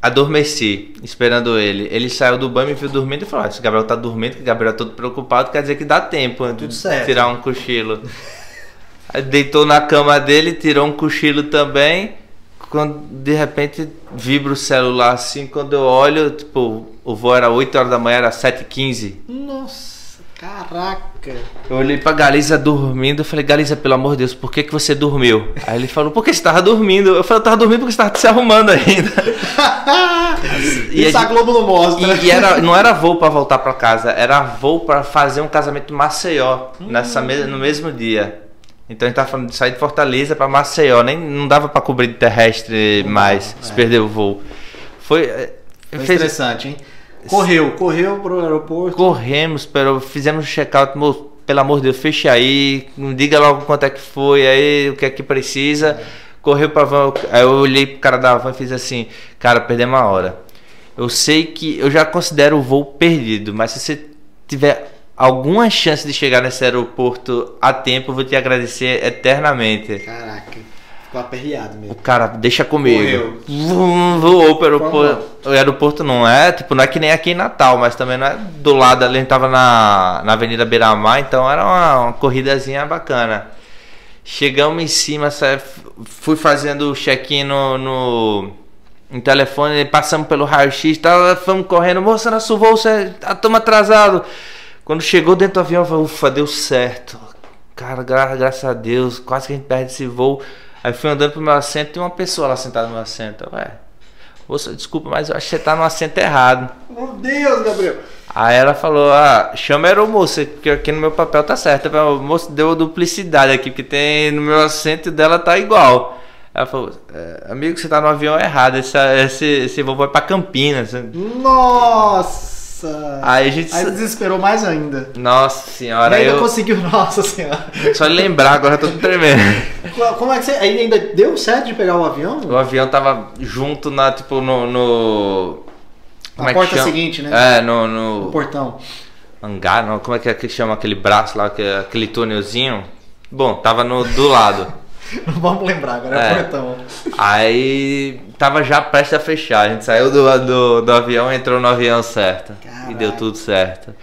Adormeci, 0.00 0.94
esperando 1.02 1.58
ele. 1.58 1.88
Ele 1.90 2.08
saiu 2.08 2.38
do 2.38 2.48
banho, 2.48 2.68
me 2.68 2.74
viu 2.74 2.88
dormindo 2.88 3.22
e 3.22 3.26
falou: 3.26 3.46
ah, 3.46 3.50
se 3.50 3.58
o 3.58 3.62
Gabriel 3.62 3.84
tá 3.84 3.96
dormindo, 3.96 4.36
que 4.36 4.42
o 4.42 4.44
Gabriel 4.44 4.72
tá 4.72 4.78
todo 4.78 4.92
preocupado, 4.92 5.50
quer 5.50 5.60
dizer 5.60 5.74
que 5.74 5.84
dá 5.84 6.00
tempo 6.00 6.50
de 6.52 6.68
tirar 7.04 7.26
um 7.28 7.38
cochilo. 7.38 8.00
Deitou 9.30 9.64
na 9.64 9.80
cama 9.80 10.20
dele, 10.20 10.52
tirou 10.52 10.86
um 10.86 10.92
cochilo 10.92 11.44
também. 11.44 12.14
Quando 12.68 13.00
de 13.10 13.32
repente 13.32 13.88
vibra 14.14 14.52
o 14.52 14.56
celular 14.56 15.12
assim, 15.12 15.46
quando 15.46 15.72
eu 15.72 15.80
olho, 15.80 16.30
tipo, 16.30 16.86
o 17.02 17.16
voo 17.16 17.34
era 17.34 17.48
8 17.48 17.78
horas 17.78 17.90
da 17.90 17.98
manhã, 17.98 18.18
era 18.18 18.30
7h15. 18.30 19.14
Nossa, 19.26 20.18
caraca. 20.38 21.34
Eu 21.70 21.76
olhei 21.78 21.96
pra 21.96 22.12
Galiza 22.12 22.58
dormindo, 22.58 23.20
eu 23.20 23.24
falei, 23.24 23.42
Galiza, 23.42 23.74
pelo 23.74 23.94
amor 23.94 24.10
de 24.12 24.18
Deus, 24.18 24.34
por 24.34 24.52
que, 24.52 24.62
que 24.62 24.72
você 24.72 24.94
dormiu? 24.94 25.48
Aí 25.66 25.78
ele 25.78 25.88
falou, 25.88 26.10
porque 26.10 26.32
você 26.34 26.42
tava 26.42 26.60
dormindo. 26.60 27.16
Eu 27.16 27.24
falei, 27.24 27.40
eu 27.40 27.44
tava 27.44 27.56
dormindo 27.56 27.80
porque 27.80 27.92
você 27.92 27.98
tava 27.98 28.14
se 28.18 28.26
arrumando 28.26 28.68
ainda. 28.68 29.12
e 30.92 31.06
Isso 31.06 31.16
a, 31.16 31.24
Globo 31.24 31.54
não 31.54 31.62
mostra. 31.62 32.14
E, 32.16 32.26
e, 32.26 32.30
era, 32.30 32.60
não 32.60 32.76
era 32.76 32.92
voo 32.92 33.16
para 33.16 33.30
voltar 33.30 33.58
para 33.58 33.72
casa, 33.72 34.10
era 34.10 34.42
voo 34.42 34.80
para 34.80 35.02
fazer 35.02 35.40
um 35.40 35.48
casamento 35.48 35.94
Maceió, 35.94 36.68
hum. 36.78 36.88
nessa, 36.88 37.22
no 37.22 37.56
mesmo 37.56 37.90
dia. 37.90 38.47
Então 38.88 39.06
a 39.06 39.08
gente 39.10 39.16
tava 39.16 39.28
falando 39.28 39.48
de 39.50 39.54
sair 39.54 39.72
de 39.72 39.78
Fortaleza 39.78 40.34
para 40.34 40.48
Maceió, 40.48 41.02
nem 41.02 41.18
não 41.18 41.46
dava 41.46 41.68
para 41.68 41.80
cobrir 41.80 42.06
de 42.06 42.14
terrestre 42.14 43.04
mais, 43.06 43.54
é. 43.60 43.64
se 43.64 43.72
perder 43.72 44.00
o 44.00 44.08
voo. 44.08 44.42
Foi, 45.00 45.24
é, 45.24 45.54
Foi 45.90 45.98
fez... 46.00 46.10
interessante, 46.10 46.68
hein? 46.68 46.76
Correu, 47.26 47.72
correu 47.72 48.20
pro 48.20 48.40
aeroporto. 48.40 48.96
Corremos, 48.96 49.66
pero 49.66 50.00
fizemos 50.00 50.44
o 50.44 50.48
check-out, 50.48 50.92
pelo 51.44 51.60
amor 51.60 51.76
de 51.76 51.84
Deus, 51.84 51.98
feche 51.98 52.28
aí, 52.28 52.88
diga 53.16 53.38
logo 53.38 53.62
quanto 53.62 53.84
é 53.84 53.90
que 53.90 54.00
foi, 54.00 54.46
aí 54.46 54.90
o 54.90 54.96
que 54.96 55.04
é 55.04 55.10
que 55.10 55.22
precisa. 55.22 55.90
É. 55.90 56.04
Correu 56.40 56.70
pra 56.70 56.84
van, 56.84 57.12
aí 57.30 57.42
eu 57.42 57.50
olhei 57.50 57.86
pro 57.86 57.98
cara 57.98 58.16
da 58.16 58.38
van 58.38 58.50
e 58.50 58.54
fiz 58.54 58.72
assim, 58.72 59.08
cara, 59.38 59.60
perdemos 59.60 59.98
uma 59.98 60.06
hora. 60.06 60.40
Eu 60.96 61.08
sei 61.08 61.44
que 61.44 61.78
eu 61.78 61.90
já 61.90 62.04
considero 62.04 62.56
o 62.56 62.62
voo 62.62 62.84
perdido, 62.84 63.52
mas 63.52 63.72
se 63.72 63.80
você 63.80 64.06
tiver 64.46 64.97
alguma 65.18 65.68
chance 65.68 66.06
de 66.06 66.12
chegar 66.12 66.40
nesse 66.40 66.64
aeroporto 66.64 67.54
a 67.60 67.72
tempo, 67.72 68.12
eu 68.12 68.14
vou 68.14 68.24
te 68.24 68.36
agradecer 68.36 69.04
eternamente. 69.04 69.98
Caraca, 69.98 70.58
ficou 71.04 71.20
aperreado 71.20 71.76
mesmo. 71.76 71.92
O 71.92 71.96
cara, 71.96 72.28
deixa 72.28 72.64
comigo. 72.64 73.42
Voou 74.20 74.56
para 74.56 74.68
o 74.68 74.72
aeroporto. 74.72 75.26
O 75.44 75.50
aeroporto 75.50 76.04
não 76.04 76.26
é, 76.26 76.52
tipo, 76.52 76.72
não 76.74 76.84
é 76.84 76.86
que 76.86 77.00
nem 77.00 77.10
aqui 77.10 77.32
em 77.32 77.34
Natal, 77.34 77.76
mas 77.78 77.96
também 77.96 78.16
não 78.16 78.28
é 78.28 78.36
do 78.36 78.74
lado 78.74 79.04
ali, 79.04 79.16
a 79.16 79.20
gente 79.20 79.28
tava 79.28 79.48
na, 79.48 80.22
na 80.24 80.34
Avenida 80.34 80.64
Beira-Mar, 80.64 81.18
então 81.18 81.50
era 81.50 81.64
uma, 81.64 81.98
uma 82.00 82.12
corridazinha 82.12 82.86
bacana. 82.86 83.48
Chegamos 84.24 84.82
em 84.82 84.86
cima, 84.86 85.30
fui 86.04 86.36
fazendo 86.36 86.92
o 86.92 86.94
check-in 86.94 87.44
no, 87.44 87.78
no, 87.78 88.52
no, 89.10 89.20
telefone, 89.22 89.86
passamos 89.86 90.28
pelo 90.28 90.44
raio-x, 90.44 91.00
fomos 91.44 91.66
correndo, 91.66 92.02
moça, 92.02 92.30
nosso 92.30 92.58
voo, 92.58 92.74
estamos 92.74 93.58
atrasados. 93.58 94.22
Quando 94.88 95.02
chegou 95.02 95.36
dentro 95.36 95.52
do 95.52 95.60
avião, 95.60 95.82
eu 95.82 95.86
falei, 95.86 96.04
ufa, 96.04 96.30
deu 96.30 96.46
certo. 96.46 97.20
Cara, 97.76 98.02
gra 98.02 98.34
graças 98.34 98.64
a 98.64 98.72
Deus, 98.72 99.18
quase 99.18 99.46
que 99.46 99.52
a 99.52 99.56
gente 99.56 99.66
perde 99.66 99.92
esse 99.92 100.06
voo. 100.06 100.40
Aí 100.82 100.94
fui 100.94 101.10
andando 101.10 101.32
pro 101.32 101.42
meu 101.42 101.52
assento 101.52 101.90
e 101.90 101.92
tem 101.92 102.02
uma 102.02 102.08
pessoa 102.08 102.48
lá 102.48 102.56
sentada 102.56 102.86
no 102.86 102.94
meu 102.94 103.02
assento. 103.02 103.46
Ué, 103.52 103.72
moça, 104.48 104.72
desculpa, 104.72 105.10
mas 105.10 105.28
eu 105.28 105.36
acho 105.36 105.44
que 105.44 105.56
você 105.56 105.62
tá 105.62 105.76
no 105.76 105.82
assento 105.82 106.16
errado. 106.16 106.72
Meu 106.88 107.08
Deus, 107.08 107.62
Gabriel. 107.64 107.96
Aí 108.34 108.56
ela 108.56 108.72
falou, 108.72 109.12
ah, 109.12 109.52
chama 109.54 109.88
a 109.88 109.90
aeromoça, 109.90 110.46
que 110.46 110.70
aqui 110.70 110.90
no 110.90 111.02
meu 111.02 111.12
papel 111.12 111.44
tá 111.44 111.54
certo. 111.54 111.94
O 111.94 112.22
moço 112.22 112.50
deu 112.50 112.74
duplicidade 112.74 113.52
aqui, 113.52 113.70
porque 113.70 113.82
tem 113.82 114.30
no 114.30 114.40
meu 114.40 114.62
assento 114.62 115.10
dela 115.10 115.38
tá 115.38 115.58
igual. 115.58 116.18
Ela 116.54 116.64
falou, 116.64 116.92
é, 117.14 117.46
amigo, 117.50 117.76
você 117.76 117.90
tá 117.90 118.00
no 118.00 118.06
avião 118.06 118.40
errado, 118.40 118.78
esse, 118.78 118.96
esse, 119.22 119.44
esse 119.44 119.82
voo 119.82 119.94
vai 119.94 120.08
pra 120.08 120.22
Campinas. 120.22 120.94
Nossa! 121.12 122.57
Nossa! 122.82 123.20
Aí 123.22 123.48
a 123.48 123.50
gente. 123.50 123.74
Aí 123.74 123.84
desesperou 123.86 124.38
mais 124.38 124.64
ainda. 124.64 125.10
Nossa 125.16 125.70
senhora. 125.70 126.16
E 126.16 126.22
ainda 126.22 126.36
eu... 126.36 126.38
conseguiu, 126.38 126.76
nossa 126.90 127.22
senhora. 127.22 127.66
Só 127.94 128.06
lembrar, 128.06 128.52
agora 128.52 128.74
eu 128.74 128.78
tô 128.78 128.88
tremendo. 128.98 129.40
Como 130.18 130.32
é 130.32 130.38
que 130.38 130.44
você. 130.44 130.52
Aí 130.52 130.78
ainda 130.78 130.98
deu 130.98 131.36
certo 131.36 131.66
de 131.66 131.74
pegar 131.74 131.96
o 131.96 132.04
avião? 132.04 132.40
O 132.46 132.56
avião 132.56 132.86
tava 132.88 133.32
junto 133.40 133.90
na, 133.90 134.12
tipo, 134.12 134.40
no. 134.40 134.66
no... 134.66 135.64
Como 136.36 136.44
Na 136.44 136.50
é 136.50 136.54
porta 136.54 136.76
chama? 136.76 136.84
seguinte, 136.84 137.22
né? 137.22 137.58
É, 137.58 137.60
no, 137.60 137.88
no. 137.88 138.24
No 138.26 138.30
portão. 138.30 138.78
Hangar, 139.42 139.86
não, 139.86 139.98
como 139.98 140.16
é 140.16 140.18
que, 140.18 140.28
é 140.28 140.34
que 140.34 140.48
chama 140.48 140.74
aquele 140.74 140.94
braço 140.94 141.38
lá, 141.38 141.46
aquele 141.46 142.08
túnelzinho? 142.08 142.84
Bom, 143.30 143.54
tava 143.54 143.84
no, 143.84 144.04
do 144.04 144.28
lado. 144.28 144.72
Não 145.26 145.34
vamos 145.34 145.66
lembrar, 145.66 145.96
agora 145.96 146.20
é, 146.20 146.32
é 146.32 146.34
portão. 146.34 146.76
Aí 147.16 148.20
tava 148.36 148.62
já 148.62 148.80
prestes 148.80 149.14
a 149.14 149.20
fechar. 149.20 149.66
A 149.66 149.72
gente 149.72 149.84
saiu 149.84 150.10
do, 150.10 150.38
do, 150.46 150.82
do 150.82 150.92
avião 150.92 151.32
e 151.32 151.36
entrou 151.36 151.60
no 151.60 151.68
avião 151.68 152.02
certo. 152.02 152.52
Caraca. 152.62 152.90
E 152.90 152.94
deu 152.94 153.12
tudo 153.12 153.36
certo. 153.36 153.94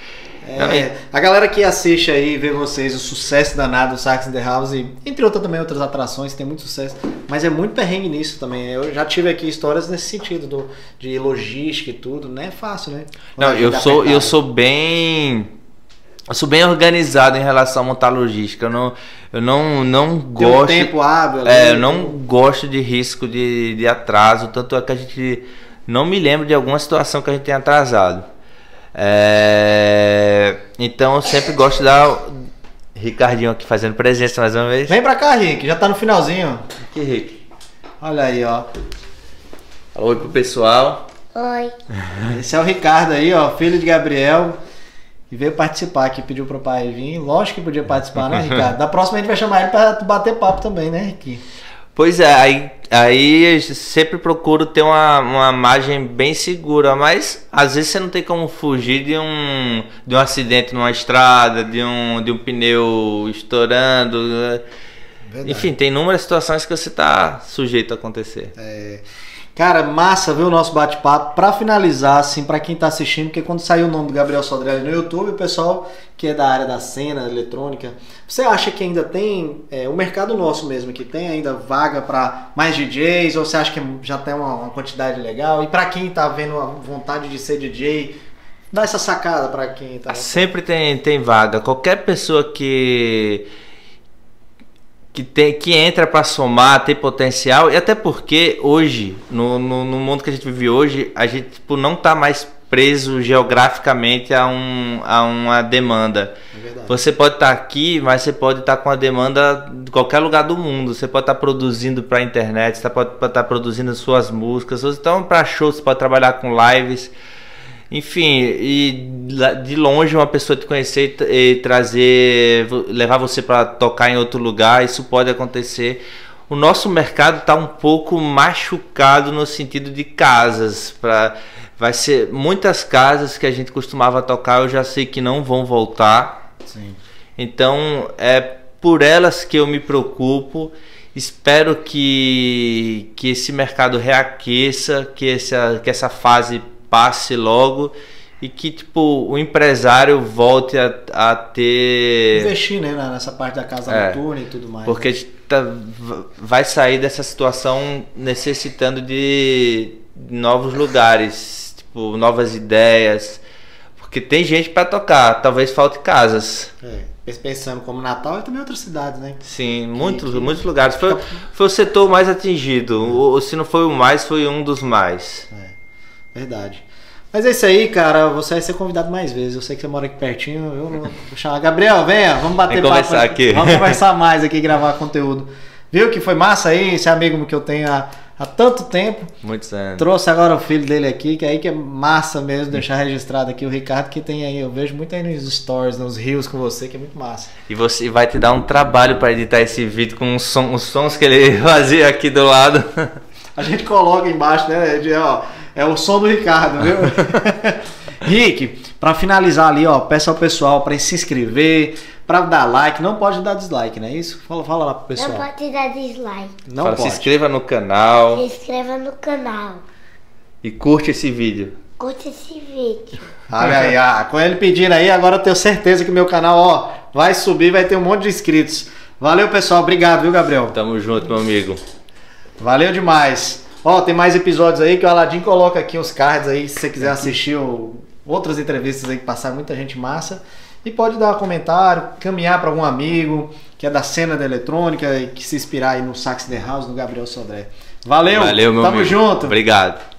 É, 0.47 0.97
a 1.11 1.19
galera 1.19 1.47
que 1.47 1.63
assiste 1.63 2.11
aí 2.11 2.37
vê 2.37 2.51
vocês 2.51 2.93
o 2.93 2.99
sucesso 2.99 3.57
danado 3.57 3.95
do 3.95 3.99
Sax 3.99 4.27
in 4.27 4.31
the 4.31 4.43
House, 4.43 4.73
e, 4.73 4.85
entre 5.03 5.25
outras 5.25 5.41
também 5.41 5.59
outras 5.59 5.81
atrações, 5.81 6.33
tem 6.33 6.45
muito 6.45 6.61
sucesso, 6.61 6.95
mas 7.27 7.43
é 7.43 7.49
muito 7.49 7.73
perrengue 7.73 8.07
nisso 8.07 8.39
também. 8.39 8.67
Eu 8.67 8.93
já 8.93 9.03
tive 9.03 9.27
aqui 9.27 9.49
histórias 9.49 9.89
nesse 9.89 10.07
sentido 10.07 10.45
do, 10.45 10.69
de 10.99 11.17
logística 11.17 11.89
e 11.89 11.93
tudo, 11.93 12.29
não 12.29 12.43
é 12.43 12.51
fácil, 12.51 12.91
né? 12.91 13.05
Quando 13.35 13.49
não, 13.49 13.57
eu 13.57 13.73
sou, 13.73 14.05
eu 14.05 14.21
sou 14.21 14.43
bem 14.43 15.49
eu 16.27 16.33
sou 16.33 16.49
bem 16.49 16.65
organizado 16.65 17.37
em 17.37 17.43
relação 17.43 17.83
a 17.83 17.85
montar 17.85 18.09
logística. 18.09 18.65
Eu 18.65 18.69
não, 18.71 18.93
eu 19.31 19.41
não, 19.41 19.83
não 19.83 20.19
Tem 20.19 20.31
gosto. 20.31 20.63
Um 20.63 20.65
tempo 20.65 21.01
hábil. 21.01 21.47
É, 21.47 21.71
eu 21.71 21.77
não 21.77 22.03
gosto 22.03 22.67
de 22.67 22.81
risco 22.81 23.27
de, 23.27 23.75
de 23.75 23.87
atraso. 23.87 24.47
Tanto 24.47 24.75
é 24.75 24.81
que 24.81 24.91
a 24.91 24.95
gente 24.95 25.43
não 25.85 26.03
me 26.03 26.19
lembro 26.19 26.47
de 26.47 26.53
alguma 26.53 26.79
situação 26.79 27.21
que 27.21 27.29
a 27.29 27.33
gente 27.33 27.43
tenha 27.43 27.57
atrasado. 27.57 28.23
É, 28.93 30.55
então 30.79 31.15
eu 31.15 31.21
sempre 31.21 31.53
gosto 31.53 31.79
de 31.79 31.83
dar. 31.83 32.17
Ricardinho 32.97 33.51
aqui 33.51 33.65
fazendo 33.65 33.93
presença 33.93 34.39
mais 34.41 34.55
uma 34.55 34.69
vez. 34.69 34.89
Vem 34.89 35.03
pra 35.03 35.15
cá, 35.15 35.35
Rick. 35.35 35.67
Já 35.67 35.75
tá 35.75 35.87
no 35.87 35.95
finalzinho. 35.95 36.57
Que 36.93 37.01
Rick. 37.01 37.45
Olha 38.01 38.23
aí, 38.23 38.43
ó. 38.43 38.63
Oi 39.95 40.15
pro 40.15 40.29
pessoal. 40.29 41.07
Oi. 41.35 41.71
Esse 42.39 42.55
é 42.55 42.59
o 42.59 42.63
Ricardo 42.63 43.11
aí, 43.11 43.33
ó, 43.33 43.51
filho 43.57 43.77
de 43.77 43.85
Gabriel 43.85 44.57
e 45.35 45.37
veio 45.37 45.51
participar 45.51 46.05
aqui, 46.05 46.21
pediu 46.21 46.45
pro 46.45 46.61
pai 46.61 46.89
vir. 46.91 47.19
Lógico 47.19 47.59
que 47.59 47.65
podia 47.65 47.83
participar, 47.83 48.29
né, 48.29 48.39
Ricardo? 48.41 48.77
Da 48.77 48.87
próxima 48.87 49.17
a 49.17 49.19
gente 49.19 49.27
vai 49.27 49.35
chamar 49.35 49.63
ele 49.63 49.69
para 49.69 49.99
bater 49.99 50.35
papo 50.35 50.61
também, 50.61 50.89
né, 50.89 50.99
Ricky? 50.99 51.41
Pois 51.93 52.21
é, 52.21 52.33
aí 52.33 52.71
aí 52.89 53.61
sempre 53.61 54.17
procuro 54.17 54.65
ter 54.65 54.81
uma, 54.81 55.19
uma 55.19 55.51
margem 55.51 56.07
bem 56.07 56.33
segura, 56.33 56.95
mas 56.95 57.45
às 57.51 57.75
vezes 57.75 57.91
você 57.91 57.99
não 57.99 58.07
tem 58.07 58.23
como 58.23 58.47
fugir 58.47 59.03
de 59.03 59.17
um, 59.17 59.83
de 60.07 60.15
um 60.15 60.17
acidente 60.17 60.73
numa 60.73 60.89
estrada, 60.89 61.65
de 61.65 61.83
um, 61.83 62.21
de 62.23 62.31
um 62.31 62.37
pneu 62.37 63.27
estourando. 63.29 64.17
Verdade. 65.29 65.51
Enfim, 65.51 65.73
tem 65.73 65.89
inúmeras 65.89 66.21
situações 66.21 66.65
que 66.65 66.75
você 66.75 66.87
está 66.87 67.41
sujeito 67.41 67.93
a 67.93 67.95
acontecer. 67.95 68.53
É. 68.57 69.01
Cara, 69.55 69.83
massa 69.83 70.33
ver 70.33 70.43
o 70.43 70.49
nosso 70.49 70.73
bate-papo. 70.73 71.33
Para 71.33 71.53
finalizar, 71.53 72.19
assim, 72.19 72.43
para 72.43 72.59
quem 72.59 72.75
tá 72.75 72.87
assistindo, 72.87 73.27
porque 73.27 73.41
quando 73.41 73.61
saiu 73.61 73.87
o 73.87 73.89
nome 73.89 74.07
do 74.07 74.13
Gabriel 74.13 74.43
Sodrelli 74.43 74.83
no 74.83 74.93
YouTube, 74.93 75.31
o 75.31 75.35
pessoal 75.35 75.89
que 76.17 76.27
é 76.27 76.33
da 76.33 76.45
área 76.45 76.65
da 76.65 76.77
cena 76.77 77.23
eletrônica, 77.23 77.93
você 78.27 78.41
acha 78.41 78.69
que 78.69 78.83
ainda 78.83 79.01
tem 79.01 79.63
é, 79.71 79.87
o 79.87 79.93
mercado 79.93 80.35
nosso 80.35 80.67
mesmo 80.67 80.91
que 80.91 81.05
tem 81.05 81.29
ainda 81.29 81.53
vaga 81.53 82.01
para 82.01 82.51
mais 82.53 82.75
DJs 82.75 83.37
ou 83.37 83.45
você 83.45 83.55
acha 83.55 83.71
que 83.71 83.81
já 84.01 84.17
tem 84.17 84.33
uma, 84.33 84.55
uma 84.55 84.69
quantidade 84.71 85.21
legal? 85.21 85.63
E 85.63 85.67
para 85.67 85.85
quem 85.85 86.09
tá 86.09 86.27
vendo 86.27 86.59
a 86.59 86.65
vontade 86.65 87.29
de 87.29 87.39
ser 87.39 87.57
DJ, 87.57 88.19
dá 88.73 88.83
essa 88.83 88.99
sacada 88.99 89.47
para 89.47 89.67
quem 89.67 89.99
tá. 89.99 90.13
Sempre 90.13 90.61
tem 90.61 90.97
tem 90.97 91.21
vaga. 91.21 91.61
Qualquer 91.61 92.03
pessoa 92.03 92.51
que 92.51 93.47
que, 95.15 95.23
tem, 95.23 95.53
que 95.53 95.73
entra 95.73 96.05
para 96.05 96.25
somar, 96.25 96.83
ter 96.83 96.95
potencial, 96.95 97.71
e 97.71 97.77
até 97.77 97.95
porque 97.95 98.59
hoje, 98.61 99.15
no, 99.31 99.57
no, 99.57 99.85
no, 99.85 99.97
mundo 99.97 100.21
que 100.21 100.29
a 100.29 100.33
gente 100.33 100.45
vive 100.45 100.69
hoje, 100.69 101.11
a 101.15 101.25
gente 101.25 101.51
tipo, 101.51 101.77
não 101.77 101.93
está 101.93 102.13
mais 102.13 102.45
preso 102.69 103.21
geograficamente 103.21 104.33
a, 104.33 104.45
um, 104.45 104.99
a 105.05 105.23
uma 105.23 105.61
demanda. 105.61 106.33
É 106.53 106.81
você 106.85 107.13
pode 107.13 107.35
estar 107.35 107.47
tá 107.47 107.53
aqui, 107.53 108.01
mas 108.01 108.23
você 108.23 108.33
pode 108.33 108.59
estar 108.59 108.75
tá 108.75 108.83
com 108.83 108.89
a 108.89 108.95
demanda 108.97 109.71
de 109.85 109.89
qualquer 109.89 110.19
lugar 110.19 110.41
do 110.41 110.57
mundo. 110.57 110.93
Você 110.93 111.07
pode 111.07 111.23
estar 111.23 111.35
tá 111.35 111.39
produzindo 111.39 112.03
para 112.03 112.17
a 112.17 112.21
internet, 112.21 112.77
você 112.77 112.89
pode 112.89 113.13
estar 113.13 113.29
tá 113.29 113.43
produzindo 113.43 113.95
suas 113.95 114.29
músicas, 114.29 114.83
então 114.83 115.23
para 115.23 115.45
shows, 115.45 115.77
você 115.77 115.81
pode 115.81 115.97
trabalhar 115.97 116.33
com 116.33 116.53
lives. 116.53 117.09
Enfim, 117.91 118.41
e 118.41 119.09
de 119.63 119.75
longe 119.75 120.15
uma 120.15 120.25
pessoa 120.25 120.57
te 120.57 120.65
conhecer 120.65 121.15
e 121.29 121.55
trazer, 121.57 122.67
levar 122.87 123.17
você 123.17 123.41
para 123.41 123.63
tocar 123.63 124.09
em 124.09 124.17
outro 124.17 124.41
lugar, 124.41 124.83
isso 124.83 125.03
pode 125.03 125.29
acontecer. 125.29 126.05
O 126.49 126.55
nosso 126.55 126.89
mercado 126.89 127.39
está 127.39 127.55
um 127.55 127.67
pouco 127.67 128.19
machucado 128.19 129.31
no 129.31 129.45
sentido 129.45 129.91
de 129.91 130.03
casas. 130.03 130.95
Pra, 130.99 131.35
vai 131.77 131.93
ser 131.93 132.31
muitas 132.31 132.83
casas 132.83 133.37
que 133.37 133.45
a 133.45 133.51
gente 133.51 133.71
costumava 133.71 134.21
tocar, 134.21 134.61
eu 134.61 134.69
já 134.69 134.83
sei 134.83 135.05
que 135.05 135.21
não 135.21 135.43
vão 135.43 135.65
voltar. 135.65 136.55
Sim. 136.65 136.95
Então 137.37 138.11
é 138.17 138.41
por 138.81 139.01
elas 139.01 139.43
que 139.43 139.57
eu 139.57 139.67
me 139.67 139.79
preocupo. 139.79 140.71
Espero 141.15 141.77
que, 141.77 143.11
que 143.15 143.29
esse 143.29 143.51
mercado 143.51 143.97
reaqueça, 143.97 145.11
que 145.15 145.29
essa, 145.29 145.79
que 145.83 145.89
essa 145.89 146.09
fase 146.09 146.61
passe 146.95 147.35
logo 147.35 147.91
e 148.41 148.47
que 148.47 148.71
tipo 148.71 149.27
o 149.29 149.37
empresário 149.37 150.21
volte 150.21 150.77
a, 150.77 150.93
a 151.11 151.35
ter 151.35 152.39
investir 152.39 152.79
né 152.79 152.93
nessa 153.11 153.33
parte 153.33 153.55
da 153.55 153.65
casa 153.65 153.91
é, 153.91 154.15
noturna 154.15 154.39
e 154.39 154.45
tudo 154.45 154.69
mais 154.69 154.85
porque 154.85 155.09
né? 155.09 155.17
tá, 155.45 155.73
vai 156.37 156.63
sair 156.63 156.97
dessa 156.97 157.21
situação 157.21 158.05
necessitando 158.15 159.01
de 159.01 159.95
novos 160.29 160.73
lugares 160.73 161.75
tipo 161.75 162.15
novas 162.15 162.55
ideias 162.55 163.41
porque 163.97 164.21
tem 164.21 164.45
gente 164.45 164.69
para 164.69 164.85
tocar 164.85 165.41
talvez 165.41 165.71
falte 165.71 165.99
casas 165.99 166.71
é, 166.81 167.33
pensando 167.33 167.81
como 167.81 168.01
Natal 168.01 168.39
e 168.39 168.43
também 168.43 168.61
outras 168.61 168.79
cidades 168.79 169.19
né 169.19 169.35
sim 169.41 169.85
muitos 169.85 170.33
que... 170.33 170.39
muitos 170.39 170.63
lugares 170.63 170.95
foi, 170.95 171.17
foi 171.51 171.65
o 171.65 171.69
setor 171.69 172.09
mais 172.09 172.29
atingido 172.29 173.03
ou 173.03 173.41
se 173.41 173.57
não 173.57 173.65
foi 173.65 173.83
o 173.83 173.91
mais 173.91 174.23
foi 174.23 174.47
um 174.47 174.63
dos 174.63 174.81
mais 174.81 175.49
é. 175.51 175.75
Verdade. 176.35 176.83
Mas 177.35 177.45
é 177.45 177.49
isso 177.49 177.65
aí, 177.65 177.89
cara. 177.89 178.29
Você 178.29 178.53
vai 178.53 178.61
ser 178.61 178.71
convidado 178.75 179.11
mais 179.11 179.33
vezes. 179.33 179.55
Eu 179.55 179.61
sei 179.61 179.75
que 179.75 179.81
você 179.81 179.89
mora 179.89 180.05
aqui 180.05 180.15
pertinho. 180.15 180.73
Eu 180.73 180.87
vou 180.87 181.11
chamar. 181.35 181.59
Gabriel, 181.59 182.05
venha, 182.05 182.35
vamos 182.35 182.55
bater 182.55 182.81
papo. 182.81 182.87
Conversar 182.87 183.23
aqui. 183.25 183.51
Vamos 183.51 183.73
conversar 183.73 184.13
mais 184.17 184.41
aqui, 184.41 184.61
gravar 184.61 184.93
conteúdo. 184.93 185.49
Viu 185.91 186.09
que 186.09 186.21
foi 186.21 186.33
massa 186.33 186.69
aí? 186.69 186.95
Esse 186.95 187.09
amigo 187.09 187.45
que 187.45 187.53
eu 187.53 187.59
tenho 187.59 187.91
há, 187.91 188.07
há 188.39 188.45
tanto 188.45 188.85
tempo. 188.85 189.25
Muito 189.43 189.65
certo. 189.65 189.97
Trouxe 189.97 190.29
agora 190.29 190.55
o 190.55 190.59
filho 190.59 190.85
dele 190.85 191.09
aqui, 191.09 191.35
que 191.35 191.45
aí 191.45 191.59
que 191.59 191.67
é 191.67 191.73
massa 191.73 192.39
mesmo 192.39 192.71
deixar 192.71 192.95
registrado 192.95 193.51
aqui 193.51 193.65
o 193.65 193.69
Ricardo, 193.69 194.07
que 194.07 194.21
tem 194.21 194.45
aí. 194.45 194.57
Eu 194.57 194.71
vejo 194.71 194.95
muito 194.95 195.13
aí 195.13 195.21
nos 195.21 195.53
stories, 195.53 195.97
nos 195.97 196.15
rios 196.15 196.47
com 196.47 196.57
você, 196.57 196.87
que 196.87 196.95
é 196.95 196.99
muito 196.99 197.19
massa. 197.19 197.49
E 197.69 197.75
você 197.75 198.09
vai 198.09 198.27
te 198.27 198.39
dar 198.39 198.53
um 198.53 198.61
trabalho 198.61 199.17
para 199.17 199.33
editar 199.33 199.59
esse 199.59 199.85
vídeo 199.85 200.15
com 200.15 200.37
os, 200.37 200.43
som, 200.43 200.73
os 200.73 200.83
sons 200.83 201.17
que 201.17 201.25
ele 201.25 201.57
fazia 201.59 202.07
aqui 202.07 202.29
do 202.29 202.45
lado. 202.45 202.81
A 203.57 203.61
gente 203.61 203.83
coloca 203.83 204.29
embaixo, 204.29 204.69
né? 204.69 204.99
De, 204.99 205.13
ó, 205.13 205.43
é 205.75 205.85
o 205.85 205.97
som 205.97 206.19
do 206.19 206.27
Ricardo, 206.27 206.81
viu? 206.81 206.95
Rick, 208.21 208.81
para 208.99 209.13
finalizar 209.13 209.69
ali, 209.69 209.85
ó, 209.85 209.99
peça 209.99 210.31
ao 210.31 210.37
pessoal 210.37 210.81
para 210.81 210.97
se 210.97 211.13
inscrever, 211.13 211.95
para 212.25 212.41
dar 212.41 212.65
like, 212.65 213.01
não 213.01 213.15
pode 213.17 213.41
dar 213.41 213.53
dislike, 213.53 213.99
não 213.99 214.07
é 214.07 214.13
isso? 214.13 214.41
Fala, 214.47 214.63
fala 214.63 214.85
lá 214.85 214.93
pro 214.93 215.07
pessoal. 215.07 215.29
Não 215.29 215.37
pode 215.37 215.71
dar 215.71 215.89
dislike. 215.89 216.49
Não 216.67 216.83
fala, 216.83 216.95
pode. 216.95 217.09
Se 217.09 217.15
inscreva 217.15 217.49
no 217.49 217.61
canal. 217.61 218.37
Se 218.37 218.43
inscreva 218.43 218.97
no 218.97 219.11
canal. 219.11 219.75
E 220.63 220.71
curte 220.71 221.11
esse 221.11 221.29
vídeo. 221.29 221.73
Curte 221.97 222.29
esse 222.29 222.59
vídeo. 222.59 223.19
Olha 223.51 223.79
aí, 223.79 223.95
ah, 223.95 224.27
com 224.29 224.39
ele 224.39 224.55
pedindo 224.55 224.93
aí, 224.93 225.11
agora 225.11 225.35
eu 225.35 225.39
tenho 225.39 225.55
certeza 225.55 226.03
que 226.03 226.11
meu 226.11 226.25
canal, 226.25 226.57
ó, 226.57 226.91
vai 227.13 227.33
subir, 227.33 227.71
vai 227.71 227.83
ter 227.83 227.95
um 227.95 228.01
monte 228.01 228.23
de 228.23 228.29
inscritos. 228.29 228.87
Valeu, 229.19 229.47
pessoal. 229.49 229.81
Obrigado, 229.81 230.23
viu, 230.23 230.31
Gabriel? 230.31 230.71
Tamo 230.73 230.99
junto, 230.99 231.27
meu 231.27 231.37
amigo. 231.37 231.75
Valeu 232.59 232.91
demais. 232.91 233.64
Ó, 233.87 234.01
tem 234.01 234.15
mais 234.15 234.35
episódios 234.35 234.81
aí 234.81 234.97
que 234.97 235.05
o 235.05 235.09
Aladim 235.09 235.41
coloca 235.41 235.79
aqui 235.79 235.95
os 235.95 236.11
cards 236.11 236.47
aí, 236.49 236.67
se 236.67 236.79
você 236.79 236.89
quiser 236.89 237.11
assistir 237.11 237.55
o, 237.55 237.93
outras 238.25 238.57
entrevistas 238.57 239.07
aí 239.07 239.17
que 239.19 239.23
passaram 239.23 239.53
muita 239.53 239.75
gente 239.75 239.95
massa. 239.95 240.41
E 240.83 240.89
pode 240.89 241.17
dar 241.17 241.35
um 241.35 241.39
comentário, 241.39 242.09
caminhar 242.19 242.59
para 242.59 242.71
algum 242.71 242.83
amigo 242.83 243.53
que 243.77 243.85
é 243.85 243.89
da 243.89 244.01
cena 244.01 244.35
da 244.35 244.43
eletrônica 244.43 245.19
e 245.19 245.27
que 245.27 245.43
se 245.43 245.55
inspirar 245.55 245.91
aí 245.91 246.01
no 246.01 246.15
Sax 246.15 246.45
The 246.45 246.57
House, 246.65 246.87
no 246.87 246.95
Gabriel 246.95 247.27
Sodré. 247.27 247.67
Valeu, 248.03 248.41
Valeu 248.41 248.73
meu 248.73 248.81
tamo 248.81 248.97
amigo. 248.97 249.09
junto. 249.09 249.45
Obrigado. 249.45 250.14